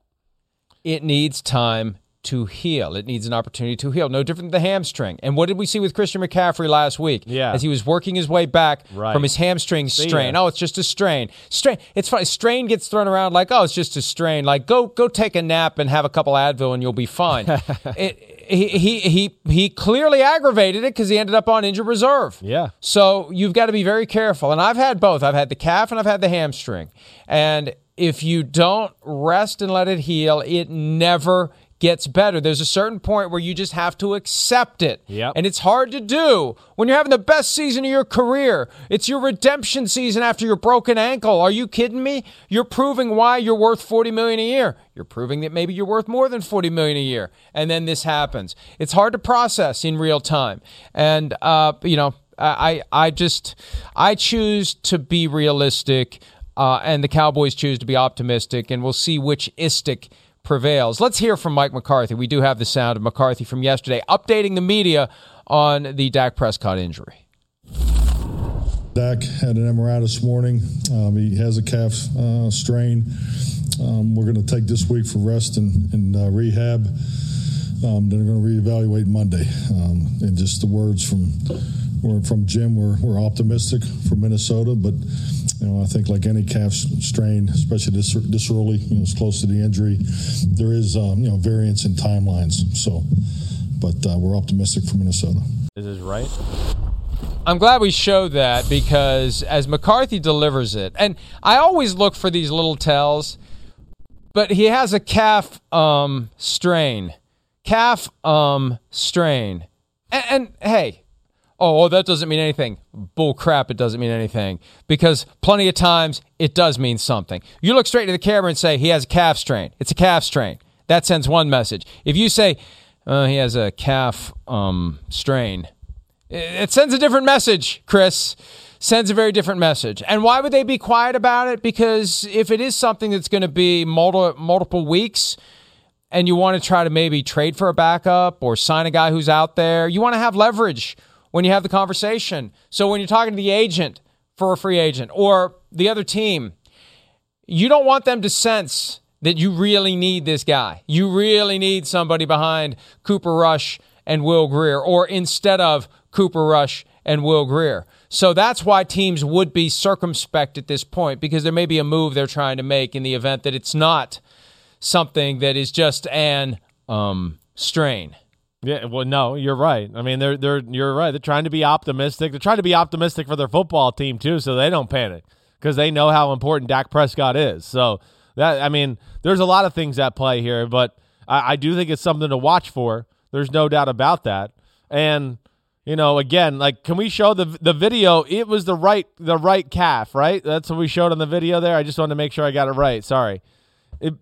It 0.85 1.03
needs 1.03 1.41
time 1.43 1.97
to 2.25 2.47
heal. 2.47 2.97
It 2.97 3.07
needs 3.07 3.27
an 3.27 3.33
opportunity 3.33 3.77
to 3.77 3.91
heal. 3.91 4.09
No 4.09 4.23
different 4.23 4.51
than 4.51 4.63
the 4.63 4.67
hamstring. 4.67 5.19
And 5.23 5.37
what 5.37 5.47
did 5.47 5.57
we 5.57 5.67
see 5.67 5.79
with 5.79 5.95
Christian 5.95 6.21
McCaffrey 6.21 6.69
last 6.69 6.99
week? 6.99 7.23
Yeah. 7.27 7.53
As 7.53 7.63
he 7.63 7.69
was 7.69 7.87
working 7.87 8.15
his 8.15 8.29
way 8.29 8.47
back 8.47 8.85
right. 8.93 9.13
from 9.13 9.23
his 9.23 9.37
hamstring 9.37 9.89
strain. 9.89 10.35
Oh, 10.35 10.47
it's 10.47 10.59
just 10.59 10.77
a 10.79 10.83
strain. 10.83 11.31
Strain. 11.51 11.79
It's 11.95 12.09
funny. 12.09 12.25
Strain 12.25 12.67
gets 12.67 12.89
thrown 12.89 13.09
around 13.09 13.33
like, 13.33 13.49
oh, 13.51 13.63
it's 13.63 13.75
just 13.75 13.97
a 13.97 14.03
strain. 14.03 14.45
Like, 14.45 14.67
go 14.67 14.87
go 14.87 15.07
take 15.09 15.37
a 15.37 15.43
nap 15.43 15.79
and 15.79 15.89
have 15.91 16.05
a 16.05 16.09
couple 16.09 16.33
Advil 16.33 16.75
and 16.75 16.83
you'll 16.83 16.93
be 16.93 17.07
fine. 17.07 17.47
it, 17.97 18.45
he, 18.49 18.69
he 18.69 19.01
he 19.01 19.39
he 19.47 19.69
clearly 19.69 20.23
aggravated 20.23 20.83
it 20.85 20.95
because 20.95 21.09
he 21.09 21.19
ended 21.19 21.35
up 21.35 21.49
on 21.49 21.65
injured 21.65 21.87
reserve. 21.87 22.39
Yeah. 22.41 22.71
So 22.81 23.31
you've 23.31 23.53
got 23.53 23.67
to 23.67 23.73
be 23.73 23.83
very 23.83 24.07
careful. 24.07 24.51
And 24.51 24.61
I've 24.61 24.77
had 24.77 24.99
both. 24.99 25.23
I've 25.23 25.35
had 25.35 25.51
the 25.51 25.55
calf 25.55 25.93
and 25.93 25.99
I've 25.99 26.07
had 26.07 26.21
the 26.21 26.29
hamstring. 26.29 26.91
And 27.29 27.75
if 27.97 28.23
you 28.23 28.43
don't 28.43 28.93
rest 29.03 29.63
and 29.63 29.71
let 29.71 29.89
it 29.89 30.01
heal, 30.01 30.43
it 30.45 30.69
never 30.69 31.51
gets 31.81 32.07
better. 32.07 32.41
There's 32.41 32.63
a 32.63 32.67
certain 32.67 32.99
point 32.99 33.31
where 33.31 33.41
you 33.41 33.53
just 33.53 33.73
have 33.73 33.99
to 33.99 34.15
accept 34.15 34.81
it. 34.81 35.03
Yep. 35.07 35.35
And 35.37 35.47
it's 35.47 35.59
hard 35.59 35.91
to 35.93 36.01
do 36.01 36.57
when 36.77 36.89
you're 36.89 36.97
having 36.97 37.11
the 37.11 37.19
best 37.19 37.53
season 37.55 37.85
of 37.85 37.91
your 37.91 38.05
career. 38.07 38.71
It's 38.89 39.09
your 39.09 39.21
redemption 39.21 39.87
season 39.87 40.23
after 40.23 40.47
your 40.47 40.57
broken 40.57 40.97
ankle. 40.97 41.41
Are 41.41 41.51
you 41.51 41.69
kidding 41.69 42.03
me? 42.03 42.25
You're 42.49 42.65
proving 42.65 43.11
why 43.11 43.37
you're 43.37 43.55
worth 43.55 43.83
40 43.83 44.13
million 44.13 44.41
a 44.41 44.49
year. 44.49 44.77
You're 44.95 45.05
proving 45.05 45.41
that 45.41 45.53
maybe 45.53 45.75
you're 45.75 45.85
worth 45.85 46.09
more 46.09 46.29
than 46.29 46.41
40 46.41 46.71
million 46.71 46.97
a 46.97 47.03
year. 47.03 47.31
And 47.53 47.71
then 47.71 47.85
this 47.85 48.05
happens. 48.05 48.57
It's 48.79 48.93
hard 48.93 49.13
to 49.13 49.19
process 49.19 49.85
in 49.85 49.99
real 49.99 50.21
time. 50.21 50.63
And 50.95 51.35
uh, 51.43 51.75
you 51.83 51.97
know, 51.97 52.15
I 52.39 52.83
I 52.91 53.11
just 53.11 53.55
I 53.95 54.15
choose 54.15 54.75
to 54.75 54.99
be 54.99 55.27
realistic. 55.27 56.21
Uh, 56.57 56.81
and 56.85 57.03
the 57.03 57.09
Cowboys 57.09 57.55
choose 57.55 57.79
to 57.81 57.87
be 57.87 57.97
optimistic, 57.97 58.71
and 58.71 58.83
we'll 58.83 58.93
see 58.93 59.19
which 59.19 59.51
istic 59.59 60.09
prevails. 60.43 61.01
Let's 61.01 61.19
hear 61.19 61.37
from 61.37 61.53
Mike 61.55 61.73
McCarthy. 61.73 62.15
We 62.15 62.27
do 62.27 62.43
have 62.43 62.59
the 62.59 62.65
sound 62.65 62.97
of 62.97 63.03
McCarthy 63.03 63.45
from 63.45 63.63
yesterday, 63.63 64.03
updating 64.09 64.55
the 64.55 64.61
media 64.61 65.09
on 65.47 65.97
the 65.97 66.11
Dak 66.11 66.37
Prescott 66.37 66.79
injury. 66.79 67.27
Dak 68.95 69.25
had 69.25 69.57
an 69.57 69.75
MRI 69.75 70.01
this 70.01 70.23
morning. 70.23 70.61
Um, 70.93 71.17
he 71.17 71.37
has 71.37 71.59
a 71.59 71.63
calf 71.63 71.95
uh, 72.17 72.49
strain. 72.51 73.05
Um, 73.81 74.15
we're 74.15 74.33
going 74.33 74.47
to 74.47 74.47
take 74.47 74.67
this 74.67 74.89
week 74.89 75.07
for 75.07 75.19
rest 75.19 75.57
and, 75.57 75.93
and 75.93 76.15
uh, 76.15 76.31
rehab. 76.31 76.87
Um, 77.85 78.09
then 78.09 78.25
we're 78.25 78.33
going 78.33 78.43
to 78.43 78.71
reevaluate 78.71 79.07
Monday. 79.07 79.45
Um, 79.71 80.07
and 80.21 80.37
just 80.37 80.61
the 80.61 80.69
words 80.69 81.03
from 81.09 81.33
from 82.23 82.47
Jim, 82.47 82.77
we're, 82.77 82.97
we're 83.01 83.21
optimistic 83.21 83.83
for 84.09 84.17
Minnesota, 84.17 84.75
but 84.75 84.95
you 85.61 85.67
know, 85.67 85.83
I 85.83 85.87
think 85.87 86.09
like 86.09 86.27
any 86.27 86.43
calf 86.45 86.73
strain, 86.73 87.49
especially 87.49 87.97
this 87.97 88.15
this 88.15 88.51
early, 88.51 88.77
you 88.77 88.97
know, 88.97 89.03
it's 89.03 89.15
close 89.15 89.41
to 89.41 89.47
the 89.47 89.55
injury, 89.55 89.99
there 90.49 90.73
is 90.73 90.97
um, 90.97 91.21
you 91.21 91.31
know 91.31 91.37
variance 91.37 91.85
in 91.85 91.93
timelines. 91.93 92.77
So, 92.77 93.03
but 93.81 94.07
uh, 94.07 94.19
we're 94.19 94.37
optimistic 94.37 94.85
for 94.85 94.97
Minnesota. 94.97 95.41
Is 95.77 95.87
this 95.87 95.99
right? 95.99 96.29
I'm 97.47 97.59
glad 97.59 97.81
we 97.81 97.91
showed 97.91 98.33
that 98.33 98.69
because 98.69 99.43
as 99.43 99.69
McCarthy 99.69 100.19
delivers 100.19 100.75
it, 100.75 100.95
and 100.99 101.17
I 101.43 101.57
always 101.57 101.95
look 101.95 102.15
for 102.15 102.31
these 102.31 102.51
little 102.51 102.77
tells, 102.77 103.39
but 104.33 104.51
he 104.51 104.65
has 104.65 104.93
a 104.93 105.01
calf 105.01 105.61
um, 105.73 106.31
strain 106.37 107.15
calf 107.65 108.09
um 108.25 108.79
strain. 108.91 109.67
And, 110.13 110.25
and 110.31 110.53
hey, 110.63 111.04
oh, 111.65 111.89
that 111.89 112.07
doesn't 112.07 112.29
mean 112.29 112.41
anything. 112.41 112.79
Bull 112.93 113.35
crap, 113.35 113.71
it 113.71 113.77
doesn't 113.77 114.01
mean 114.01 114.11
anything. 114.11 114.59
Because 114.87 115.27
plenty 115.41 115.69
of 115.69 115.75
times 115.75 116.21
it 116.39 116.55
does 116.55 116.79
mean 116.79 116.99
something. 116.99 117.43
You 117.61 117.75
look 117.75 117.87
straight 117.87 118.07
to 118.07 118.13
the 118.13 118.19
camera 118.19 118.51
and 118.51 118.59
say, 118.59 118.77
he 118.79 118.89
has 118.89 119.05
a 119.05 119.07
calf 119.07 119.39
strain. 119.39 119.73
It's 119.79 119.91
a 119.91 119.95
calf 119.95 120.25
strain. 120.25 120.59
That 120.87 121.07
sends 121.07 121.29
one 121.29 121.49
message. 121.49 121.87
If 122.05 122.17
you 122.17 122.29
say, 122.29 122.59
uh, 123.07 123.27
he 123.27 123.37
has 123.37 123.57
a 123.57 123.71
calf 123.71 124.33
um, 124.47 124.99
strain, 125.09 125.69
it 126.31 126.73
sends 126.73 126.93
a 126.93 126.99
different 126.99 127.27
message, 127.27 127.83
Chris. 127.87 128.35
Sends 128.81 129.11
a 129.11 129.15
very 129.15 129.33
different 129.33 129.61
message. 129.61 130.03
And 130.07 130.23
why 130.23 130.41
would 130.41 130.53
they 130.53 130.63
be 130.63 130.77
quiet 130.77 131.17
about 131.17 131.49
it? 131.49 131.63
Because 131.63 132.27
if 132.31 132.51
it 132.51 132.61
is 132.61 132.77
something 132.77 133.13
that's 133.13 133.29
going 133.29 133.43
to 133.43 133.49
be 133.49 133.85
multiple, 133.85 134.35
multiple 134.39 134.85
weeks, 134.87 135.39
and 136.11 136.29
you 136.29 136.37
want 136.37 136.61
to 136.61 136.67
try 136.67 136.85
to 136.85 136.91
maybe 136.91 137.23
trade 137.23 137.57
for 137.57 137.69
a 137.69 137.75
backup 137.75 138.43
or 138.43 138.57
sign 138.57 138.87
a 138.87 138.91
guy 138.91 139.11
who's 139.11 139.29
out 139.29 139.57
there, 139.57 139.89
you 139.89 140.01
want 140.01 140.15
to 140.15 140.19
have 140.19 140.37
leverage 140.37 140.97
when 141.35 141.45
you 141.45 141.51
have 141.51 141.65
the 141.65 141.69
conversation. 141.69 142.53
So 142.71 142.89
when 142.89 143.01
you're 143.01 143.09
talking 143.09 143.33
to 143.33 143.37
the 143.37 143.51
agent 143.51 144.01
for 144.37 144.53
a 144.53 144.57
free 144.57 144.79
agent 144.79 145.11
or 145.13 145.57
the 145.73 145.89
other 145.89 146.05
team, 146.05 146.53
you 147.45 147.69
don't 147.69 147.85
want 147.85 148.05
them 148.05 148.23
to 148.23 148.31
sense 148.31 149.01
that 149.21 149.37
you 149.37 149.51
really 149.51 149.97
need 149.97 150.27
this 150.27 150.45
guy. 150.45 150.85
You 150.87 151.11
really 151.11 151.59
need 151.59 151.89
somebody 151.89 152.25
behind 152.25 152.77
Cooper 153.03 153.35
Rush 153.35 153.81
and 154.07 154.23
Will 154.23 154.47
Grier 154.47 154.81
or 154.81 155.09
instead 155.09 155.61
of 155.61 155.89
Cooper 156.13 156.47
Rush 156.47 156.87
and 157.05 157.25
Will 157.25 157.47
Grier. 157.47 157.85
So 158.09 158.33
that's 158.33 158.65
why 158.65 158.85
teams 158.85 159.25
would 159.25 159.53
be 159.53 159.69
circumspect 159.69 160.57
at 160.57 160.69
this 160.69 160.85
point 160.85 161.21
because 161.21 161.43
there 161.43 161.53
may 161.53 161.67
be 161.67 161.81
a 161.81 161.85
move 161.85 162.15
they're 162.15 162.29
trying 162.29 162.59
to 162.59 162.63
make 162.63 162.95
in 162.95 163.03
the 163.03 163.15
event 163.15 163.43
that 163.43 163.57
it's 163.57 163.75
not 163.75 164.21
something 164.79 165.41
that 165.41 165.57
is 165.57 165.73
just 165.73 166.07
an 166.13 166.61
um, 166.89 167.41
strain. 167.57 168.15
Yeah, 168.65 168.87
well, 168.87 169.05
no, 169.05 169.35
you're 169.35 169.57
right. 169.57 169.91
I 169.95 170.03
mean, 170.03 170.19
they're 170.19 170.37
they're 170.37 170.59
you're 170.59 170.95
right. 170.95 171.11
They're 171.11 171.19
trying 171.19 171.45
to 171.45 171.51
be 171.51 171.65
optimistic. 171.65 172.33
They're 172.33 172.39
trying 172.39 172.57
to 172.57 172.63
be 172.63 172.75
optimistic 172.75 173.27
for 173.27 173.37
their 173.37 173.49
football 173.49 173.93
team 173.93 174.19
too, 174.19 174.41
so 174.41 174.55
they 174.55 174.71
don't 174.71 174.89
panic 174.89 175.25
because 175.61 175.77
they 175.77 175.91
know 175.91 176.11
how 176.11 176.33
important 176.33 176.69
Dak 176.69 176.91
Prescott 176.91 177.37
is. 177.37 177.65
So 177.65 178.01
that 178.37 178.63
I 178.63 178.69
mean, 178.69 178.99
there's 179.23 179.41
a 179.41 179.45
lot 179.45 179.65
of 179.65 179.75
things 179.75 179.99
at 179.99 180.17
play 180.17 180.41
here, 180.41 180.67
but 180.67 180.97
I, 181.29 181.53
I 181.53 181.57
do 181.57 181.75
think 181.75 181.91
it's 181.91 182.03
something 182.03 182.29
to 182.29 182.37
watch 182.37 182.71
for. 182.71 183.07
There's 183.31 183.51
no 183.51 183.69
doubt 183.69 183.89
about 183.89 184.25
that. 184.25 184.53
And 184.91 185.39
you 185.85 185.97
know, 185.97 186.19
again, 186.19 186.59
like, 186.59 186.83
can 186.83 186.97
we 186.97 187.09
show 187.09 187.35
the 187.35 187.45
the 187.61 187.73
video? 187.73 188.25
It 188.29 188.49
was 188.49 188.65
the 188.65 188.75
right 188.75 189.07
the 189.19 189.37
right 189.37 189.71
calf, 189.71 190.15
right? 190.15 190.43
That's 190.43 190.71
what 190.71 190.79
we 190.79 190.89
showed 190.89 191.13
on 191.13 191.19
the 191.19 191.27
video 191.27 191.61
there. 191.61 191.77
I 191.77 191.83
just 191.83 191.99
wanted 191.99 192.11
to 192.11 192.17
make 192.17 192.33
sure 192.33 192.45
I 192.45 192.51
got 192.51 192.69
it 192.69 192.73
right. 192.73 193.05
Sorry. 193.05 193.43
It, 194.01 194.15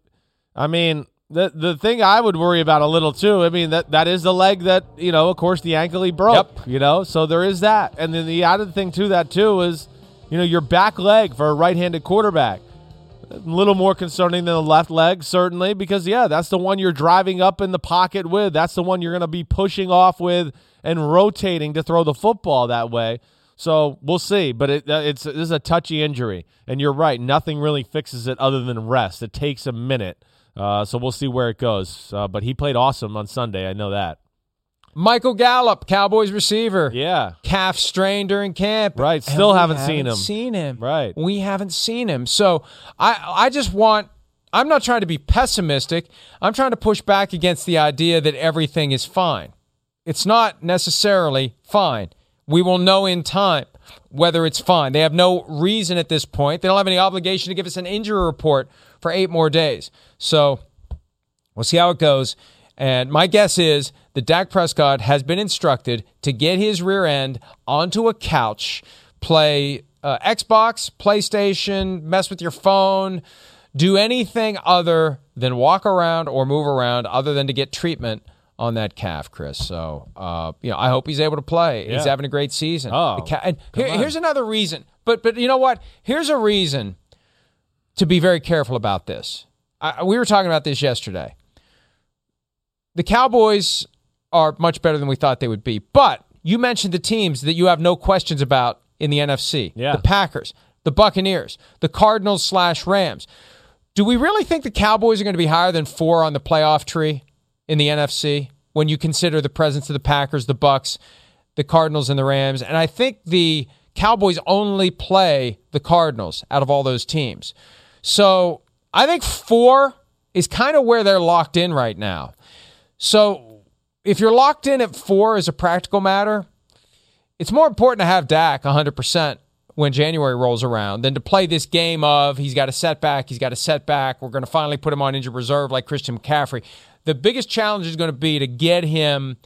I 0.56 0.66
mean, 0.66 1.06
the 1.32 1.52
the 1.54 1.76
thing 1.76 2.02
I 2.02 2.20
would 2.20 2.36
worry 2.36 2.60
about 2.60 2.82
a 2.82 2.86
little 2.86 3.12
too. 3.12 3.42
I 3.42 3.48
mean 3.48 3.70
that 3.70 3.90
that 3.90 4.06
is 4.06 4.22
the 4.22 4.34
leg 4.34 4.60
that 4.60 4.84
you 4.96 5.12
know, 5.12 5.30
of 5.30 5.36
course, 5.36 5.60
the 5.60 5.76
ankle 5.76 6.02
he 6.02 6.10
broke. 6.10 6.56
Yep. 6.56 6.66
You 6.66 6.78
know, 6.78 7.04
so 7.04 7.26
there 7.26 7.44
is 7.44 7.60
that, 7.60 7.94
and 7.98 8.14
then 8.14 8.26
the 8.26 8.44
added 8.44 8.74
thing 8.74 8.92
to 8.92 9.08
that 9.08 9.30
too 9.30 9.60
is, 9.62 9.88
you 10.30 10.38
know, 10.38 10.44
your 10.44 10.60
back 10.60 10.98
leg 10.98 11.34
for 11.34 11.48
a 11.48 11.54
right-handed 11.54 12.04
quarterback. 12.04 12.60
A 13.30 13.36
little 13.38 13.74
more 13.74 13.94
concerning 13.94 14.44
than 14.44 14.54
the 14.54 14.62
left 14.62 14.90
leg, 14.90 15.24
certainly, 15.24 15.72
because 15.72 16.06
yeah, 16.06 16.28
that's 16.28 16.50
the 16.50 16.58
one 16.58 16.78
you're 16.78 16.92
driving 16.92 17.40
up 17.40 17.62
in 17.62 17.72
the 17.72 17.78
pocket 17.78 18.26
with. 18.26 18.52
That's 18.52 18.74
the 18.74 18.82
one 18.82 19.00
you're 19.00 19.12
going 19.12 19.22
to 19.22 19.26
be 19.26 19.42
pushing 19.42 19.90
off 19.90 20.20
with 20.20 20.54
and 20.84 21.10
rotating 21.10 21.72
to 21.72 21.82
throw 21.82 22.04
the 22.04 22.12
football 22.12 22.66
that 22.66 22.90
way. 22.90 23.20
So 23.56 23.98
we'll 24.02 24.18
see, 24.18 24.52
but 24.52 24.70
it, 24.70 24.90
uh, 24.90 25.02
it's 25.04 25.22
this 25.22 25.36
is 25.36 25.50
a 25.50 25.58
touchy 25.58 26.02
injury, 26.02 26.46
and 26.66 26.80
you're 26.80 26.92
right. 26.92 27.20
Nothing 27.20 27.58
really 27.58 27.84
fixes 27.84 28.26
it 28.26 28.38
other 28.38 28.64
than 28.64 28.86
rest. 28.86 29.22
It 29.22 29.32
takes 29.32 29.66
a 29.66 29.72
minute. 29.72 30.24
Uh, 30.56 30.84
so 30.84 30.98
we'll 30.98 31.12
see 31.12 31.28
where 31.28 31.48
it 31.48 31.58
goes. 31.58 32.12
Uh, 32.12 32.28
but 32.28 32.42
he 32.42 32.54
played 32.54 32.76
awesome 32.76 33.16
on 33.16 33.26
Sunday. 33.26 33.68
I 33.68 33.72
know 33.72 33.90
that. 33.90 34.18
Michael 34.94 35.34
Gallup, 35.34 35.86
Cowboys 35.86 36.32
receiver. 36.32 36.90
Yeah. 36.92 37.32
Calf 37.42 37.78
strain 37.78 38.26
during 38.26 38.52
camp. 38.52 38.98
Right. 38.98 39.22
Still 39.22 39.54
haven't, 39.54 39.78
haven't, 39.78 39.96
seen 39.96 40.06
him. 40.06 40.14
Seen 40.16 40.54
him. 40.54 40.76
Right. 40.78 41.14
We 41.16 41.38
haven't 41.38 41.72
seen 41.72 42.08
him. 42.08 42.26
So 42.26 42.64
I 42.98 43.16
I 43.26 43.50
just 43.50 43.72
want 43.72 44.08
I'm 44.52 44.68
not 44.68 44.82
trying 44.82 45.00
to 45.00 45.06
be 45.06 45.16
pessimistic. 45.16 46.08
I'm 46.42 46.52
trying 46.52 46.72
to 46.72 46.76
push 46.76 47.00
back 47.00 47.32
against 47.32 47.64
the 47.64 47.78
idea 47.78 48.20
that 48.20 48.34
everything 48.34 48.92
is 48.92 49.06
fine. 49.06 49.54
It's 50.04 50.26
not 50.26 50.62
necessarily 50.62 51.54
fine. 51.62 52.10
We 52.46 52.60
will 52.60 52.78
know 52.78 53.06
in 53.06 53.22
time 53.22 53.66
whether 54.10 54.44
it's 54.44 54.60
fine. 54.60 54.92
They 54.92 55.00
have 55.00 55.14
no 55.14 55.44
reason 55.44 55.96
at 55.96 56.10
this 56.10 56.26
point. 56.26 56.60
They 56.60 56.68
don't 56.68 56.76
have 56.76 56.86
any 56.86 56.98
obligation 56.98 57.50
to 57.50 57.54
give 57.54 57.66
us 57.66 57.78
an 57.78 57.86
injury 57.86 58.22
report 58.26 58.68
for 59.02 59.10
eight 59.12 59.28
more 59.28 59.50
days. 59.50 59.90
So 60.16 60.60
we'll 61.54 61.64
see 61.64 61.76
how 61.76 61.90
it 61.90 61.98
goes. 61.98 62.36
And 62.78 63.10
my 63.10 63.26
guess 63.26 63.58
is 63.58 63.92
that 64.14 64.24
Dak 64.24 64.48
Prescott 64.48 65.02
has 65.02 65.22
been 65.22 65.38
instructed 65.38 66.04
to 66.22 66.32
get 66.32 66.58
his 66.58 66.80
rear 66.80 67.04
end 67.04 67.38
onto 67.66 68.08
a 68.08 68.14
couch, 68.14 68.82
play 69.20 69.82
uh, 70.02 70.18
Xbox, 70.20 70.90
PlayStation, 70.98 72.02
mess 72.02 72.30
with 72.30 72.40
your 72.40 72.50
phone, 72.50 73.22
do 73.76 73.96
anything 73.96 74.56
other 74.64 75.20
than 75.36 75.56
walk 75.56 75.84
around 75.86 76.28
or 76.28 76.46
move 76.46 76.66
around, 76.66 77.06
other 77.06 77.34
than 77.34 77.46
to 77.46 77.52
get 77.52 77.72
treatment 77.72 78.22
on 78.58 78.74
that 78.74 78.94
calf, 78.94 79.30
Chris. 79.30 79.58
So, 79.58 80.08
uh, 80.16 80.52
you 80.60 80.70
know, 80.70 80.76
I 80.76 80.88
hope 80.88 81.06
he's 81.06 81.20
able 81.20 81.36
to 81.36 81.42
play. 81.42 81.88
Yeah. 81.88 81.96
He's 81.96 82.04
having 82.04 82.24
a 82.26 82.28
great 82.28 82.52
season. 82.52 82.92
Oh, 82.92 83.24
ca- 83.26 83.40
and 83.42 83.56
here, 83.74 83.88
here's 83.88 84.16
another 84.16 84.44
reason. 84.44 84.84
But 85.04 85.22
but 85.22 85.36
you 85.36 85.48
know 85.48 85.56
what? 85.56 85.82
Here's 86.02 86.28
a 86.28 86.36
reason 86.36 86.96
to 87.96 88.06
be 88.06 88.20
very 88.20 88.40
careful 88.40 88.76
about 88.76 89.06
this. 89.06 89.46
I, 89.80 90.02
we 90.02 90.16
were 90.16 90.24
talking 90.24 90.46
about 90.46 90.64
this 90.64 90.80
yesterday. 90.80 91.34
The 92.94 93.02
Cowboys 93.02 93.86
are 94.32 94.54
much 94.58 94.82
better 94.82 94.98
than 94.98 95.08
we 95.08 95.16
thought 95.16 95.40
they 95.40 95.48
would 95.48 95.64
be, 95.64 95.78
but 95.78 96.24
you 96.42 96.58
mentioned 96.58 96.92
the 96.92 96.98
teams 96.98 97.42
that 97.42 97.54
you 97.54 97.66
have 97.66 97.80
no 97.80 97.96
questions 97.96 98.42
about 98.42 98.80
in 98.98 99.10
the 99.10 99.18
NFC. 99.18 99.72
Yeah. 99.74 99.96
The 99.96 100.02
Packers, 100.02 100.54
the 100.84 100.92
Buccaneers, 100.92 101.58
the 101.80 101.88
Cardinals 101.88 102.44
slash 102.44 102.86
Rams. 102.86 103.26
Do 103.94 104.04
we 104.04 104.16
really 104.16 104.44
think 104.44 104.64
the 104.64 104.70
Cowboys 104.70 105.20
are 105.20 105.24
going 105.24 105.34
to 105.34 105.38
be 105.38 105.46
higher 105.46 105.72
than 105.72 105.84
four 105.84 106.24
on 106.24 106.32
the 106.32 106.40
playoff 106.40 106.84
tree 106.84 107.24
in 107.68 107.78
the 107.78 107.88
NFC 107.88 108.48
when 108.72 108.88
you 108.88 108.96
consider 108.96 109.40
the 109.40 109.50
presence 109.50 109.90
of 109.90 109.94
the 109.94 110.00
Packers, 110.00 110.46
the 110.46 110.54
Bucks, 110.54 110.98
the 111.56 111.64
Cardinals, 111.64 112.08
and 112.08 112.18
the 112.18 112.24
Rams? 112.24 112.62
And 112.62 112.76
I 112.76 112.86
think 112.86 113.18
the 113.24 113.68
Cowboys 113.94 114.38
only 114.46 114.90
play 114.90 115.58
the 115.72 115.80
Cardinals 115.80 116.44
out 116.50 116.62
of 116.62 116.70
all 116.70 116.82
those 116.82 117.04
teams. 117.04 117.52
So 118.02 118.62
I 118.92 119.06
think 119.06 119.22
four 119.22 119.94
is 120.34 120.46
kind 120.46 120.76
of 120.76 120.84
where 120.84 121.02
they're 121.04 121.20
locked 121.20 121.56
in 121.56 121.72
right 121.72 121.96
now. 121.96 122.32
So 122.98 123.62
if 124.04 124.20
you're 124.20 124.32
locked 124.32 124.66
in 124.66 124.80
at 124.80 124.94
four 124.94 125.36
as 125.36 125.48
a 125.48 125.52
practical 125.52 126.00
matter, 126.00 126.44
it's 127.38 127.52
more 127.52 127.66
important 127.66 128.00
to 128.00 128.06
have 128.06 128.28
Dak 128.28 128.62
100% 128.62 129.38
when 129.74 129.92
January 129.92 130.34
rolls 130.34 130.62
around 130.62 131.02
than 131.02 131.14
to 131.14 131.20
play 131.20 131.46
this 131.46 131.64
game 131.64 132.04
of 132.04 132.36
he's 132.36 132.54
got 132.54 132.68
a 132.68 132.72
setback, 132.72 133.28
he's 133.28 133.38
got 133.38 133.52
a 133.52 133.56
setback, 133.56 134.20
we're 134.20 134.28
going 134.28 134.44
to 134.44 134.50
finally 134.50 134.76
put 134.76 134.92
him 134.92 135.00
on 135.00 135.14
injured 135.14 135.34
reserve 135.34 135.70
like 135.70 135.86
Christian 135.86 136.18
McCaffrey. 136.18 136.62
The 137.04 137.14
biggest 137.14 137.48
challenge 137.48 137.86
is 137.86 137.96
going 137.96 138.08
to 138.08 138.16
be 138.16 138.38
to 138.38 138.46
get 138.46 138.84
him 138.84 139.38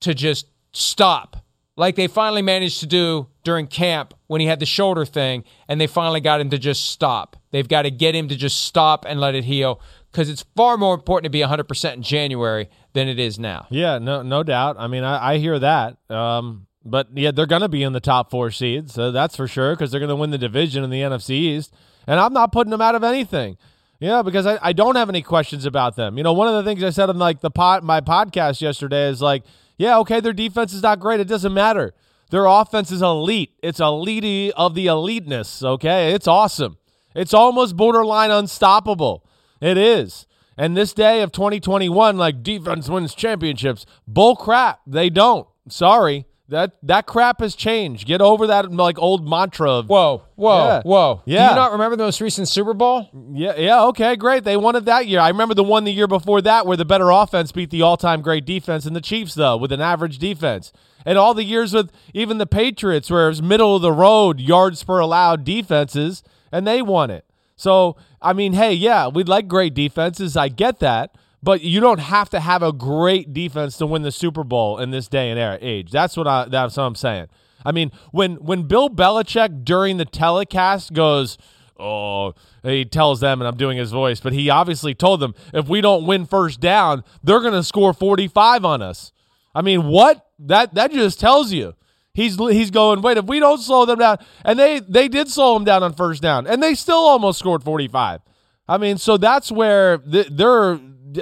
to 0.00 0.14
just 0.14 0.46
stop 0.72 1.43
like 1.76 1.96
they 1.96 2.06
finally 2.06 2.42
managed 2.42 2.80
to 2.80 2.86
do 2.86 3.26
during 3.42 3.66
camp 3.66 4.14
when 4.26 4.40
he 4.40 4.46
had 4.46 4.60
the 4.60 4.66
shoulder 4.66 5.04
thing 5.04 5.44
and 5.68 5.80
they 5.80 5.86
finally 5.86 6.20
got 6.20 6.40
him 6.40 6.50
to 6.50 6.58
just 6.58 6.90
stop. 6.90 7.36
They've 7.50 7.68
got 7.68 7.82
to 7.82 7.90
get 7.90 8.14
him 8.14 8.28
to 8.28 8.36
just 8.36 8.60
stop 8.60 9.04
and 9.08 9.20
let 9.20 9.34
it 9.34 9.44
heal 9.44 9.80
because 10.10 10.28
it's 10.28 10.44
far 10.54 10.76
more 10.76 10.94
important 10.94 11.24
to 11.24 11.30
be 11.30 11.40
100% 11.40 11.94
in 11.94 12.02
January 12.02 12.68
than 12.92 13.08
it 13.08 13.18
is 13.18 13.38
now. 13.38 13.66
Yeah, 13.70 13.98
no 13.98 14.22
no 14.22 14.42
doubt. 14.42 14.76
I 14.78 14.86
mean, 14.86 15.02
I, 15.02 15.34
I 15.34 15.38
hear 15.38 15.58
that. 15.58 15.98
Um, 16.10 16.66
but 16.84 17.08
yeah, 17.14 17.32
they're 17.32 17.46
going 17.46 17.62
to 17.62 17.68
be 17.68 17.82
in 17.82 17.92
the 17.92 18.00
top 18.00 18.30
four 18.30 18.50
seeds, 18.50 18.94
so 18.94 19.10
that's 19.10 19.36
for 19.36 19.48
sure 19.48 19.74
because 19.74 19.90
they're 19.90 20.00
going 20.00 20.10
to 20.10 20.16
win 20.16 20.30
the 20.30 20.38
division 20.38 20.84
in 20.84 20.90
the 20.90 21.00
NFC 21.00 21.30
East. 21.30 21.74
And 22.06 22.20
I'm 22.20 22.34
not 22.34 22.52
putting 22.52 22.70
them 22.70 22.82
out 22.82 22.94
of 22.94 23.02
anything. 23.02 23.56
Yeah, 23.98 24.22
because 24.22 24.44
I, 24.44 24.58
I 24.60 24.72
don't 24.74 24.96
have 24.96 25.08
any 25.08 25.22
questions 25.22 25.64
about 25.64 25.96
them. 25.96 26.18
You 26.18 26.24
know, 26.24 26.34
one 26.34 26.46
of 26.46 26.62
the 26.62 26.68
things 26.68 26.84
I 26.84 26.90
said 26.90 27.08
on 27.08 27.18
like 27.18 27.40
the 27.40 27.50
pot 27.50 27.82
my 27.82 28.00
podcast 28.00 28.60
yesterday 28.60 29.08
is 29.08 29.20
like– 29.20 29.42
yeah, 29.76 29.98
okay, 29.98 30.20
their 30.20 30.32
defense 30.32 30.72
is 30.72 30.82
not 30.82 31.00
great. 31.00 31.20
It 31.20 31.28
doesn't 31.28 31.54
matter. 31.54 31.94
Their 32.30 32.46
offense 32.46 32.90
is 32.90 33.02
elite. 33.02 33.54
It's 33.62 33.80
elite 33.80 34.52
of 34.56 34.74
the 34.74 34.86
eliteness, 34.86 35.62
okay? 35.62 36.12
It's 36.12 36.26
awesome. 36.26 36.78
It's 37.14 37.34
almost 37.34 37.76
borderline 37.76 38.30
unstoppable. 38.30 39.24
It 39.60 39.78
is. 39.78 40.26
And 40.56 40.76
this 40.76 40.92
day 40.92 41.22
of 41.22 41.32
2021, 41.32 42.16
like 42.16 42.42
defense 42.42 42.88
wins 42.88 43.14
championships. 43.14 43.86
Bull 44.06 44.36
crap. 44.36 44.80
They 44.86 45.10
don't. 45.10 45.48
Sorry. 45.68 46.26
That 46.48 46.72
that 46.82 47.06
crap 47.06 47.40
has 47.40 47.54
changed. 47.54 48.06
Get 48.06 48.20
over 48.20 48.46
that 48.48 48.70
like 48.70 48.98
old 48.98 49.26
mantra 49.26 49.70
of 49.70 49.88
whoa, 49.88 50.24
whoa, 50.34 50.66
yeah. 50.66 50.82
whoa. 50.82 51.22
Yeah. 51.24 51.48
Do 51.48 51.54
you 51.54 51.60
not 51.60 51.72
remember 51.72 51.96
the 51.96 52.04
most 52.04 52.20
recent 52.20 52.48
Super 52.48 52.74
Bowl? 52.74 53.08
Yeah, 53.32 53.56
yeah. 53.56 53.84
Okay, 53.84 54.14
great. 54.14 54.44
They 54.44 54.58
won 54.58 54.76
it 54.76 54.84
that 54.84 55.06
year. 55.06 55.20
I 55.20 55.28
remember 55.28 55.54
the 55.54 55.64
one 55.64 55.84
the 55.84 55.92
year 55.92 56.06
before 56.06 56.42
that 56.42 56.66
where 56.66 56.76
the 56.76 56.84
better 56.84 57.08
offense 57.08 57.50
beat 57.50 57.70
the 57.70 57.80
all-time 57.80 58.20
great 58.20 58.44
defense 58.44 58.84
and 58.84 58.94
the 58.94 59.00
Chiefs 59.00 59.34
though 59.34 59.56
with 59.56 59.72
an 59.72 59.80
average 59.80 60.18
defense. 60.18 60.70
And 61.06 61.16
all 61.16 61.32
the 61.32 61.44
years 61.44 61.72
with 61.72 61.90
even 62.12 62.36
the 62.36 62.46
Patriots 62.46 63.10
where 63.10 63.24
it 63.24 63.28
was 63.28 63.42
middle 63.42 63.76
of 63.76 63.82
the 63.82 63.92
road 63.92 64.38
yards 64.38 64.84
per 64.84 64.98
allowed 64.98 65.44
defenses 65.44 66.22
and 66.52 66.66
they 66.66 66.82
won 66.82 67.10
it. 67.10 67.24
So 67.56 67.96
I 68.20 68.34
mean, 68.34 68.52
hey, 68.52 68.74
yeah, 68.74 69.08
we'd 69.08 69.28
like 69.28 69.48
great 69.48 69.72
defenses. 69.72 70.36
I 70.36 70.48
get 70.48 70.80
that. 70.80 71.16
But 71.44 71.60
you 71.60 71.78
don't 71.78 72.00
have 72.00 72.30
to 72.30 72.40
have 72.40 72.62
a 72.62 72.72
great 72.72 73.34
defense 73.34 73.76
to 73.76 73.86
win 73.86 74.00
the 74.00 74.10
Super 74.10 74.42
Bowl 74.42 74.78
in 74.78 74.90
this 74.90 75.08
day 75.08 75.28
and 75.28 75.38
era 75.38 75.58
age. 75.60 75.90
That's 75.90 76.16
what 76.16 76.26
I 76.26 76.46
that's 76.46 76.76
what 76.78 76.84
I'm 76.84 76.94
saying. 76.94 77.26
I 77.66 77.72
mean, 77.72 77.92
when 78.12 78.36
when 78.36 78.62
Bill 78.62 78.88
Belichick 78.88 79.62
during 79.62 79.98
the 79.98 80.06
telecast 80.06 80.94
goes, 80.94 81.36
"Oh," 81.78 82.34
he 82.62 82.86
tells 82.86 83.20
them, 83.20 83.42
and 83.42 83.48
I'm 83.48 83.58
doing 83.58 83.76
his 83.76 83.92
voice, 83.92 84.20
but 84.20 84.32
he 84.32 84.48
obviously 84.48 84.94
told 84.94 85.20
them 85.20 85.34
if 85.52 85.68
we 85.68 85.82
don't 85.82 86.06
win 86.06 86.24
first 86.24 86.60
down, 86.60 87.04
they're 87.22 87.40
going 87.40 87.52
to 87.52 87.62
score 87.62 87.92
45 87.92 88.64
on 88.64 88.80
us. 88.80 89.12
I 89.54 89.60
mean, 89.60 89.84
what 89.84 90.26
that 90.38 90.74
that 90.74 90.92
just 90.92 91.20
tells 91.20 91.52
you. 91.52 91.74
He's 92.14 92.36
he's 92.36 92.70
going. 92.70 93.02
Wait, 93.02 93.18
if 93.18 93.26
we 93.26 93.38
don't 93.38 93.60
slow 93.60 93.84
them 93.84 93.98
down, 93.98 94.18
and 94.46 94.58
they 94.58 94.80
they 94.80 95.08
did 95.08 95.28
slow 95.28 95.54
them 95.54 95.64
down 95.64 95.82
on 95.82 95.92
first 95.92 96.22
down, 96.22 96.46
and 96.46 96.62
they 96.62 96.74
still 96.74 96.96
almost 96.96 97.38
scored 97.38 97.62
45. 97.62 98.20
I 98.66 98.78
mean, 98.78 98.96
so 98.96 99.18
that's 99.18 99.52
where 99.52 99.98
they're 99.98 100.80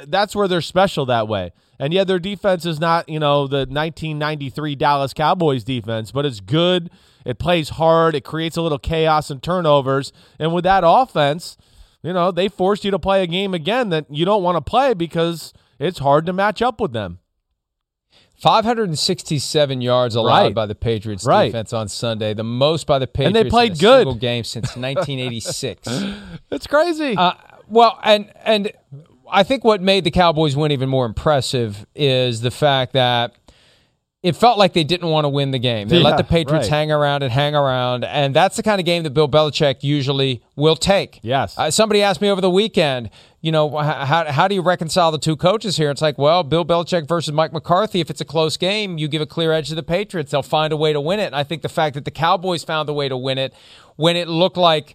that's 0.09 0.35
where 0.37 0.49
they're 0.49 0.61
special 0.61 1.07
that 1.07 1.29
way. 1.29 1.53
And 1.79 1.93
yeah, 1.93 2.05
their 2.05 2.19
defense 2.19 2.65
is 2.67 2.79
not, 2.79 3.09
you 3.09 3.19
know, 3.19 3.47
the 3.47 3.59
1993 3.69 4.75
Dallas 4.77 5.13
Cowboys 5.13 5.65
defense, 5.65 6.13
but 6.13 6.25
it's 6.25 6.41
good. 6.41 6.91
It 7.25 7.39
plays 7.39 7.71
hard. 7.71 8.15
It 8.15 8.25
creates 8.25 8.57
a 8.57 8.63
little 8.63 8.79
chaos 8.79 9.31
and 9.31 9.43
turnovers. 9.43 10.13
And 10.39 10.53
with 10.55 10.65
that 10.65 10.83
offense, 10.87 11.57
you 12.03 12.13
know, 12.13 12.31
they 12.31 12.49
forced 12.49 12.85
you 12.85 12.91
to 12.93 12.99
play 12.99 13.23
a 13.23 13.27
game 13.27 13.55
again 13.55 13.91
that 13.91 14.07
you 14.11 14.25
don't 14.25 14.43
want 14.43 14.57
to 14.57 14.61
play 14.61 14.95
because 14.95 15.53
it's 15.79 15.99
hard 16.01 16.27
to 16.27 16.33
match 16.33 16.63
up 16.63 16.81
with 16.81 16.93
them. 16.93 17.19
567 18.37 19.81
yards 19.81 20.15
allowed 20.17 20.43
Right. 20.47 20.55
by 20.55 20.67
the 20.67 20.75
Patriots 20.75 21.25
Right. 21.25 21.47
defense 21.47 21.73
on 21.73 21.87
Sunday, 21.89 22.35
the 22.35 22.43
most 22.43 22.87
by 22.89 22.99
the 22.99 23.07
Patriots 23.07 23.37
And 23.39 23.47
they 23.47 23.51
played 23.51 23.73
in 23.73 23.77
a 23.77 23.81
good. 23.81 23.99
single 24.01 24.15
game 24.17 24.45
since 24.45 24.67
1986. 24.77 25.89
It's 26.51 26.67
crazy. 26.67 27.15
Uh, 27.17 27.35
well, 27.69 27.99
and 28.03 28.33
and 28.45 28.73
I 29.33 29.43
think 29.43 29.65
what 29.65 29.81
made 29.81 30.05
the 30.05 30.11
Cowboys 30.11 30.55
win 30.55 30.73
even 30.73 30.89
more 30.89 31.07
impressive 31.07 31.87
is 31.95 32.43
the 32.43 32.51
fact 32.51 32.93
that 32.93 33.35
it 34.23 34.37
felt 34.37 34.57
like 34.57 34.73
they 34.73 34.85
didn't 34.85 35.09
want 35.09 35.25
to 35.25 35.29
win 35.29 35.51
the 35.51 35.59
game. 35.59 35.89
They 35.89 35.99
Yeah, 35.99 36.05
let 36.05 36.17
the 36.17 36.25
Patriots 36.25 36.67
right. 36.71 36.79
hang 36.79 36.93
around 36.93 37.25
and 37.25 37.33
hang 37.33 37.57
around, 37.57 38.05
and 38.05 38.37
that's 38.37 38.57
the 38.57 38.63
kind 38.63 38.79
of 38.79 38.85
game 38.85 39.03
that 39.03 39.11
Bill 39.11 39.29
Belichick 39.29 39.83
usually 39.83 40.45
will 40.55 40.77
take. 40.77 41.19
Yes. 41.23 41.59
Uh, 41.59 41.73
somebody 41.73 42.03
asked 42.03 42.21
me 42.21 42.31
over 42.31 42.41
the 42.41 42.51
weekend, 42.51 43.11
you 43.41 43.51
know, 43.51 43.69
how, 43.77 44.31
how 44.31 44.47
do 44.47 44.55
you 44.55 44.63
reconcile 44.63 45.11
the 45.11 45.19
two 45.19 45.35
coaches 45.35 45.77
here? 45.77 45.91
It's 45.91 46.03
like, 46.03 46.19
well, 46.19 46.45
Bill 46.45 46.65
Belichick 46.65 47.09
versus 47.09 47.33
Mike 47.33 47.53
McCarthy. 47.53 48.01
If 48.01 48.11
it's 48.11 48.21
a 48.21 48.25
close 48.25 48.57
game, 48.57 48.97
you 48.97 49.09
give 49.09 49.23
a 49.23 49.27
clear 49.27 49.53
edge 49.53 49.71
to 49.71 49.75
the 49.75 49.83
Patriots. 49.83 50.31
They'll 50.31 50.43
find 50.43 50.73
a 50.73 50.77
way 50.77 50.93
to 50.93 51.01
win 51.01 51.19
it. 51.19 51.27
And 51.27 51.35
I 51.35 51.43
think 51.43 51.63
the 51.63 51.69
fact 51.69 51.95
that 51.95 52.05
the 52.05 52.13
Cowboys 52.13 52.63
found 52.63 52.89
a 52.89 52.93
way 52.93 53.09
to 53.09 53.17
win 53.17 53.39
it 53.39 53.53
when 53.97 54.15
it 54.15 54.29
looked 54.29 54.57
like 54.57 54.95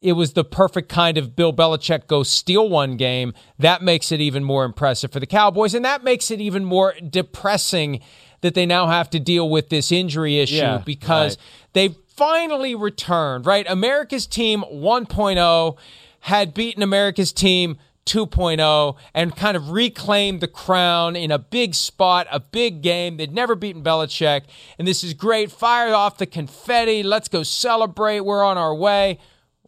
it 0.00 0.12
was 0.12 0.34
the 0.34 0.44
perfect 0.44 0.88
kind 0.88 1.18
of 1.18 1.34
Bill 1.34 1.52
Belichick 1.52 2.06
go 2.06 2.22
steal 2.22 2.68
one 2.68 2.96
game. 2.96 3.32
That 3.58 3.82
makes 3.82 4.12
it 4.12 4.20
even 4.20 4.44
more 4.44 4.64
impressive 4.64 5.10
for 5.12 5.20
the 5.20 5.26
Cowboys, 5.26 5.74
and 5.74 5.84
that 5.84 6.04
makes 6.04 6.30
it 6.30 6.40
even 6.40 6.64
more 6.64 6.94
depressing 7.08 8.00
that 8.40 8.54
they 8.54 8.66
now 8.66 8.86
have 8.86 9.10
to 9.10 9.18
deal 9.18 9.50
with 9.50 9.68
this 9.68 9.90
injury 9.90 10.38
issue 10.38 10.56
Yeah, 10.56 10.82
because 10.84 11.36
right. 11.36 11.44
they 11.72 11.88
finally 12.14 12.74
returned. 12.76 13.46
Right, 13.46 13.66
America's 13.68 14.26
team 14.26 14.64
1.0 14.72 15.76
had 16.20 16.54
beaten 16.54 16.82
America's 16.82 17.32
team 17.32 17.76
2.0 18.06 18.96
and 19.14 19.36
kind 19.36 19.56
of 19.56 19.70
reclaimed 19.70 20.40
the 20.40 20.48
crown 20.48 21.14
in 21.16 21.30
a 21.30 21.38
big 21.38 21.74
spot, 21.74 22.26
a 22.30 22.40
big 22.40 22.82
game. 22.82 23.16
They'd 23.16 23.32
never 23.34 23.54
beaten 23.54 23.82
Belichick, 23.82 24.42
and 24.78 24.86
this 24.86 25.02
is 25.02 25.12
great. 25.14 25.50
Fire 25.50 25.92
off 25.94 26.18
the 26.18 26.26
confetti. 26.26 27.02
Let's 27.02 27.28
go 27.28 27.42
celebrate. 27.42 28.20
We're 28.20 28.44
on 28.44 28.56
our 28.56 28.74
way. 28.74 29.18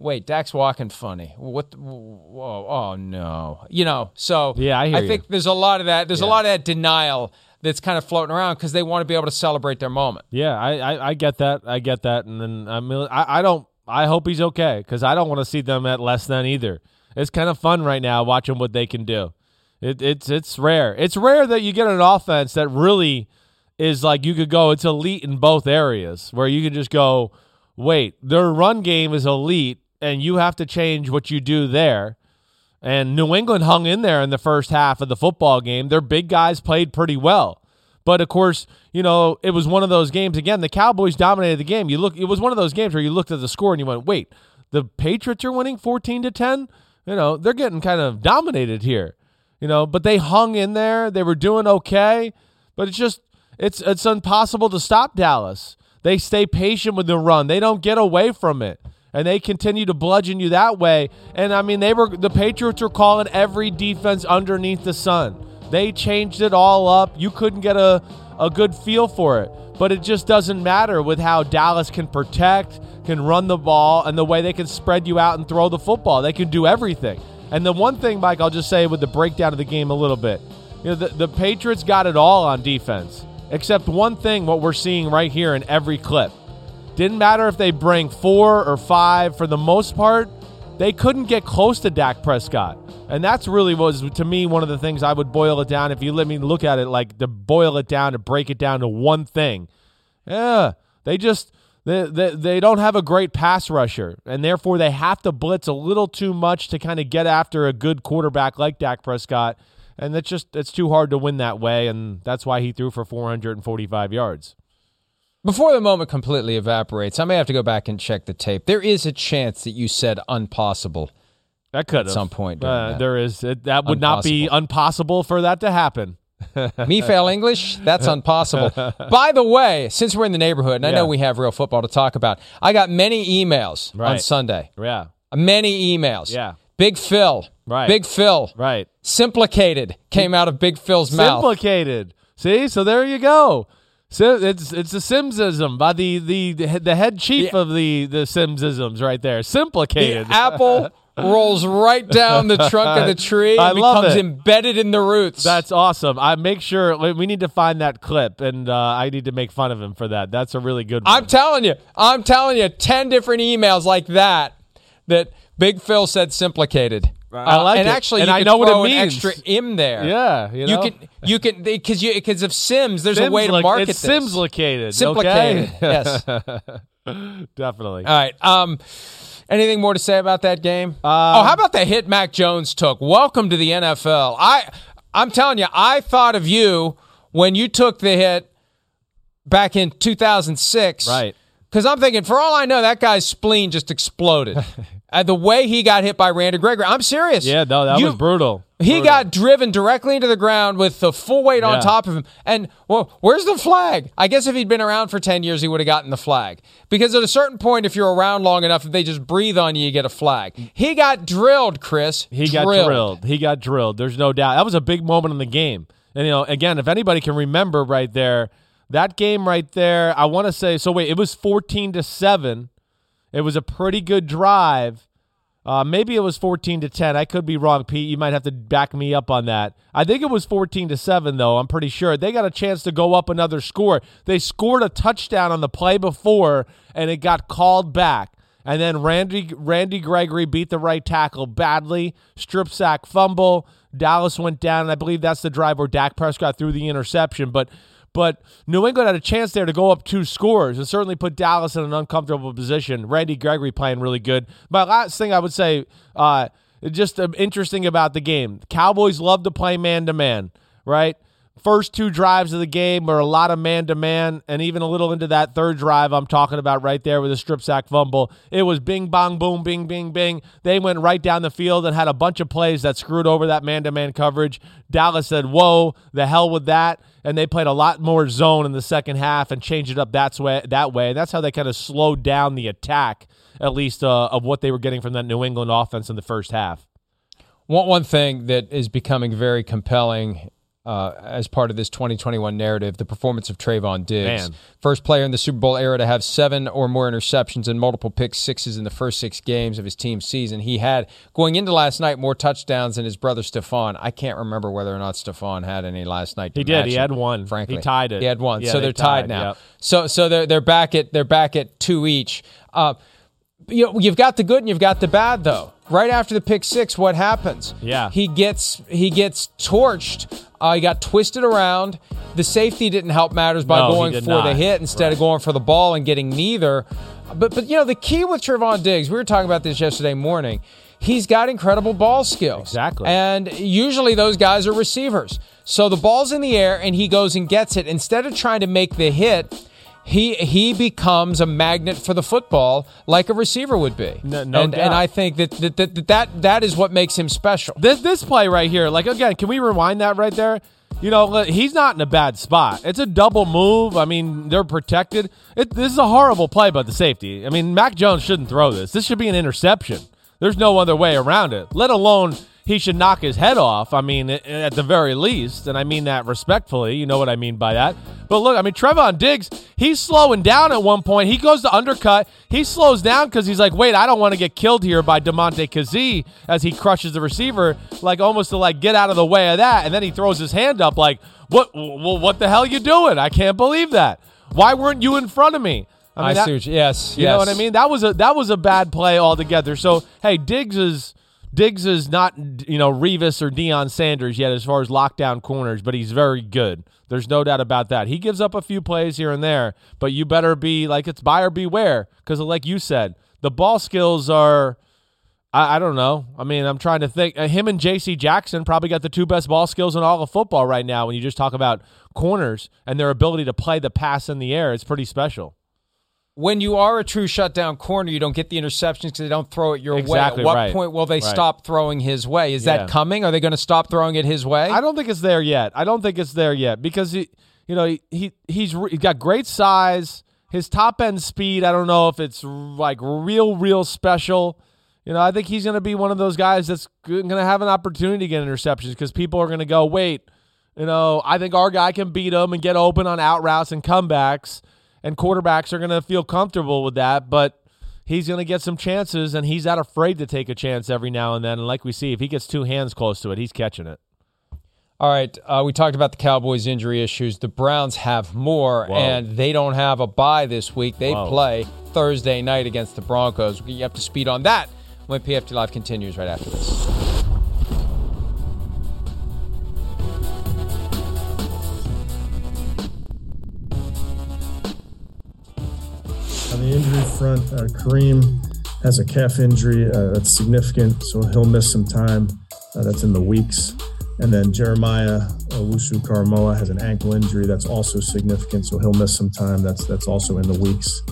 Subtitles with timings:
[0.00, 1.34] Wait, Dak's walking funny.
[1.36, 1.74] What?
[1.76, 2.66] Whoa!
[2.66, 3.66] Oh, oh no!
[3.68, 4.10] You know.
[4.14, 5.06] So Yeah, I you.
[5.06, 6.08] think there's a lot of that.
[6.08, 9.04] There's a lot of that denial that's kind of floating around because they want to
[9.04, 10.24] be able to celebrate their moment.
[10.30, 11.60] Yeah, I, I, I get that.
[11.66, 12.24] I get that.
[12.24, 13.66] And then I mean, I, I don't.
[13.86, 16.80] I hope he's okay because I don't want to see them at less than either.
[17.14, 19.34] It's kind of fun right now watching what they can do.
[19.82, 20.94] It, it's it's rare.
[20.96, 23.28] It's rare that you get an offense that really
[23.78, 24.70] is like you could go.
[24.70, 27.32] It's elite in both areas where you can just go.
[27.76, 32.16] Wait, their run game is elite, and you have to change what you do there.
[32.82, 35.88] And New England hung in there in the first half of the football game.
[35.88, 37.60] Their big guys played pretty well.
[38.04, 41.58] But of course, you know, it was one of those games again, the Cowboys dominated
[41.58, 41.90] the game.
[41.90, 43.80] You look it was one of those games where you looked at the score and
[43.80, 44.32] you went, "Wait,
[44.70, 46.68] the Patriots are winning 14 to 10?"
[47.04, 49.16] You know, they're getting kind of dominated here.
[49.60, 51.10] You know, but they hung in there.
[51.10, 52.32] They were doing okay,
[52.76, 53.20] but it's just
[53.58, 55.76] it's it's impossible to stop Dallas.
[56.02, 57.46] They stay patient with the run.
[57.46, 58.80] They don't get away from it.
[59.12, 61.10] And they continue to bludgeon you that way.
[61.34, 65.46] And I mean, they were the Patriots were calling every defense underneath the sun.
[65.70, 67.14] They changed it all up.
[67.16, 68.02] You couldn't get a,
[68.38, 69.50] a good feel for it.
[69.78, 74.16] But it just doesn't matter with how Dallas can protect, can run the ball, and
[74.18, 76.20] the way they can spread you out and throw the football.
[76.20, 77.18] They can do everything.
[77.50, 79.94] And the one thing, Mike, I'll just say with the breakdown of the game a
[79.94, 80.40] little bit.
[80.84, 84.72] You know, the, the Patriots got it all on defense, except one thing, what we're
[84.72, 86.30] seeing right here in every clip.
[86.96, 90.28] Didn't matter if they bring four or five, for the most part,
[90.78, 92.78] they couldn't get close to Dak Prescott.
[93.08, 95.92] And that's really was, to me, one of the things I would boil it down.
[95.92, 98.58] If you let me look at it like to boil it down, to break it
[98.58, 99.68] down to one thing.
[100.26, 100.72] Yeah,
[101.04, 101.52] they just.
[101.86, 105.66] They, they, they don't have a great pass rusher, and therefore they have to blitz
[105.66, 109.58] a little too much to kind of get after a good quarterback like Dak Prescott.
[109.98, 112.90] And that's just it's too hard to win that way, and that's why he threw
[112.90, 114.56] for 445 yards.
[115.42, 118.66] Before the moment completely evaporates, I may have to go back and check the tape.
[118.66, 121.10] There is a chance that you said impossible.
[121.72, 122.62] That could at some point.
[122.62, 126.18] Uh, there is it, that would not be impossible for that to happen.
[126.88, 127.76] Me fail English?
[127.76, 128.70] That's impossible.
[129.10, 131.82] By the way, since we're in the neighborhood, and I know we have real football
[131.82, 134.70] to talk about, I got many emails on Sunday.
[134.78, 135.06] Yeah.
[135.34, 136.34] Many emails.
[136.34, 136.54] Yeah.
[136.76, 137.46] Big Phil.
[137.66, 137.86] Right.
[137.86, 138.50] Big Phil.
[138.56, 138.88] Right.
[139.02, 141.42] Simplicated came out of Big Phil's mouth.
[141.42, 142.14] Simplicated.
[142.36, 143.68] See, so there you go.
[144.12, 149.00] So it's it's a Simsism by the the the head chief of the the Simsisms
[149.00, 149.42] right there.
[149.42, 150.26] Simplicated.
[150.26, 154.20] The apple rolls right down the trunk of the tree I and love becomes it.
[154.20, 155.44] embedded in the roots.
[155.44, 156.18] That's awesome.
[156.18, 159.32] I make sure we we need to find that clip, and uh, I need to
[159.32, 160.32] make fun of him for that.
[160.32, 161.14] That's a really good one.
[161.14, 164.54] I'm telling you, I'm telling you, 10 different emails like that
[165.06, 167.10] that Big Phil said simplicated.
[167.32, 167.90] I like and it.
[167.90, 169.14] actually, And you I know what it means.
[169.14, 170.04] extra im there.
[170.06, 170.82] Yeah, you know?
[170.82, 174.10] can you can because you because of Sims, there's a way to market it's this.
[174.10, 174.94] Simslicated.
[174.94, 175.78] Simplicated, okay?
[175.82, 176.24] yes.
[177.56, 178.04] Definitely.
[178.04, 178.34] All right.
[178.44, 178.78] Um,
[179.48, 180.96] anything more to say about that game?
[181.04, 183.00] oh, how about the hit Mac Jones took?
[183.00, 184.36] Welcome to the NFL.
[184.38, 184.68] I
[185.14, 186.96] I'm telling you, I thought of you
[187.32, 188.52] when you took the hit
[189.46, 191.08] back in 2006.
[191.08, 191.34] Right.
[191.68, 194.58] Because I'm thinking, for all I know, that guy's spleen just exploded.
[195.12, 197.44] and the way he got hit by Randy Gregory, I'm serious.
[197.44, 198.64] Yeah, no, that You- was brutal.
[198.78, 199.04] He Brutal.
[199.04, 202.24] got driven directly into the ground with the full weight on top of him.
[202.46, 204.10] And, well, where's the flag?
[204.16, 206.60] I guess if he'd been around for 10 years, he would have gotten the flag.
[206.88, 209.74] Because at a certain point, if you're around long enough, if they just breathe on
[209.76, 210.54] you, you get a flag.
[210.72, 212.26] He got drilled, Chris.
[212.30, 213.26] He got drilled.
[213.26, 213.98] He got drilled.
[213.98, 214.54] There's no doubt.
[214.56, 215.86] That was a big moment in the game.
[216.14, 218.48] And you know, again, if anybody can remember right there,
[218.88, 222.69] that game right there, I want to say so wait, it was 14 to 7.
[223.32, 225.06] It was a pretty good drive.
[225.64, 227.16] Uh, maybe it was 14 to 10.
[227.16, 228.08] I could be wrong, Pete.
[228.08, 229.76] You might have to back me up on that.
[229.94, 231.58] I think it was 14 to 7 though.
[231.58, 232.16] I'm pretty sure.
[232.16, 234.00] They got a chance to go up another score.
[234.24, 238.32] They scored a touchdown on the play before and it got called back.
[238.64, 243.66] And then Randy Randy Gregory beat the right tackle badly, strip sack fumble.
[243.96, 247.50] Dallas went down, and I believe that's the drive where Dak Prescott threw the interception.
[247.50, 247.70] But
[248.12, 251.36] but New England had a chance there to go up two scores and certainly put
[251.36, 253.06] Dallas in an uncomfortable position.
[253.06, 254.46] Randy Gregory playing really good.
[254.68, 255.86] My last thing I would say,
[256.16, 256.48] uh,
[256.90, 258.60] just uh, interesting about the game.
[258.68, 260.50] Cowboys love to play man to man,
[260.84, 261.16] right?
[261.62, 264.80] First two drives of the game were a lot of man to man, and even
[264.80, 267.88] a little into that third drive I'm talking about right there with a strip sack
[267.88, 268.32] fumble.
[268.50, 270.40] It was bing, bong, boom, bing, bing, bing.
[270.62, 273.46] They went right down the field and had a bunch of plays that screwed over
[273.46, 274.58] that man to man coverage.
[274.90, 277.02] Dallas said, Whoa, the hell with that.
[277.24, 280.12] And they played a lot more zone in the second half and changed it up
[280.12, 280.62] that way.
[280.66, 281.08] That way.
[281.08, 283.26] And that's how they kind of slowed down the attack,
[283.60, 286.22] at least uh, of what they were getting from that New England offense in the
[286.22, 286.86] first half.
[287.66, 290.50] One, one thing that is becoming very compelling
[290.90, 294.50] uh, as part of this 2021 narrative, the performance of Trevon Diggs.
[294.50, 294.58] Man.
[294.82, 298.10] First player in the Super Bowl era to have seven or more interceptions and multiple
[298.10, 300.58] pick sixes in the first six games of his team season.
[300.58, 303.96] He had, going into last night, more touchdowns than his brother Stephon.
[304.00, 306.52] I can't remember whether or not Stephon had any last night.
[306.56, 306.86] He did.
[306.86, 307.46] He him, had one.
[307.46, 308.20] Frankly, He tied it.
[308.20, 308.62] He had one.
[308.62, 309.48] Yeah, so they they're tied, tied, now.
[309.50, 309.58] yep.
[309.78, 312.42] So so they're they're back at they're back at two each.
[312.72, 312.94] Uh,
[313.68, 315.72] you know, you've got the good and you've got the bad though.
[315.90, 317.74] Right after the pick six, what happens?
[317.82, 318.10] Yeah.
[318.10, 320.44] he gets he gets torched.
[320.60, 321.98] Uh, he got twisted around.
[322.36, 325.52] The safety didn't help matters by No, going for the hit instead of going for
[325.52, 326.84] the ball and getting neither.
[327.34, 330.14] But but you know the key with Trevon Diggs, we were talking about this yesterday
[330.14, 330.60] morning.
[331.00, 332.68] He's got incredible ball skills.
[332.68, 333.08] Exactly.
[333.08, 335.40] And usually those guys are receivers.
[335.64, 337.86] So the ball's in the air and he goes and gets it.
[337.86, 339.66] Instead of trying to make the hit,
[340.04, 344.20] he he becomes a magnet for the football like a receiver would be.
[344.22, 344.80] No- no and, doubt.
[344.80, 347.74] and I think that that, that that that is what makes him special.
[347.78, 350.60] This this play right here, like again, can we rewind that right there?
[351.00, 352.82] You know, he's not in a bad spot.
[352.84, 353.96] It's a double move.
[353.96, 355.30] I mean, they're protected.
[355.56, 357.46] It, this is a horrible play by the safety.
[357.46, 358.92] I mean, Mac Jones shouldn't throw this.
[358.92, 360.00] This should be an interception.
[360.40, 361.68] There's no other way around it.
[361.72, 362.36] Let alone
[362.70, 363.92] he should knock his head off.
[363.92, 366.94] I mean, at- the very least, and I mean that respectfully.
[366.94, 367.96] You know what I mean by that.
[368.28, 371.28] But look, I mean, Trevon Diggs, he's slowing down at one point.
[371.28, 372.28] He goes to undercut.
[372.48, 375.18] He slows down because he's like, wait, I don't want to get killed here by
[375.18, 379.26] Damontae Kazee as he crushes the receiver, like almost to like get out of the
[379.26, 379.84] way of that.
[379.84, 381.74] And then he throws his hand up, like, what?
[381.74, 383.18] Well, what the hell you doing?
[383.18, 384.20] I can't believe that.
[384.52, 385.88] Why weren't you in front of me?
[386.16, 387.32] I, mean, that- see what you, yes, you yes.
[387.32, 387.72] know what I mean?
[387.72, 389.74] That was a that was a bad play altogether.
[389.74, 391.14] So hey, Diggs is
[391.52, 392.34] Diggs is not
[392.68, 396.42] you know Revis or Deion Sanders yet as far as lockdown corners, but he's very
[396.42, 396.84] good.
[397.08, 398.06] There's no doubt about that.
[398.06, 401.20] He gives up a few plays here and there, but you better be like it's
[401.20, 404.78] buyer beware because like you said, the ball skills are.
[405.52, 406.26] I, I don't know.
[406.38, 407.36] I mean, I'm trying to think.
[407.36, 408.14] Uh, him and J.C.
[408.14, 411.08] Jackson probably got the two best ball skills in all of football right now.
[411.08, 411.82] When you just talk about
[412.14, 415.56] corners and their ability to play the pass in the air, it's pretty special.
[416.40, 419.50] When you are a true shutdown corner, you don't get the interceptions because they don't
[419.50, 420.50] throw it your Exactly way.
[420.50, 420.72] At what right.
[420.72, 421.22] point will they Right.
[421.24, 422.54] stop throwing his way?
[422.54, 422.78] Is Yeah.
[422.78, 423.24] that coming?
[423.24, 424.70] Are they going to stop throwing it his way?
[424.70, 425.72] I don't think it's there yet.
[425.74, 427.28] I don't think it's there yet because he,
[427.68, 430.24] you know, he, he he's he's got great size.
[430.50, 434.58] His top end speed, I don't know if it's like real, real special.
[435.04, 437.44] You know, I think he's going to be one of those guys that's going to
[437.44, 440.22] have an opportunity to get interceptions because people are going to go, wait,
[440.76, 443.72] you know, I think our guy can beat him and get open on out routes
[443.72, 444.60] and comebacks,
[445.02, 447.30] and quarterbacks are going to feel comfortable with that.
[447.30, 447.62] But
[448.04, 451.10] he's going to get some chances, and he's not afraid to take a chance every
[451.10, 451.58] now and then.
[451.58, 454.00] And like we see, if he gets two hands close to it, he's catching it.
[454.98, 457.38] All right, uh, we talked about the Cowboys' injury issues.
[457.38, 458.96] The Browns have more, Whoa.
[458.96, 460.98] and they don't have a bye this week.
[460.98, 461.26] They Whoa.
[461.26, 463.62] play Thursday night against the Broncos.
[463.64, 464.68] You up to speed on that
[465.06, 467.09] when PFT Live continues right after this.
[476.52, 478.44] On the injury front, uh, Kareem
[478.82, 482.28] has a calf injury uh, that's significant, so he'll miss some time.
[482.74, 483.74] Uh, that's in the weeks.
[484.20, 485.20] And then Jeremiah
[485.50, 489.62] Owusu Koramoah has an ankle injury that's also significant, so he'll miss some time.
[489.62, 491.02] That's that's also in the weeks.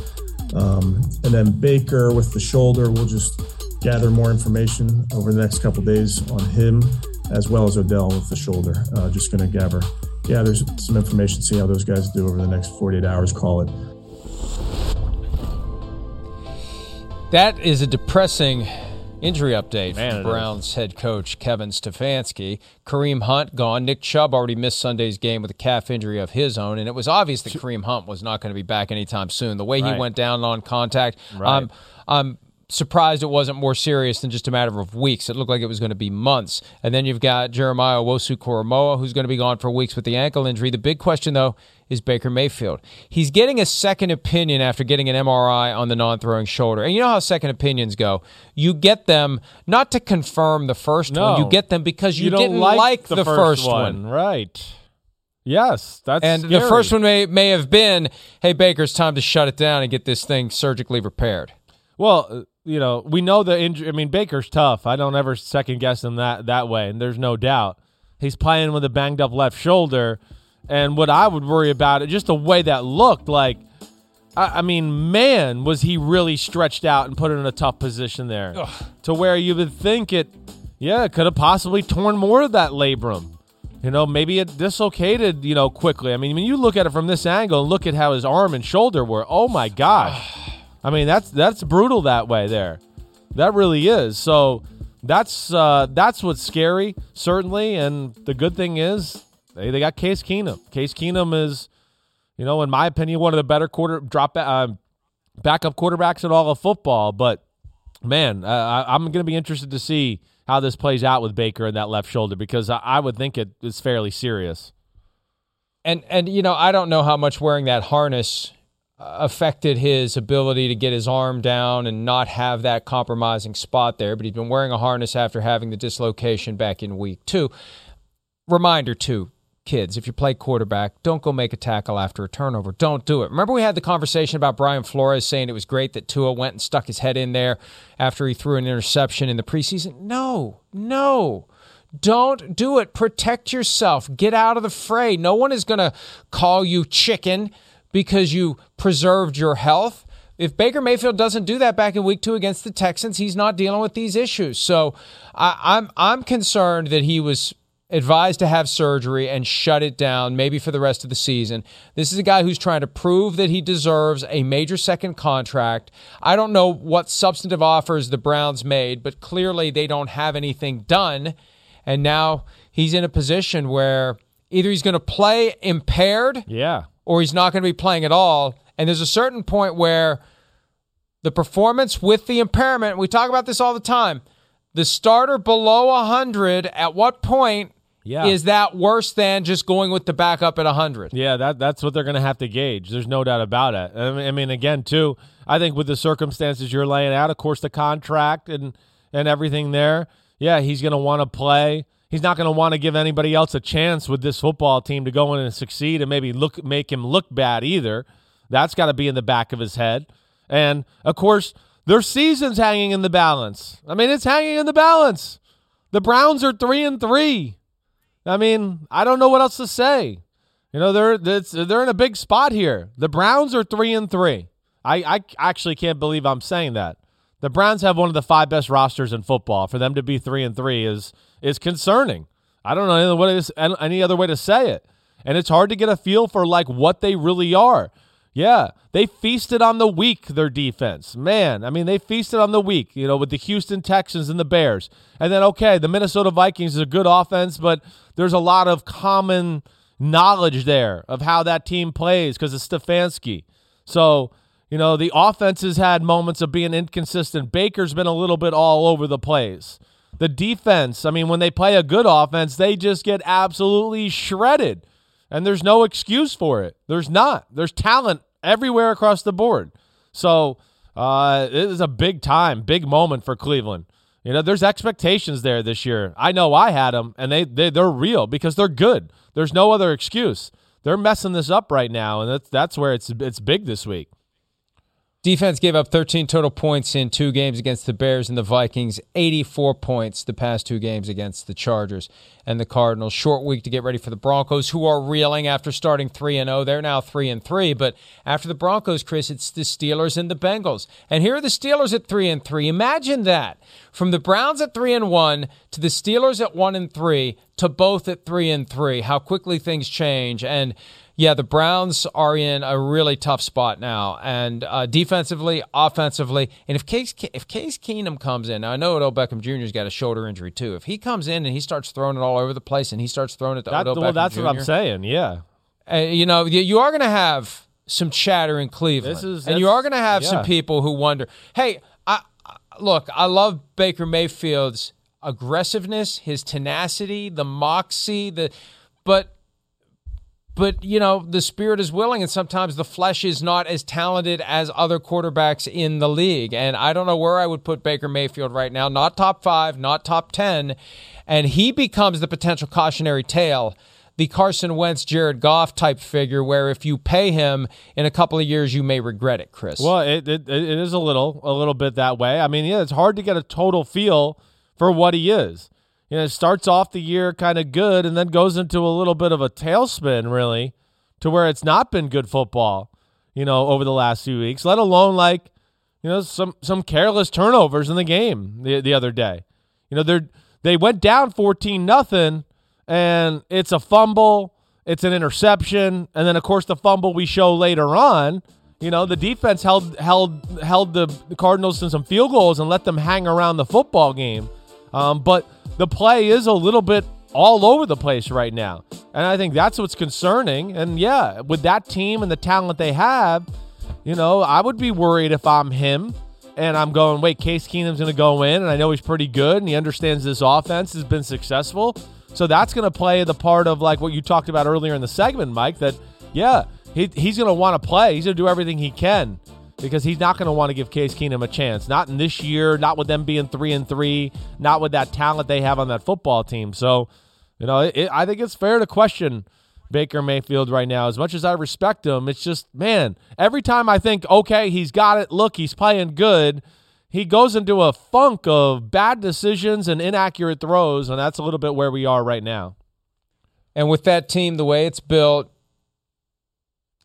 [0.55, 3.40] Um, and then Baker with the shoulder, we'll just
[3.81, 6.82] gather more information over the next couple days on him,
[7.32, 8.85] as well as Odell with the shoulder.
[8.94, 9.81] Uh, just going to gather
[10.24, 13.32] gather some information, see how those guys do over the next 48 hours.
[13.32, 13.98] Call it.
[17.31, 18.67] That is a depressing
[19.21, 22.59] injury update Man, for Browns head coach Kevin Stefanski.
[22.87, 23.85] Kareem Hunt gone.
[23.85, 26.93] Nick Chubb already missed Sunday's game with a calf injury of his own, and it
[26.95, 29.59] was obvious that Kareem Hunt was not going to be back anytime soon.
[29.59, 29.93] The way Right.
[29.93, 31.51] he went down on contact, um, Right.
[31.57, 31.71] I'm,
[32.09, 32.39] I'm
[32.71, 35.29] surprised it wasn't more serious than just a matter of weeks.
[35.29, 36.63] It looked like it was going to be months.
[36.83, 40.07] And then you've got Jeremiah Owusu Koramoah, who's going to be gone for weeks with
[40.07, 40.71] the ankle injury.
[40.71, 41.57] The big question, though,
[41.89, 42.81] is Baker Mayfield.
[43.09, 46.82] He's getting a second opinion after getting an MRI on the non throwing shoulder.
[46.82, 48.23] And you know how second opinions go.
[48.55, 51.32] You get them not to confirm the first No.
[51.32, 54.06] one, you get them because you, don't didn't like, the, first, one.
[54.06, 54.74] Right.
[55.44, 58.10] Yes, that's And the first one may, may have been,
[58.43, 61.52] hey, Baker, it's time to shut it down and get this thing surgically repaired.
[61.97, 63.89] Well, uh, you know, we know the injury.
[63.89, 64.86] I mean, Baker's tough.
[64.86, 67.78] I don't ever second guess him that that way, and there's no doubt
[68.19, 70.20] he's playing with a banged up left shoulder.
[70.69, 73.57] And what I would worry about it, just the way that looked like.
[74.36, 78.28] I, I mean, man, was he really stretched out and put in a tough position
[78.28, 78.55] there,
[79.03, 80.28] to where you would think it,
[80.78, 83.39] yeah, it could have possibly torn more of that labrum.
[83.82, 86.12] You know, maybe it dislocated, you know, quickly.
[86.12, 88.24] I mean, when you look at it from this angle and look at how his
[88.24, 90.51] arm and shoulder were, oh my gosh.
[90.82, 92.81] I mean, that's that's brutal that way there.
[93.36, 94.19] That really is.
[94.19, 94.65] So
[95.03, 97.77] that's uh, that's what's scary, certainly.
[97.77, 99.24] And the good thing is
[99.59, 100.59] they, they got Case Keenum.
[100.70, 101.68] Case Keenum is,
[102.36, 104.68] you know, in my opinion, one of the better quarter drop uh,
[105.43, 107.12] backup quarterbacks in all of football.
[107.12, 107.44] But
[108.02, 111.66] man, uh, I'm going to be interested to see how this plays out with Baker
[111.66, 114.72] and that left shoulder because I, I would think it is fairly serious.
[115.85, 118.52] And and you know, I don't know how much wearing that harness
[118.98, 123.98] uh, affected his ability to get his arm down and not have that compromising spot
[123.98, 127.51] there, but he's been wearing a harness after having the dislocation back in week 2.
[128.48, 129.30] Reminder too,
[129.69, 132.73] kids, if you play quarterback, don't go make a tackle after a turnover.
[132.73, 133.31] Don't do it.
[133.31, 136.55] Remember we had the conversation about Brian Flores saying it was great that Tua went
[136.55, 137.59] and stuck his head in there
[137.99, 140.01] after he threw an interception in the preseason?
[140.01, 140.61] No.
[140.73, 141.47] No.
[142.01, 142.95] Don't do it.
[142.95, 144.09] Protect yourself.
[144.16, 145.19] Get out of the fray.
[145.19, 145.93] No one is going to
[146.31, 147.51] call you chicken
[147.93, 150.07] because you preserved your health.
[150.39, 153.57] If Baker Mayfield doesn't do that back in week two against the Texans, he's not
[153.57, 154.59] dealing with these issues.
[154.59, 154.95] So
[155.35, 157.55] I, I'm I'm concerned that he was
[157.90, 161.65] advised to have surgery and shut it down maybe for the rest of the season.
[161.94, 165.90] This is a guy who's trying to prove that he deserves a major second contract.
[166.23, 170.81] I don't know what substantive offers the Browns made, but clearly they don't have anything
[170.81, 171.32] done.
[171.86, 174.19] And now he's in a position where
[174.51, 176.85] either he's going to play impaired Yeah.
[177.06, 178.55] or he's not going to be playing at all.
[178.77, 180.20] And there's a certain point where
[181.23, 184.20] the performance with the impairment, we talk about this all the time.
[184.74, 187.73] The starter below 100, at what point
[188.09, 188.26] Yeah.
[188.26, 191.12] is that worse than just going with the backup at 100?
[191.12, 192.89] Yeah, that that's what they're going to have to gauge.
[192.90, 193.93] There's no doubt about it.
[193.94, 195.16] I mean, I mean, again, too,
[195.47, 198.76] I think with the circumstances you're laying out, of course, the contract and
[199.12, 200.06] and everything there,
[200.39, 201.85] yeah, he's going to want to play.
[202.10, 205.05] He's not going to want to give anybody else a chance with this football team
[205.05, 208.06] to go in and succeed and maybe look make him look bad either.
[208.48, 210.06] That's got to be in the back of his head.
[210.48, 211.52] And of course,
[211.85, 213.82] their season's hanging in the balance.
[213.86, 215.39] I mean, it's hanging in the balance.
[215.90, 217.57] The Browns are three and three.
[218.27, 220.19] I mean, I don't know what else to say.
[220.73, 222.90] You know, they're they're in a big spot here.
[222.99, 224.49] The Browns are three and three.
[224.85, 226.99] I, I actually can't believe I'm saying that.
[227.40, 229.66] The Browns have one of the five best rosters in football.
[229.66, 232.27] For them to be three and three is is concerning.
[232.65, 234.85] I don't know any other way to, any other way to say it.
[235.24, 237.90] And it's hard to get a feel for like what they really are.
[238.33, 241.17] Yeah, they feasted on the weak, their defense.
[241.17, 244.39] Man, I mean, they feasted on the weak, you know, with the Houston Texans and
[244.39, 244.91] the Bears.
[245.19, 247.83] And then, okay, the Minnesota Vikings is a good offense, but
[248.15, 249.63] there's a lot of common
[249.99, 253.45] knowledge there of how that team plays because it's Stefanski.
[253.85, 254.31] So,
[254.71, 257.51] you know, the offense has had moments of being inconsistent.
[257.51, 259.79] Baker's been a little bit all over the place.
[260.19, 264.85] The defense, I mean, when they play a good offense, they just get absolutely shredded.
[265.31, 266.77] And there's no excuse for it.
[266.87, 267.47] There's not.
[267.55, 269.73] There's talent everywhere across the board.
[270.13, 270.59] So
[270.97, 273.87] uh, it is a big time, big moment for Cleveland.
[274.25, 276.13] You know, there's expectations there this year.
[276.17, 279.13] I know I had them, and they, they they're real because they're good.
[279.35, 280.51] There's no other excuse.
[280.83, 284.11] They're messing this up right now, and that's that's where it's it's big this week.
[285.29, 288.99] Defense gave up 13 total points in two games against the Bears and the Vikings,
[289.15, 292.09] 84 points the past two games against the Chargers
[292.47, 293.13] and the Cardinals.
[293.13, 296.49] Short week to get ready for the Broncos, who are reeling after starting 3 and
[296.49, 296.65] 0.
[296.65, 297.95] They're now 3 and 3, but
[298.25, 300.87] after the Broncos, Chris, it's the Steelers and the Bengals.
[301.11, 302.67] And here are the Steelers at 3 and 3.
[302.67, 303.63] Imagine that.
[303.93, 307.69] From the Browns at 3 and 1 to the Steelers at 1 and 3 to
[307.69, 309.03] both at 3 and 3.
[309.03, 310.75] How quickly things change and
[311.20, 316.77] yeah, the Browns are in a really tough spot now, and uh, defensively, offensively, and
[316.77, 319.90] if Case if Case Keenum comes in, now I know Odell Beckham Jr.'s got a
[319.90, 320.77] shoulder injury too.
[320.77, 323.09] If he comes in and he starts throwing it all over the place, and he
[323.09, 325.03] starts throwing it to That- Odell well, Beckham that's Jr., what I'm saying.
[325.03, 325.40] Yeah.
[325.93, 329.49] uh, you know, you, you are going to have some chatter in Cleveland, This is-
[329.49, 330.28] and you are going to have yeah.
[330.28, 331.27] some people who wonder,
[331.57, 338.51] hey, I, I- look, I love Baker Mayfield's aggressiveness, his tenacity, the moxie, the,
[339.05, 339.35] but
[340.59, 344.43] but you know the spirit is willing and sometimes the flesh is not as talented
[344.43, 348.09] as other quarterbacks in the league and i don't know where i would put baker
[348.09, 350.74] mayfield right now not top five not top 10
[351.26, 353.76] and he becomes the potential cautionary tale
[354.16, 358.39] the carson wentz jared goff type figure where if you pay him in a couple
[358.39, 361.52] of years you may regret it chris Well, it, it it is a little a
[361.52, 362.40] little bit that way.
[362.40, 364.39] I mean, yeah, it's hard to get a total feel
[364.76, 365.70] for what he is.
[366.09, 368.97] You know, it starts off the year kind of good and then goes into a
[368.97, 370.72] little bit of a tailspin, really,
[371.20, 372.90] to where it's not been good football.
[373.35, 375.43] You know, over the last few weeks, let alone like,
[376.02, 379.44] you know, some some careless turnovers in the game the the other day.
[379.90, 380.28] You know, they're
[380.62, 382.44] they went down fourteen nothing,
[382.89, 384.55] and it's a fumble,
[384.86, 388.43] it's an interception, and then of course the fumble we show later on.
[388.80, 391.06] You know, the defense held held held the
[391.36, 394.48] Cardinals to some field goals and let them hang around the football game.
[394.93, 395.47] Um, but
[395.79, 398.85] the play is a little bit all over the place right now,
[399.15, 400.77] and I think that's what's concerning.
[400.77, 403.49] And yeah, with that team and the talent they have,
[404.05, 406.15] you know, I would be worried if I'm him
[406.57, 409.29] and I'm going, wait, Case Keenum's going to go in, and I know he's pretty
[409.29, 411.97] good, and he understands this offense has been successful.
[412.35, 415.01] So that's going to play the part of like what you talked about earlier in
[415.01, 415.79] the segment, Mike.
[415.79, 415.95] That
[416.33, 416.65] yeah,
[416.95, 418.17] he, he's going to want to play.
[418.17, 419.39] He's going to do everything he can
[419.81, 421.89] because he's not going to want to give Case Keenum a chance.
[421.89, 422.79] Not in this year.
[422.79, 424.33] Not with them being three and three.
[424.59, 426.73] Not with that talent they have on that football team.
[426.73, 427.09] So
[427.59, 429.45] you know, it, I think it's fair to question
[429.91, 431.09] Baker Mayfield right now.
[431.09, 434.93] As much as I respect him, it's just, man, every time I think, okay, he's
[434.93, 436.63] got it, look, he's playing good,
[437.09, 441.59] he goes into a funk of bad decisions and inaccurate throws, and that's a little
[441.59, 442.77] bit where we are right now.
[443.75, 445.51] And with that team, the way it's built,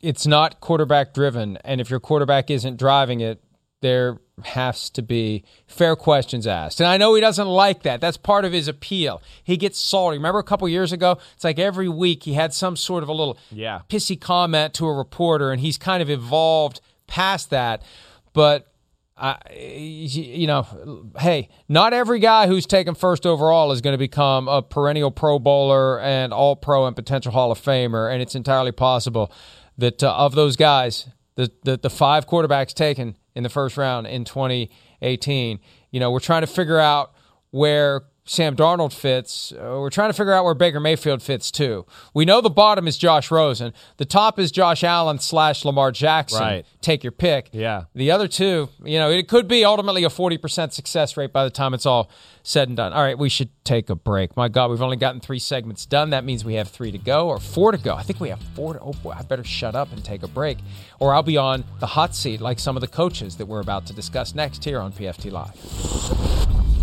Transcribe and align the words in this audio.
it's 0.04 0.28
not 0.28 0.60
quarterback 0.60 1.14
driven. 1.14 1.58
And 1.64 1.82
if 1.82 1.90
your 1.90 2.00
quarterback 2.00 2.52
isn't 2.52 2.78
driving 2.78 3.22
it, 3.22 3.42
there 3.82 4.20
has 4.44 4.90
to 4.92 5.02
be 5.02 5.44
fair 5.68 5.96
questions 5.96 6.46
asked. 6.48 6.80
And 6.80 6.88
I 6.88 6.98
know 6.98 7.14
he 7.16 7.22
doesn't 7.22 7.48
like 7.48 7.84
that. 7.84 8.02
That's 8.02 8.18
part 8.18 8.46
of 8.46 8.52
his 8.54 8.68
appeal. 8.68 9.22
He 9.44 9.58
gets 9.58 9.80
salty. 9.80 10.18
Remember 10.18 10.40
a 10.40 10.44
couple 10.44 10.68
years 10.70 10.92
ago? 10.92 11.18
It's 11.36 11.44
like 11.44 11.60
every 11.60 11.90
week 11.90 12.24
he 12.24 12.34
had 12.34 12.54
some 12.54 12.76
sort 12.76 13.04
of 13.04 13.10
a 13.10 13.14
little 13.14 13.38
Yeah. 13.52 13.82
pissy 13.90 14.20
comment 14.20 14.74
to 14.76 14.88
a 14.88 14.94
reporter, 14.94 15.52
and 15.52 15.60
he's 15.62 15.78
kind 15.78 16.02
of 16.02 16.10
evolved 16.10 16.82
past 17.08 17.50
that. 17.50 17.82
But 18.34 18.68
I, 19.16 19.38
you 19.56 20.48
know, 20.48 20.66
hey, 21.20 21.50
not 21.70 21.94
every 21.94 22.20
guy 22.20 22.48
who's 22.48 22.66
taken 22.66 22.96
first 22.96 23.26
overall 23.28 23.72
is 23.72 23.80
going 23.82 23.94
to 23.94 23.98
become 24.00 24.48
a 24.48 24.62
perennial 24.64 25.12
Pro 25.12 25.38
Bowler 25.40 26.00
and 26.00 26.34
All 26.34 26.56
Pro 26.56 26.88
and 26.88 26.96
potential 26.96 27.32
Hall 27.32 27.52
of 27.52 27.60
Famer, 27.62 28.12
and 28.12 28.22
it's 28.22 28.34
entirely 28.34 28.72
possible 28.72 29.32
that 29.78 30.04
uh, 30.04 30.14
of 30.16 30.36
those 30.36 30.56
guys, 30.56 31.08
the, 31.36 31.52
the 31.64 31.78
the 31.78 31.90
five 31.90 32.28
quarterbacks 32.28 32.74
taken 32.74 33.18
in 33.36 33.44
the 33.44 33.50
first 33.50 33.78
round 33.78 34.08
in 34.08 34.24
2018, 34.24 35.60
you 35.92 36.00
know, 36.00 36.12
we're 36.12 36.20
trying 36.20 36.42
to 36.42 36.48
figure 36.48 36.80
out 36.80 37.14
where 37.52 38.04
Sam 38.26 38.56
Darnold 38.56 38.94
fits. 38.94 39.52
Uh, 39.52 39.78
we're 39.80 39.90
trying 39.90 40.10
to 40.10 40.14
figure 40.14 40.32
out 40.32 40.46
where 40.46 40.54
Baker 40.54 40.80
Mayfield 40.80 41.22
fits 41.22 41.52
too. 41.52 41.86
We 42.14 42.24
know 42.24 42.40
the 42.40 42.50
bottom 42.50 42.88
is 42.88 42.98
Josh 42.98 43.30
Rosen. 43.30 43.74
The 43.98 44.06
top 44.06 44.40
is 44.40 44.50
Josh 44.52 44.84
Allen 44.84 45.20
slash 45.20 45.66
Lamar 45.66 45.92
Jackson. 45.92 46.40
Right. 46.40 46.66
Take 46.82 47.04
your 47.04 47.12
pick. 47.12 47.50
Yeah. 47.52 47.84
The 47.94 48.12
other 48.12 48.30
two, 48.30 48.70
you 48.84 48.98
know, 48.98 49.10
it 49.10 49.28
could 49.28 49.50
be 49.50 49.66
ultimately 49.66 50.06
a 50.06 50.10
40% 50.10 50.72
success 50.72 51.18
rate 51.18 51.34
by 51.34 51.44
the 51.44 51.50
time 51.50 51.74
it's 51.74 51.86
all 51.86 52.10
said 52.44 52.70
and 52.70 52.78
done. 52.78 52.94
All 52.94 53.02
right, 53.02 53.18
we 53.18 53.28
should 53.30 53.50
take 53.66 53.90
a 53.90 53.96
break. 53.96 54.38
My 54.38 54.48
God, 54.48 54.70
we've 54.70 54.82
only 54.82 54.98
gotten 54.98 55.20
three 55.20 55.40
segments 55.40 55.86
done. 55.86 56.12
That 56.12 56.24
means 56.24 56.46
we 56.46 56.56
have 56.56 56.70
three 56.70 56.92
to 56.92 56.98
go 56.98 57.28
or 57.28 57.40
four 57.40 57.74
to 57.74 57.78
go. 57.78 57.96
I 57.96 58.04
think 58.04 58.20
we 58.22 58.30
have 58.30 58.42
four 58.56 58.74
to, 58.74 58.80
oh 58.80 58.94
boy, 58.94 59.12
I 59.12 59.22
better 59.24 59.44
shut 59.44 59.76
up 59.76 59.92
and 59.92 60.04
take 60.04 60.24
a 60.24 60.28
break 60.28 60.60
or 61.00 61.14
I'll 61.14 61.24
be 61.24 61.38
on 61.38 61.66
the 61.80 61.88
hot 61.88 62.16
seat 62.16 62.40
like 62.40 62.60
some 62.60 62.78
of 62.78 62.82
the 62.82 62.88
coaches 62.88 63.36
that 63.38 63.46
we're 63.46 63.62
about 63.62 63.86
to 63.88 63.94
discuss 63.94 64.34
next 64.34 64.64
here 64.64 64.80
on 64.80 64.94
PFT 64.94 65.32
Live. 65.32 66.83